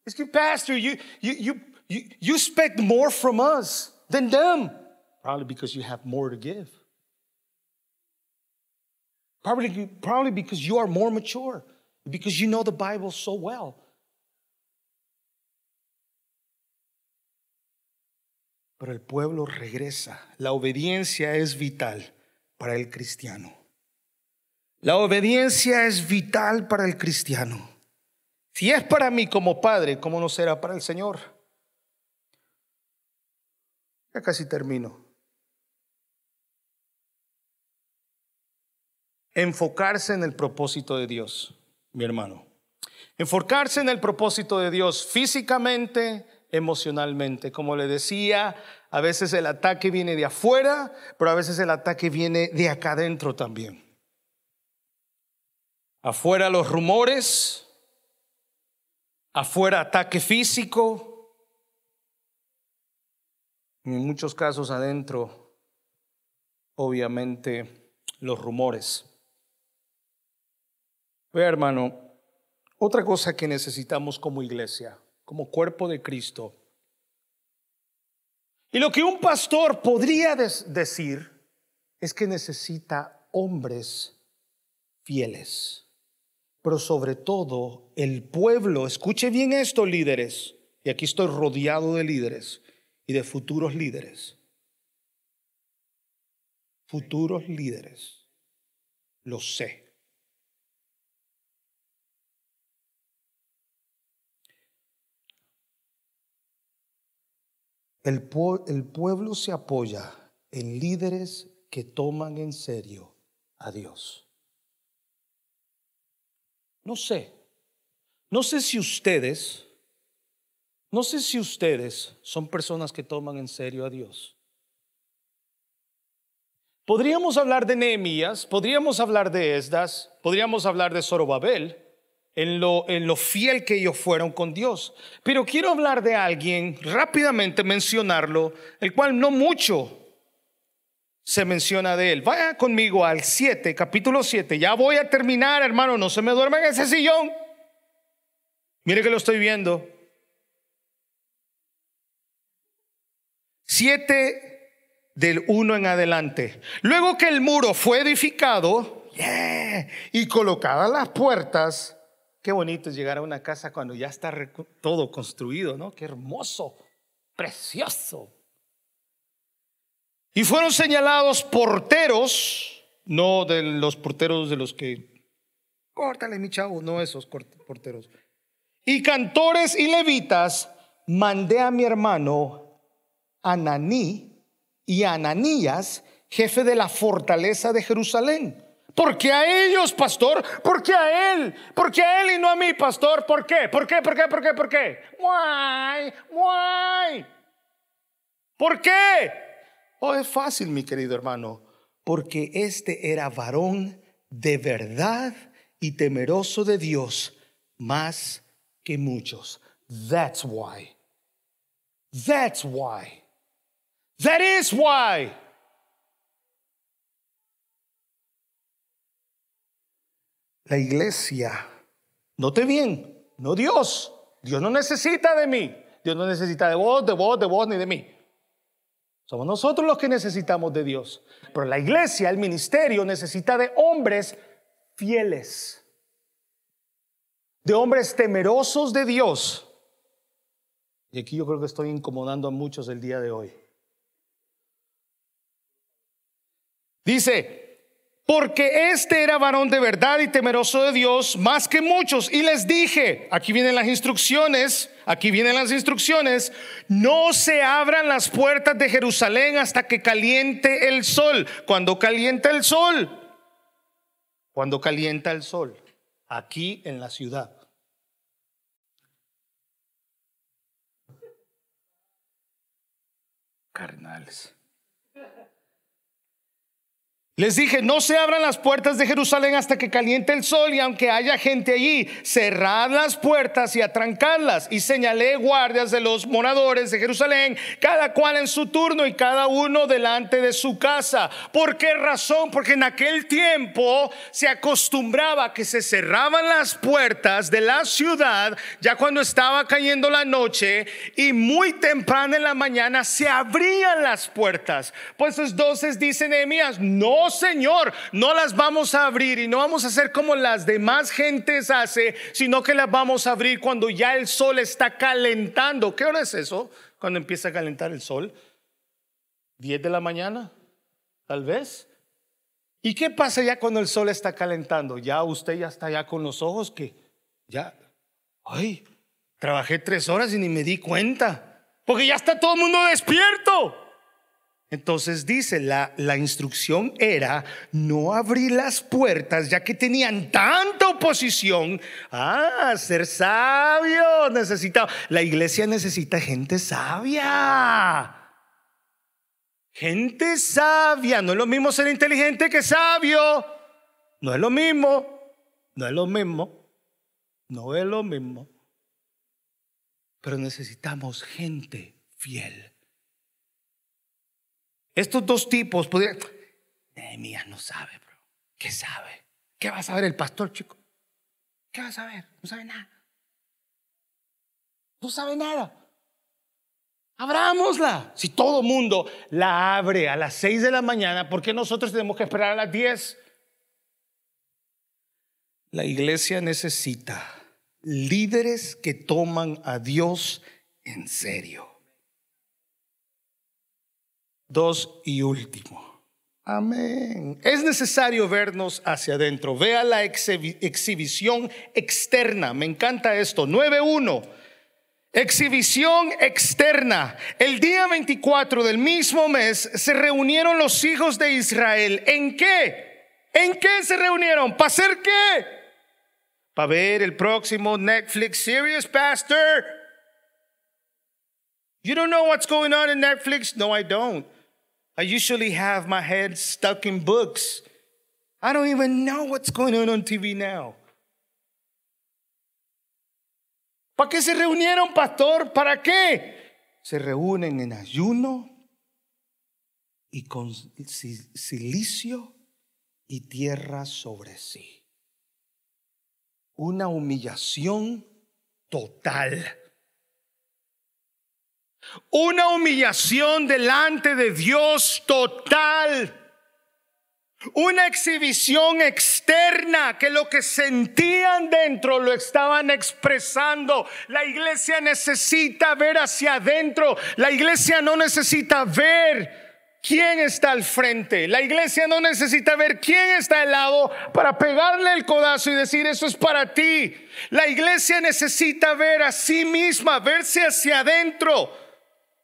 It's 0.06 0.14
que, 0.14 0.26
Pastor, 0.26 0.74
you, 0.74 0.96
you, 1.20 1.34
you, 1.34 1.60
you, 1.88 2.02
you 2.20 2.34
expect 2.34 2.80
more 2.80 3.10
from 3.10 3.40
us 3.40 3.92
than 4.08 4.30
them. 4.30 4.70
Probably 5.22 5.44
because 5.44 5.74
you 5.74 5.82
have 5.82 6.04
more 6.04 6.30
to 6.30 6.36
give. 6.36 6.68
Probably, 9.42 9.86
probably 10.00 10.30
because 10.30 10.66
you 10.66 10.78
are 10.78 10.86
more 10.86 11.10
mature, 11.10 11.64
because 12.08 12.40
you 12.40 12.48
know 12.48 12.62
the 12.62 12.72
Bible 12.72 13.10
so 13.10 13.34
well. 13.34 13.76
Pero 18.78 18.92
el 18.92 19.00
pueblo 19.00 19.44
regresa. 19.44 20.20
La 20.38 20.52
obediencia 20.52 21.34
es 21.34 21.56
vital 21.56 22.12
para 22.58 22.76
el 22.76 22.90
cristiano. 22.90 23.52
La 24.80 24.96
obediencia 24.96 25.86
es 25.86 26.06
vital 26.06 26.68
para 26.68 26.84
el 26.84 26.96
cristiano. 26.96 27.68
Si 28.52 28.70
es 28.70 28.84
para 28.84 29.10
mí 29.10 29.26
como 29.26 29.60
padre, 29.60 29.98
¿cómo 29.98 30.20
no 30.20 30.28
será 30.28 30.60
para 30.60 30.74
el 30.74 30.82
Señor? 30.82 31.37
Casi 34.22 34.48
termino. 34.48 35.04
Enfocarse 39.34 40.14
en 40.14 40.24
el 40.24 40.34
propósito 40.34 40.96
de 40.96 41.06
Dios, 41.06 41.54
mi 41.92 42.04
hermano. 42.04 42.46
Enfocarse 43.16 43.80
en 43.80 43.88
el 43.88 44.00
propósito 44.00 44.58
de 44.58 44.70
Dios 44.70 45.06
físicamente, 45.06 46.26
emocionalmente. 46.50 47.52
Como 47.52 47.76
le 47.76 47.86
decía, 47.86 48.56
a 48.90 49.00
veces 49.00 49.32
el 49.32 49.46
ataque 49.46 49.90
viene 49.90 50.16
de 50.16 50.24
afuera, 50.24 50.92
pero 51.18 51.30
a 51.30 51.34
veces 51.34 51.58
el 51.58 51.70
ataque 51.70 52.10
viene 52.10 52.48
de 52.48 52.68
acá 52.68 52.92
adentro 52.92 53.34
también. 53.34 53.84
Afuera 56.02 56.48
los 56.48 56.70
rumores, 56.70 57.66
afuera 59.32 59.80
ataque 59.80 60.20
físico, 60.20 61.07
en 63.94 64.06
muchos 64.06 64.34
casos 64.34 64.70
adentro, 64.70 65.54
obviamente, 66.74 67.92
los 68.20 68.38
rumores. 68.38 69.04
Vea, 71.32 71.48
hermano, 71.48 71.98
otra 72.78 73.04
cosa 73.04 73.36
que 73.36 73.48
necesitamos 73.48 74.18
como 74.18 74.42
iglesia, 74.42 74.98
como 75.24 75.50
cuerpo 75.50 75.88
de 75.88 76.02
Cristo, 76.02 76.54
y 78.70 78.78
lo 78.78 78.92
que 78.92 79.02
un 79.02 79.18
pastor 79.18 79.80
podría 79.80 80.36
decir 80.36 81.30
es 82.00 82.12
que 82.12 82.26
necesita 82.26 83.26
hombres 83.32 84.20
fieles, 85.04 85.86
pero 86.60 86.78
sobre 86.78 87.14
todo 87.14 87.92
el 87.96 88.22
pueblo, 88.22 88.86
escuche 88.86 89.30
bien 89.30 89.54
esto 89.54 89.86
líderes, 89.86 90.54
y 90.84 90.90
aquí 90.90 91.06
estoy 91.06 91.28
rodeado 91.28 91.94
de 91.94 92.04
líderes 92.04 92.62
y 93.08 93.14
de 93.14 93.24
futuros 93.24 93.74
líderes, 93.74 94.38
futuros 96.86 97.48
líderes, 97.48 98.28
lo 99.24 99.40
sé. 99.40 99.88
El, 108.02 108.22
pueblo 108.28 109.34
se 109.34 109.52
apoya 109.52 110.32
en 110.50 110.78
líderes 110.78 111.50
que 111.70 111.84
toman 111.84 112.36
en 112.36 112.52
serio 112.52 113.14
a 113.58 113.70
Dios. 113.70 114.28
No 116.84 116.94
sé, 116.94 117.32
no 118.30 118.42
sé 118.42 118.60
si 118.60 118.78
ustedes, 118.78 119.67
no 120.90 121.02
sé 121.02 121.20
si 121.20 121.38
ustedes 121.38 122.16
son 122.22 122.48
personas 122.48 122.92
que 122.92 123.02
toman 123.02 123.38
en 123.38 123.48
serio 123.48 123.84
a 123.84 123.90
Dios. 123.90 124.36
Podríamos 126.86 127.36
hablar 127.36 127.66
de 127.66 127.76
Nehemías, 127.76 128.46
podríamos 128.46 128.98
hablar 128.98 129.30
de 129.30 129.56
Esdas, 129.56 130.10
podríamos 130.22 130.64
hablar 130.64 130.94
de 130.94 131.02
Zorobabel, 131.02 131.84
en 132.34 132.60
lo, 132.60 132.88
en 132.88 133.06
lo 133.06 133.16
fiel 133.16 133.64
que 133.64 133.74
ellos 133.74 133.98
fueron 133.98 134.32
con 134.32 134.54
Dios. 134.54 134.94
Pero 135.22 135.44
quiero 135.44 135.70
hablar 135.70 136.02
de 136.02 136.14
alguien, 136.14 136.78
rápidamente 136.80 137.62
mencionarlo, 137.62 138.54
el 138.80 138.94
cual 138.94 139.18
no 139.18 139.30
mucho 139.30 139.98
se 141.24 141.44
menciona 141.44 141.94
de 141.94 142.12
él. 142.12 142.22
Vaya 142.22 142.56
conmigo 142.56 143.04
al 143.04 143.22
7, 143.22 143.74
capítulo 143.74 144.22
7. 144.22 144.58
Ya 144.58 144.72
voy 144.72 144.96
a 144.96 145.10
terminar, 145.10 145.62
hermano, 145.62 145.98
no 145.98 146.08
se 146.08 146.22
me 146.22 146.32
duerma 146.32 146.58
en 146.60 146.64
ese 146.66 146.86
sillón. 146.86 147.30
Mire 148.84 149.02
que 149.02 149.10
lo 149.10 149.18
estoy 149.18 149.38
viendo. 149.38 149.97
7 153.68 154.72
del 155.14 155.44
1 155.46 155.76
en 155.76 155.86
adelante. 155.86 156.60
Luego 156.82 157.16
que 157.16 157.28
el 157.28 157.40
muro 157.40 157.72
fue 157.72 158.00
edificado 158.00 159.04
y 160.12 160.26
colocadas 160.26 160.90
las 160.90 161.08
puertas, 161.10 161.98
Qué 162.42 162.52
bonito 162.52 162.88
es 162.88 162.96
llegar 162.96 163.18
a 163.18 163.22
una 163.22 163.42
casa 163.42 163.72
cuando 163.72 163.94
ya 163.94 164.06
está 164.06 164.32
todo 164.80 165.10
construido, 165.10 165.76
¿no? 165.76 165.90
Qué 165.90 166.04
hermoso, 166.04 166.76
precioso. 167.36 168.34
Y 170.32 170.44
fueron 170.44 170.72
señalados 170.72 171.42
porteros, 171.42 172.84
no 173.04 173.44
de 173.44 173.62
los 173.62 173.96
porteros 173.96 174.48
de 174.50 174.56
los 174.56 174.72
que, 174.72 175.24
córtale 175.92 176.38
mi 176.38 176.48
chavo, 176.48 176.80
no 176.80 177.02
esos 177.02 177.26
porteros. 177.26 178.08
Y 178.84 179.02
cantores 179.02 179.76
y 179.76 179.88
levitas, 179.88 180.70
mandé 181.06 181.60
a 181.60 181.70
mi 181.70 181.84
hermano 181.84 182.67
Ananí 183.42 184.44
y 184.86 185.04
Ananías, 185.04 186.04
jefe 186.28 186.64
de 186.64 186.74
la 186.74 186.88
fortaleza 186.88 187.72
de 187.72 187.82
Jerusalén 187.82 188.68
¿Por 188.98 189.16
qué 189.16 189.30
a 189.30 189.64
ellos, 189.64 189.92
pastor? 189.92 190.44
¿Por 190.60 190.82
qué 190.82 190.92
a 190.92 191.32
él? 191.32 191.54
¿Por 191.72 191.92
qué 191.92 192.02
a 192.02 192.20
él 192.20 192.32
y 192.34 192.38
no 192.40 192.50
a 192.50 192.56
mí, 192.56 192.74
pastor? 192.74 193.24
¿Por 193.26 193.46
qué? 193.46 193.68
¿Por 193.70 193.86
qué? 193.86 194.02
¿Por 194.02 194.16
qué? 194.16 194.22
¿Por 194.28 194.42
qué? 194.42 194.54
¿Por 194.54 194.68
qué? 194.68 194.98
¿Por 198.56 198.80
qué? 198.80 199.32
Oh, 200.00 200.14
es 200.16 200.26
fácil, 200.26 200.70
mi 200.70 200.82
querido 200.82 201.14
hermano, 201.14 201.62
porque 202.02 202.50
este 202.54 203.12
era 203.12 203.30
varón 203.30 204.02
de 204.30 204.58
verdad 204.58 205.32
y 205.78 205.92
temeroso 205.92 206.64
de 206.64 206.78
Dios 206.78 207.38
más 207.76 208.42
que 208.82 208.98
muchos. 208.98 209.60
That's 210.10 210.44
why. 210.44 210.96
That's 212.26 212.64
why. 212.64 213.17
That 214.22 214.40
is 214.40 214.72
why. 214.72 215.32
La 220.64 220.76
iglesia, 220.76 221.66
note 222.36 222.64
bien, 222.66 223.26
no 223.38 223.54
Dios. 223.54 224.12
Dios 224.42 224.60
no 224.60 224.70
necesita 224.70 225.34
de 225.34 225.46
mí. 225.46 225.74
Dios 226.04 226.14
no 226.16 226.26
necesita 226.26 226.68
de 226.68 226.74
vos, 226.74 227.06
de 227.06 227.12
vos, 227.12 227.38
de 227.38 227.46
vos, 227.46 227.66
ni 227.68 227.76
de 227.76 227.86
mí. 227.86 228.06
Somos 229.24 229.46
nosotros 229.46 229.86
los 229.86 229.98
que 229.98 230.08
necesitamos 230.08 230.72
de 230.72 230.84
Dios. 230.84 231.22
Pero 231.54 231.64
la 231.66 231.78
iglesia, 231.78 232.30
el 232.30 232.38
ministerio, 232.38 233.04
necesita 233.04 233.56
de 233.56 233.72
hombres 233.76 234.36
fieles. 234.96 235.84
De 237.64 237.74
hombres 237.74 238.14
temerosos 238.16 238.92
de 238.92 239.04
Dios. 239.04 239.66
Y 241.10 241.20
aquí 241.20 241.36
yo 241.36 241.46
creo 241.46 241.60
que 241.60 241.66
estoy 241.66 241.88
incomodando 241.88 242.48
a 242.48 242.50
muchos 242.50 242.88
el 242.88 243.00
día 243.00 243.20
de 243.20 243.30
hoy. 243.30 243.67
Dice, 247.08 247.86
porque 248.26 248.90
este 248.90 249.22
era 249.22 249.38
varón 249.38 249.70
de 249.70 249.80
verdad 249.80 250.18
y 250.18 250.28
temeroso 250.28 250.82
de 250.82 250.92
Dios 250.92 251.38
más 251.38 251.66
que 251.66 251.80
muchos. 251.80 252.30
Y 252.30 252.42
les 252.42 252.66
dije, 252.66 253.28
aquí 253.30 253.54
vienen 253.54 253.74
las 253.74 253.86
instrucciones, 253.86 254.90
aquí 255.06 255.30
vienen 255.30 255.54
las 255.54 255.72
instrucciones, 255.72 256.52
no 256.86 257.32
se 257.32 257.62
abran 257.62 258.08
las 258.08 258.28
puertas 258.28 258.76
de 258.76 258.90
Jerusalén 258.90 259.56
hasta 259.56 259.84
que 259.84 260.02
caliente 260.02 260.88
el 260.88 261.02
sol. 261.02 261.46
Cuando 261.66 261.98
calienta 261.98 262.50
el 262.50 262.62
sol, 262.62 263.08
cuando 264.52 264.82
calienta 264.82 265.30
el 265.30 265.42
sol, 265.42 265.82
aquí 266.28 266.82
en 266.84 267.00
la 267.00 267.08
ciudad. 267.08 267.56
Carnales. 273.72 274.57
Les 277.38 277.54
dije, 277.54 277.82
no 277.82 278.00
se 278.00 278.18
abran 278.18 278.42
las 278.42 278.58
puertas 278.58 278.98
de 278.98 279.06
Jerusalén 279.06 279.54
hasta 279.54 279.78
que 279.78 279.90
caliente 279.90 280.32
el 280.32 280.42
sol 280.42 280.74
y 280.74 280.80
aunque 280.80 281.08
haya 281.08 281.38
gente 281.38 281.74
allí, 281.74 282.10
cerrad 282.24 282.90
las 282.90 283.16
puertas 283.16 283.76
y 283.76 283.80
atrancadlas. 283.80 284.66
Y 284.72 284.80
señalé 284.80 285.36
guardias 285.36 285.92
de 285.92 286.00
los 286.00 286.26
moradores 286.26 286.90
de 286.90 286.98
Jerusalén, 286.98 287.56
cada 287.78 288.12
cual 288.12 288.38
en 288.38 288.48
su 288.48 288.66
turno 288.66 289.06
y 289.06 289.14
cada 289.14 289.46
uno 289.46 289.86
delante 289.86 290.40
de 290.40 290.52
su 290.52 290.80
casa. 290.80 291.30
¿Por 291.52 291.76
qué 291.78 291.94
razón? 291.94 292.50
Porque 292.50 292.72
en 292.72 292.82
aquel 292.82 293.26
tiempo 293.26 294.12
se 294.32 294.48
acostumbraba 294.48 295.54
que 295.54 295.64
se 295.64 295.80
cerraban 295.80 296.48
las 296.48 296.74
puertas 296.74 297.52
de 297.52 297.60
la 297.60 297.84
ciudad 297.84 298.58
ya 298.80 298.96
cuando 298.96 299.20
estaba 299.20 299.64
cayendo 299.68 300.10
la 300.10 300.24
noche 300.24 300.86
y 301.14 301.32
muy 301.32 301.74
temprano 301.74 302.34
en 302.34 302.42
la 302.42 302.54
mañana 302.54 303.04
se 303.04 303.28
abrían 303.28 304.02
las 304.02 304.26
puertas. 304.26 304.92
Pues 305.16 305.38
entonces 305.38 306.00
dice 306.00 306.26
Nehemías, 306.26 306.80
no 306.80 307.27
Señor, 307.30 307.92
no 308.12 308.34
las 308.34 308.54
vamos 308.54 308.94
a 308.94 309.06
abrir 309.06 309.38
y 309.38 309.48
no 309.48 309.58
vamos 309.58 309.84
a 309.84 309.88
hacer 309.88 310.12
como 310.12 310.34
las 310.34 310.66
demás 310.66 311.10
gentes 311.10 311.70
hace, 311.70 312.14
sino 312.32 312.62
que 312.62 312.74
las 312.74 312.90
vamos 312.90 313.26
a 313.26 313.32
abrir 313.32 313.60
cuando 313.60 313.90
ya 313.90 314.16
el 314.16 314.26
sol 314.26 314.58
está 314.58 314.96
calentando. 314.96 315.94
¿Qué 315.94 316.04
hora 316.04 316.20
es 316.20 316.34
eso? 316.34 316.70
Cuando 316.98 317.18
empieza 317.18 317.48
a 317.48 317.52
calentar 317.52 317.92
el 317.92 318.00
sol. 318.00 318.32
¿10 319.58 319.80
de 319.80 319.90
la 319.90 320.00
mañana? 320.00 320.52
Tal 321.26 321.44
vez. 321.44 321.88
¿Y 322.82 322.94
qué 322.94 323.10
pasa 323.10 323.42
ya 323.42 323.58
cuando 323.58 323.80
el 323.80 323.88
sol 323.88 324.08
está 324.08 324.34
calentando? 324.34 324.98
Ya 324.98 325.22
usted 325.22 325.58
ya 325.58 325.68
está 325.68 325.90
ya 325.90 326.06
con 326.06 326.22
los 326.22 326.42
ojos 326.42 326.70
que 326.70 326.94
ya, 327.48 327.74
ay, 328.44 328.84
trabajé 329.38 329.78
tres 329.78 330.08
horas 330.08 330.32
y 330.32 330.38
ni 330.38 330.48
me 330.48 330.62
di 330.62 330.78
cuenta. 330.78 331.66
Porque 331.84 332.06
ya 332.06 332.14
está 332.14 332.38
todo 332.38 332.54
el 332.54 332.60
mundo 332.60 332.84
despierto. 332.84 333.87
Entonces 334.70 335.24
dice, 335.24 335.60
la, 335.60 335.94
la, 335.96 336.18
instrucción 336.18 336.92
era 336.98 337.42
no 337.72 338.12
abrir 338.12 338.52
las 338.52 338.82
puertas 338.82 339.48
ya 339.48 339.64
que 339.64 339.72
tenían 339.72 340.30
tanta 340.30 340.88
oposición. 340.88 341.80
Ah, 342.10 342.74
ser 342.76 343.06
sabio 343.06 344.28
necesita, 344.30 344.86
la 345.08 345.22
iglesia 345.22 345.66
necesita 345.66 346.20
gente 346.20 346.58
sabia. 346.58 348.14
Gente 349.72 350.36
sabia, 350.36 351.22
no 351.22 351.32
es 351.32 351.38
lo 351.38 351.46
mismo 351.46 351.72
ser 351.72 351.88
inteligente 351.88 352.50
que 352.50 352.62
sabio. 352.62 353.46
No 354.20 354.34
es 354.34 354.40
lo 354.40 354.50
mismo, 354.50 355.06
no 355.76 355.86
es 355.86 355.92
lo 355.92 356.06
mismo, 356.06 356.68
no 357.48 357.74
es 357.74 357.84
lo 357.84 358.02
mismo. 358.02 358.50
Pero 360.20 360.36
necesitamos 360.36 361.22
gente 361.22 362.02
fiel. 362.16 362.67
Estos 364.98 365.24
dos 365.24 365.48
tipos 365.48 365.86
podrían. 365.86 366.18
Nehemías 366.96 367.46
no 367.46 367.56
sabe, 367.56 367.92
bro. 368.04 368.16
¿Qué 368.58 368.72
sabe? 368.72 369.26
¿Qué 369.56 369.70
va 369.70 369.78
a 369.78 369.82
saber 369.84 370.02
el 370.02 370.16
pastor, 370.16 370.52
chico? 370.52 370.76
¿Qué 371.70 371.80
va 371.80 371.86
a 371.86 371.92
saber? 371.92 372.24
No 372.42 372.48
sabe 372.48 372.64
nada. 372.64 372.90
No 375.00 375.08
sabe 375.08 375.36
nada. 375.36 375.72
Abrámosla. 377.16 378.12
Si 378.16 378.30
todo 378.30 378.60
mundo 378.64 379.08
la 379.30 379.76
abre 379.76 380.08
a 380.08 380.16
las 380.16 380.34
seis 380.34 380.62
de 380.62 380.72
la 380.72 380.82
mañana, 380.82 381.28
¿por 381.28 381.42
qué 381.42 381.54
nosotros 381.54 381.92
tenemos 381.92 382.16
que 382.16 382.24
esperar 382.24 382.54
a 382.54 382.56
las 382.56 382.72
diez? 382.72 383.16
La 385.70 385.84
iglesia 385.84 386.40
necesita 386.40 387.24
líderes 387.82 388.74
que 388.74 388.94
toman 388.94 389.60
a 389.62 389.78
Dios 389.78 390.42
en 390.82 391.06
serio. 391.06 391.67
Dos 394.48 395.00
y 395.04 395.22
último. 395.22 395.88
Amén. 396.44 397.38
Es 397.42 397.62
necesario 397.62 398.26
vernos 398.26 398.80
hacia 398.86 399.14
adentro. 399.16 399.54
Vea 399.54 399.84
la 399.84 400.02
exhibición 400.02 401.50
externa. 401.74 402.54
Me 402.54 402.64
encanta 402.64 403.14
esto. 403.16 403.46
9.1. 403.46 404.26
Exhibición 405.12 406.10
externa. 406.20 407.18
El 407.38 407.60
día 407.60 407.86
24 407.86 408.64
del 408.64 408.78
mismo 408.78 409.28
mes 409.28 409.70
se 409.74 409.92
reunieron 409.92 410.58
los 410.58 410.82
hijos 410.84 411.18
de 411.18 411.32
Israel. 411.32 412.02
¿En 412.06 412.34
qué? 412.34 413.04
¿En 413.34 413.58
qué 413.58 413.82
se 413.82 413.98
reunieron? 413.98 414.56
¿Para 414.56 414.68
hacer 414.68 415.02
qué? 415.02 415.46
Para 416.54 416.68
ver 416.68 417.02
el 417.02 417.14
próximo 417.14 417.76
Netflix 417.76 418.38
series, 418.38 418.86
Pastor. 418.86 419.66
You 421.82 421.94
don't 421.94 422.10
know 422.10 422.26
what's 422.26 422.46
going 422.46 422.72
on 422.72 422.88
in 422.88 423.00
Netflix? 423.00 423.54
No, 423.54 423.76
I 423.76 423.82
don't. 423.82 424.26
I 424.98 425.02
usually 425.02 425.52
have 425.52 425.86
my 425.86 426.00
head 426.00 426.36
stuck 426.36 426.84
in 426.84 426.98
books. 426.98 427.62
I 428.42 428.52
don't 428.52 428.66
even 428.66 429.04
know 429.04 429.24
what's 429.26 429.48
going 429.48 429.76
on 429.76 429.88
on 429.88 430.02
TV 430.02 430.34
now. 430.34 430.74
¿Para 433.96 434.08
qué 434.10 434.20
se 434.20 434.34
reunieron, 434.34 434.92
pastor? 434.92 435.52
¿Para 435.52 435.80
qué? 435.80 436.34
Se 436.82 436.98
reúnen 436.98 437.60
en 437.60 437.72
ayuno 437.72 438.48
y 440.10 440.24
con 440.24 440.52
silicio 440.52 442.34
y 443.06 443.28
tierra 443.28 443.84
sobre 443.84 444.36
sí. 444.36 444.84
Una 446.56 446.88
humillación 446.88 448.04
total. 448.68 449.44
Una 452.10 452.48
humillación 452.48 453.46
delante 453.46 454.14
de 454.14 454.30
Dios 454.30 455.02
total. 455.06 456.14
Una 457.54 457.86
exhibición 457.86 458.82
externa 458.82 459.96
que 459.96 460.10
lo 460.10 460.28
que 460.28 460.42
sentían 460.42 461.50
dentro 461.50 462.00
lo 462.00 462.12
estaban 462.12 462.70
expresando. 462.70 463.88
La 464.08 464.24
iglesia 464.24 464.80
necesita 464.80 465.74
ver 465.76 465.98
hacia 465.98 466.34
adentro. 466.34 466.96
La 467.16 467.30
iglesia 467.30 467.80
no 467.80 467.96
necesita 467.96 468.64
ver 468.64 469.78
quién 469.80 470.18
está 470.18 470.50
al 470.50 470.64
frente. 470.64 471.28
La 471.28 471.40
iglesia 471.40 471.86
no 471.86 472.00
necesita 472.00 472.56
ver 472.56 472.80
quién 472.80 473.10
está 473.10 473.42
al 473.42 473.52
lado 473.52 473.92
para 474.12 474.36
pegarle 474.36 474.94
el 474.94 475.04
codazo 475.04 475.50
y 475.50 475.54
decir 475.54 475.86
eso 475.86 476.06
es 476.06 476.16
para 476.16 476.52
ti. 476.52 476.92
La 477.30 477.46
iglesia 477.46 478.00
necesita 478.00 478.74
ver 478.74 479.04
a 479.04 479.12
sí 479.12 479.44
misma, 479.44 480.00
verse 480.00 480.44
hacia 480.44 480.80
adentro 480.80 481.67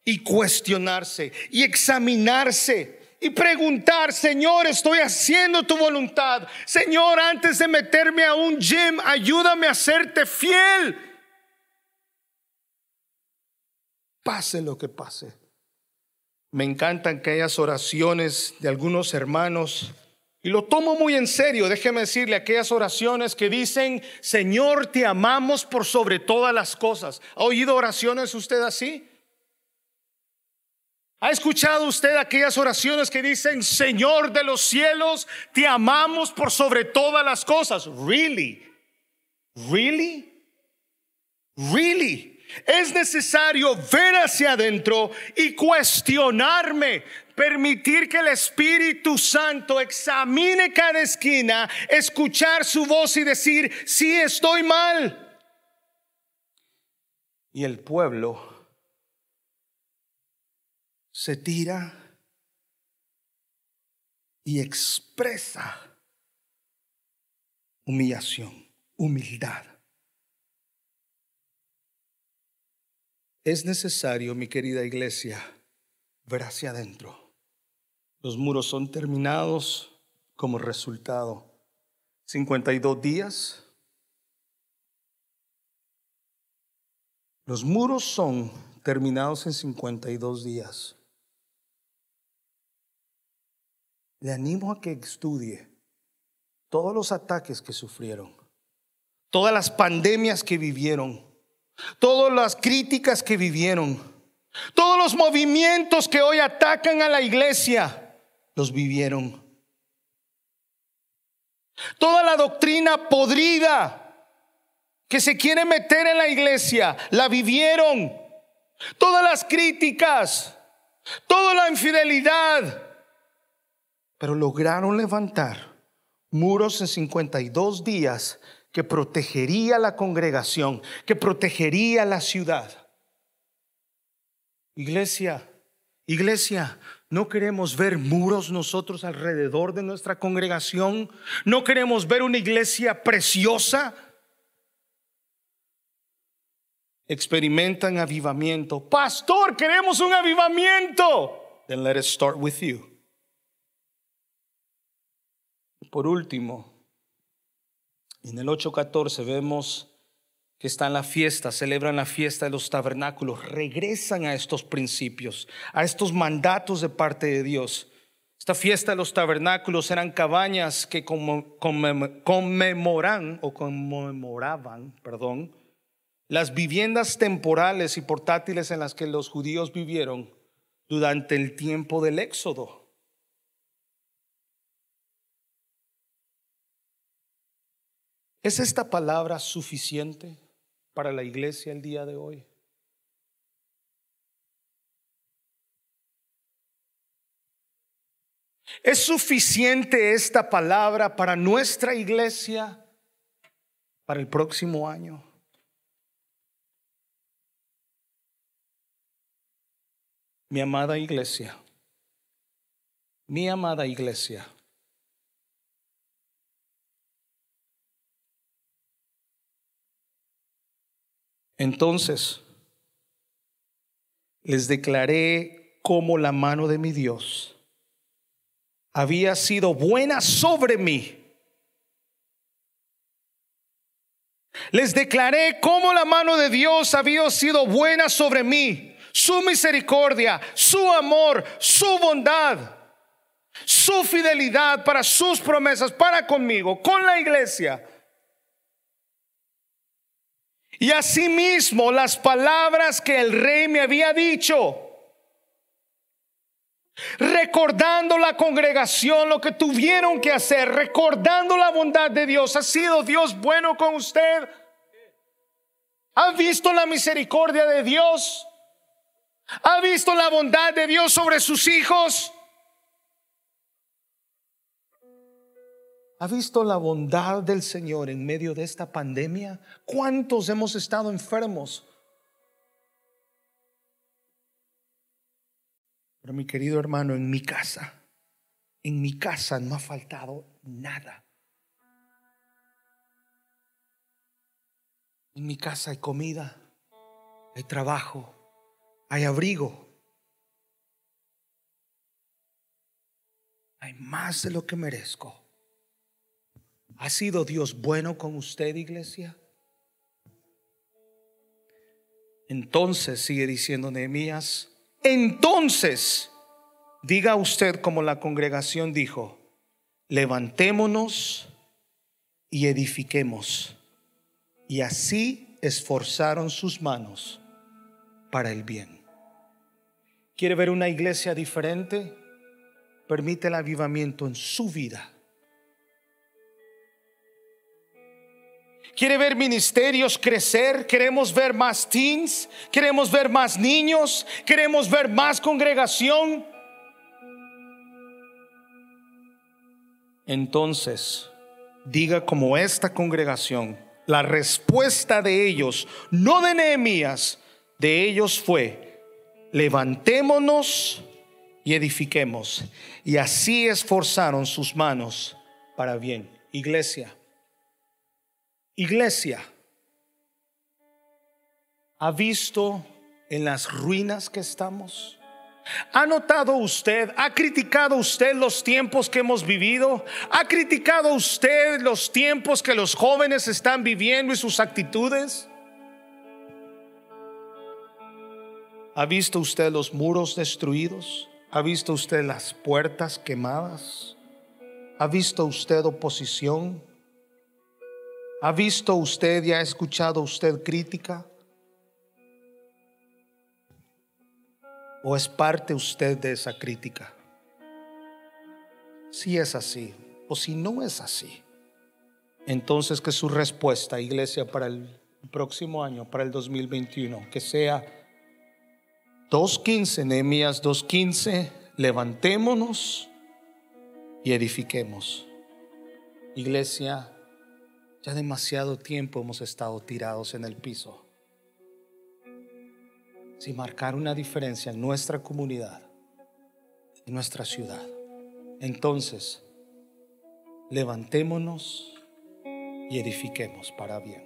y 0.05 0.19
cuestionarse 0.23 1.33
y 1.51 1.63
examinarse 1.63 3.01
y 3.21 3.31
preguntar, 3.31 4.13
Señor, 4.13 4.67
estoy 4.67 4.99
haciendo 4.99 5.63
tu 5.63 5.79
voluntad. 5.79 6.47
Señor, 6.67 7.19
antes 7.19 7.59
de 7.59 7.69
meterme 7.69 8.25
a 8.25 8.35
un 8.35 8.59
gym, 8.59 9.01
ayúdame 9.03 9.67
a 9.67 9.75
serte 9.75 10.27
fiel. 10.27 10.95
Pase 14.23 14.61
lo 14.61 14.77
que 14.77 14.89
pase. 14.89 15.33
Me 16.53 16.65
encantan 16.65 17.19
aquellas 17.19 17.59
oraciones 17.59 18.55
de 18.59 18.69
algunos 18.69 19.15
hermanos 19.15 19.93
y 20.43 20.51
lo 20.51 20.65
tomo 20.65 20.95
muy 20.95 21.15
en 21.15 21.27
serio. 21.27 21.69
Déjeme 21.71 22.01
decirle 22.01 22.37
aquellas 22.37 22.71
oraciones 22.71 23.35
que 23.35 23.49
dicen, 23.49 24.03
Señor, 24.21 24.87
te 24.87 25.07
amamos 25.07 25.65
por 25.65 25.87
sobre 25.87 26.19
todas 26.19 26.53
las 26.53 26.77
cosas. 26.77 27.23
¿Ha 27.37 27.45
oído 27.45 27.75
oraciones 27.75 28.35
usted 28.35 28.61
así? 28.63 29.09
¿Ha 31.25 31.31
escuchado 31.31 31.87
usted 31.87 32.19
aquellas 32.19 32.59
oraciones 32.59 33.09
que 33.09 33.23
dicen, 33.23 33.63
Señor 33.63 34.31
de 34.31 34.45
los 34.45 34.61
cielos, 34.61 35.27
te 35.55 35.67
amamos 35.67 36.31
por 36.31 36.51
sobre 36.51 36.85
todas 36.85 37.25
las 37.25 37.47
cosas? 37.47 37.87
Really? 37.87 38.63
Really? 39.71 40.31
Really? 41.57 42.39
Es 42.67 42.93
necesario 42.93 43.75
ver 43.91 44.17
hacia 44.17 44.53
adentro 44.53 45.13
y 45.35 45.55
cuestionarme, 45.55 47.03
permitir 47.35 48.07
que 48.07 48.19
el 48.19 48.29
Espíritu 48.29 49.17
Santo 49.17 49.81
examine 49.81 50.75
cada 50.75 51.01
esquina, 51.01 51.71
escuchar 51.89 52.67
su 52.67 52.85
voz 52.85 53.17
y 53.17 53.25
decir, 53.25 53.73
sí 53.87 54.15
estoy 54.15 54.63
mal. 54.63 55.39
Y 57.51 57.65
el 57.65 57.79
pueblo 57.79 58.54
se 61.17 61.37
tira 61.37 62.19
y 64.43 64.59
expresa 64.59 65.97
humillación, 67.87 68.69
humildad. 68.97 69.65
Es 73.45 73.65
necesario, 73.65 74.35
mi 74.35 74.49
querida 74.49 74.85
iglesia, 74.85 75.41
ver 76.25 76.43
hacia 76.43 76.71
adentro. 76.71 77.33
Los 78.19 78.37
muros 78.37 78.67
son 78.67 78.91
terminados 78.91 79.97
como 80.35 80.59
resultado. 80.59 81.49
52 82.25 83.01
días. 83.01 83.65
Los 87.47 87.63
muros 87.63 88.05
son 88.05 88.51
terminados 88.83 89.47
en 89.47 89.53
52 89.53 90.43
días. 90.43 90.97
Le 94.25 94.33
animo 94.33 94.73
a 94.73 94.81
que 94.81 94.93
estudie 94.93 95.69
todos 96.71 96.95
los 96.95 97.13
ataques 97.13 97.61
que 97.61 97.75
sufrieron, 97.75 98.35
todas 99.29 99.53
las 99.53 99.71
pandemias 99.71 100.43
que 100.43 100.57
vivieron, 100.57 101.23
todas 101.99 102.33
las 102.33 102.57
críticas 102.57 103.23
que 103.23 103.37
vivieron, 103.37 104.03
todos 104.73 104.97
los 104.97 105.15
movimientos 105.15 106.09
que 106.09 106.23
hoy 106.23 106.39
atacan 106.39 107.03
a 107.03 107.11
la 107.11 107.21
iglesia, 107.21 108.17
los 108.55 108.73
vivieron. 108.73 109.45
Toda 111.99 112.23
la 112.23 112.37
doctrina 112.37 113.11
podrida 113.11 114.27
que 115.07 115.21
se 115.21 115.37
quiere 115.37 115.67
meter 115.67 116.07
en 116.07 116.17
la 116.17 116.29
iglesia, 116.29 116.97
la 117.11 117.29
vivieron. 117.29 118.11
Todas 118.97 119.23
las 119.23 119.45
críticas, 119.45 120.57
toda 121.27 121.53
la 121.53 121.69
infidelidad, 121.69 122.84
pero 124.25 124.35
lograron 124.35 124.97
levantar 124.97 125.85
muros 126.31 126.81
en 126.81 126.89
52 126.89 127.85
días 127.85 128.41
que 128.73 128.83
protegería 128.83 129.79
la 129.79 129.97
congregación, 129.97 130.81
que 131.05 131.15
protegería 131.15 132.07
la 132.07 132.23
ciudad. 132.23 132.89
Iglesia, 134.75 135.47
iglesia, 136.07 136.81
no 137.11 137.29
queremos 137.29 137.77
ver 137.77 137.99
muros 137.99 138.51
nosotros 138.51 139.05
alrededor 139.05 139.75
de 139.75 139.83
nuestra 139.83 140.19
congregación. 140.19 141.11
No 141.45 141.63
queremos 141.63 142.09
ver 142.09 142.23
una 142.23 142.39
iglesia 142.39 143.03
preciosa. 143.03 143.95
Experimentan 147.07 147.99
avivamiento. 147.99 148.89
Pastor, 148.89 149.55
queremos 149.55 150.01
un 150.01 150.15
avivamiento. 150.15 151.61
Then 151.69 151.85
let 151.85 151.99
it 151.99 152.05
start 152.05 152.39
with 152.39 152.63
you. 152.63 152.94
Por 155.95 156.07
último, 156.09 156.75
en 158.25 158.37
el 158.37 158.49
8.14 158.49 159.25
vemos 159.25 159.95
que 160.59 160.67
están 160.67 160.93
la 160.93 161.05
fiesta, 161.05 161.53
celebran 161.53 161.95
la 161.95 162.05
fiesta 162.05 162.47
de 162.47 162.51
los 162.51 162.69
tabernáculos, 162.69 163.49
regresan 163.49 164.25
a 164.25 164.35
estos 164.35 164.65
principios, 164.65 165.47
a 165.73 165.85
estos 165.85 166.13
mandatos 166.13 166.81
de 166.81 166.89
parte 166.89 167.29
de 167.29 167.45
Dios. 167.45 167.93
Esta 168.37 168.57
fiesta 168.57 168.91
de 168.91 168.97
los 168.97 169.15
tabernáculos 169.15 169.89
eran 169.93 170.11
cabañas 170.11 170.89
que 170.89 171.05
conmemoran 171.05 173.39
o 173.41 173.55
conmemoraban, 173.55 174.97
perdón, 175.05 175.55
las 176.27 176.55
viviendas 176.55 177.19
temporales 177.19 177.97
y 177.99 178.01
portátiles 178.01 178.73
en 178.73 178.81
las 178.81 178.97
que 178.97 179.07
los 179.07 179.29
judíos 179.29 179.73
vivieron 179.73 180.35
durante 180.89 181.37
el 181.37 181.55
tiempo 181.55 182.03
del 182.03 182.19
Éxodo. 182.19 182.84
¿Es 188.45 188.61
esta 188.61 188.91
palabra 188.91 189.39
suficiente 189.39 190.39
para 190.93 191.13
la 191.13 191.23
iglesia 191.23 191.73
el 191.73 191.81
día 191.81 192.05
de 192.05 192.15
hoy? 192.15 192.47
¿Es 198.83 199.03
suficiente 199.03 200.13
esta 200.13 200.51
palabra 200.51 201.17
para 201.17 201.37
nuestra 201.37 201.95
iglesia 201.95 202.87
para 204.05 204.21
el 204.21 204.29
próximo 204.29 204.91
año? 204.91 205.25
Mi 210.51 210.61
amada 210.61 210.99
iglesia, 210.99 211.59
mi 213.27 213.49
amada 213.49 213.87
iglesia, 213.87 214.47
Entonces 221.59 222.41
les 224.43 224.69
declaré 224.69 225.79
cómo 225.83 226.19
la 226.19 226.33
mano 226.33 226.69
de 226.69 226.79
mi 226.79 226.93
Dios. 226.93 227.57
Había 228.93 229.35
sido 229.35 229.75
buena 229.75 230.21
sobre 230.21 230.77
mí. 230.77 231.21
Les 234.71 234.95
declaré 234.95 235.59
cómo 235.61 235.93
la 235.93 236.05
mano 236.05 236.37
de 236.37 236.49
Dios 236.49 236.95
había 236.95 237.29
sido 237.31 237.67
buena 237.67 238.09
sobre 238.09 238.45
mí, 238.45 238.97
su 239.13 239.43
misericordia, 239.43 240.41
su 240.55 240.93
amor, 240.93 241.45
su 241.59 241.99
bondad, 241.99 242.59
su 243.65 244.05
fidelidad 244.05 244.85
para 244.85 245.03
sus 245.03 245.41
promesas, 245.41 245.91
para 245.93 246.27
conmigo, 246.27 246.81
con 246.83 247.05
la 247.05 247.19
iglesia 247.19 247.85
y 250.79 250.91
asimismo 250.91 251.93
las 251.93 252.17
palabras 252.17 253.01
que 253.01 253.21
el 253.21 253.33
rey 253.33 253.69
me 253.69 253.81
había 253.81 254.13
dicho. 254.13 254.81
Recordando 257.19 258.19
la 258.19 258.37
congregación, 258.37 259.29
lo 259.29 259.41
que 259.41 259.53
tuvieron 259.53 260.21
que 260.21 260.33
hacer, 260.33 260.71
recordando 260.71 261.57
la 261.57 261.71
bondad 261.71 262.11
de 262.11 262.27
Dios. 262.27 262.55
¿Ha 262.57 262.63
sido 262.63 263.03
Dios 263.03 263.39
bueno 263.41 263.77
con 263.77 263.95
usted? 263.97 264.49
¿Ha 266.15 266.33
visto 266.33 266.73
la 266.73 266.87
misericordia 266.87 267.67
de 267.67 267.83
Dios? 267.83 268.47
¿Ha 269.63 269.81
visto 269.81 270.15
la 270.15 270.29
bondad 270.29 270.73
de 270.73 270.87
Dios 270.87 271.13
sobre 271.13 271.41
sus 271.41 271.67
hijos? 271.67 272.34
¿Ha 276.25 276.27
visto 276.27 276.65
la 276.65 276.79
bondad 276.79 277.43
del 277.43 277.61
Señor 277.61 278.09
en 278.09 278.25
medio 278.25 278.55
de 278.55 278.63
esta 278.63 278.91
pandemia? 278.91 279.61
¿Cuántos 279.85 280.49
hemos 280.49 280.75
estado 280.75 281.11
enfermos? 281.11 281.87
Pero 286.23 286.33
mi 286.33 286.47
querido 286.47 286.81
hermano, 286.81 287.15
en 287.15 287.29
mi 287.29 287.43
casa, 287.43 287.93
en 288.83 289.03
mi 289.03 289.19
casa 289.19 289.61
no 289.61 289.75
ha 289.75 289.79
faltado 289.79 290.47
nada. 290.63 291.27
En 295.35 295.45
mi 295.45 295.59
casa 295.59 295.91
hay 295.91 295.99
comida, 295.99 296.57
hay 297.55 297.65
trabajo, 297.65 298.35
hay 299.11 299.25
abrigo. 299.25 299.91
Hay 303.81 303.93
más 303.93 304.41
de 304.41 304.53
lo 304.53 304.65
que 304.65 304.75
merezco. 304.75 305.44
¿Ha 306.99 307.11
sido 307.11 307.45
Dios 307.45 307.81
bueno 307.81 308.17
con 308.17 308.37
usted, 308.37 308.75
iglesia? 308.77 309.37
Entonces, 312.49 313.21
sigue 313.21 313.47
diciendo 313.47 313.91
Nehemías, 313.91 314.71
entonces, 315.03 316.31
diga 317.03 317.35
usted 317.37 317.81
como 317.81 318.03
la 318.03 318.21
congregación 318.21 318.93
dijo, 318.93 319.39
levantémonos 320.09 321.49
y 322.51 322.67
edifiquemos. 322.67 323.77
Y 324.69 324.81
así 324.81 325.59
esforzaron 325.63 326.51
sus 326.51 326.81
manos 326.81 327.41
para 328.31 328.53
el 328.53 328.63
bien. 328.63 329.03
¿Quiere 330.37 330.55
ver 330.55 330.71
una 330.71 330.89
iglesia 330.89 331.35
diferente? 331.35 332.15
Permite 333.09 333.49
el 333.49 333.55
avivamiento 333.55 334.27
en 334.27 334.35
su 334.35 334.71
vida 334.71 335.14
quiere 338.97 339.17
ver 339.19 339.37
ministerios 339.37 340.19
crecer, 340.19 340.87
queremos 340.87 341.33
ver 341.33 341.55
más 341.55 341.89
teens, 341.89 342.49
queremos 342.71 343.11
ver 343.11 343.29
más 343.29 343.59
niños, 343.59 344.27
queremos 344.45 344.89
ver 344.89 345.09
más 345.09 345.41
congregación. 345.41 346.45
Entonces, 350.27 351.29
diga 351.85 352.25
como 352.25 352.57
esta 352.57 352.95
congregación, 352.95 353.79
la 354.07 354.23
respuesta 354.23 355.23
de 355.23 355.47
ellos, 355.47 355.87
no 356.11 356.41
de 356.41 356.55
Nehemías, 356.55 357.39
de 357.79 358.05
ellos 358.05 358.41
fue, 358.41 359.03
levantémonos 359.53 361.03
y 361.65 361.75
edifiquemos. 361.75 362.65
Y 363.05 363.17
así 363.17 363.67
esforzaron 363.67 364.47
sus 364.47 364.77
manos 364.77 365.37
para 365.77 365.97
bien. 365.97 366.31
Iglesia. 366.53 367.15
Iglesia, 368.77 369.41
¿ha 371.99 372.11
visto 372.11 372.85
en 373.31 373.45
las 373.45 373.73
ruinas 373.73 374.29
que 374.29 374.41
estamos? 374.41 375.17
¿Ha 375.93 376.05
notado 376.07 376.57
usted, 376.57 377.13
ha 377.17 377.33
criticado 377.33 377.95
usted 377.95 378.35
los 378.35 378.65
tiempos 378.65 379.09
que 379.09 379.21
hemos 379.21 379.47
vivido? 379.47 380.05
¿Ha 380.29 380.49
criticado 380.49 381.15
usted 381.15 381.81
los 381.83 382.11
tiempos 382.11 382.65
que 382.65 382.75
los 382.75 382.97
jóvenes 382.97 383.47
están 383.47 383.85
viviendo 383.85 384.33
y 384.33 384.37
sus 384.37 384.59
actitudes? 384.59 385.49
¿Ha 388.97 389.07
visto 389.07 389.39
usted 389.39 389.71
los 389.71 389.95
muros 389.95 390.35
destruidos? 390.35 391.29
¿Ha 391.53 391.63
visto 391.63 391.93
usted 391.93 392.25
las 392.25 392.53
puertas 392.53 393.21
quemadas? 393.21 394.17
¿Ha 394.99 395.07
visto 395.07 395.45
usted 395.45 395.85
oposición? 395.85 396.83
¿Ha 398.45 398.53
visto 398.53 398.95
usted 398.97 399.43
y 399.43 399.53
ha 399.53 399.63
escuchado 399.63 400.21
usted 400.21 400.63
crítica? 400.63 401.25
¿O 405.03 405.17
es 405.17 405.27
parte 405.27 405.73
usted 405.73 406.19
de 406.19 406.33
esa 406.33 406.59
crítica? 406.59 407.11
Si 409.11 409.39
es 409.39 409.55
así, 409.55 409.95
o 410.29 410.37
si 410.37 410.55
no 410.55 410.83
es 410.83 411.01
así, 411.01 411.43
entonces 412.45 413.01
que 413.01 413.13
su 413.13 413.31
respuesta, 413.31 413.99
iglesia, 413.99 414.45
para 414.45 414.67
el 414.67 415.01
próximo 415.31 415.83
año, 415.83 416.11
para 416.11 416.23
el 416.23 416.31
2021, 416.31 417.31
que 417.31 417.41
sea 417.41 417.83
2.15, 419.31 420.05
Nehemías 420.05 420.63
2.15, 420.63 421.51
levantémonos 421.79 423.09
y 424.23 424.35
edifiquemos. 424.35 425.27
Iglesia, 426.37 427.14
ya 428.05 428.13
demasiado 428.13 428.77
tiempo 428.77 429.23
hemos 429.23 429.41
estado 429.41 429.81
tirados 429.81 430.35
en 430.35 430.45
el 430.45 430.57
piso 430.57 431.07
sin 433.39 433.57
marcar 433.57 433.95
una 433.95 434.15
diferencia 434.15 434.73
en 434.73 434.81
nuestra 434.81 435.23
comunidad, 435.23 435.83
en 437.07 437.13
nuestra 437.13 437.45
ciudad. 437.45 437.83
Entonces, 438.61 439.45
levantémonos 440.71 441.95
y 442.45 442.99
edifiquemos 442.99 443.73
para 443.73 443.99
bien. 443.99 444.24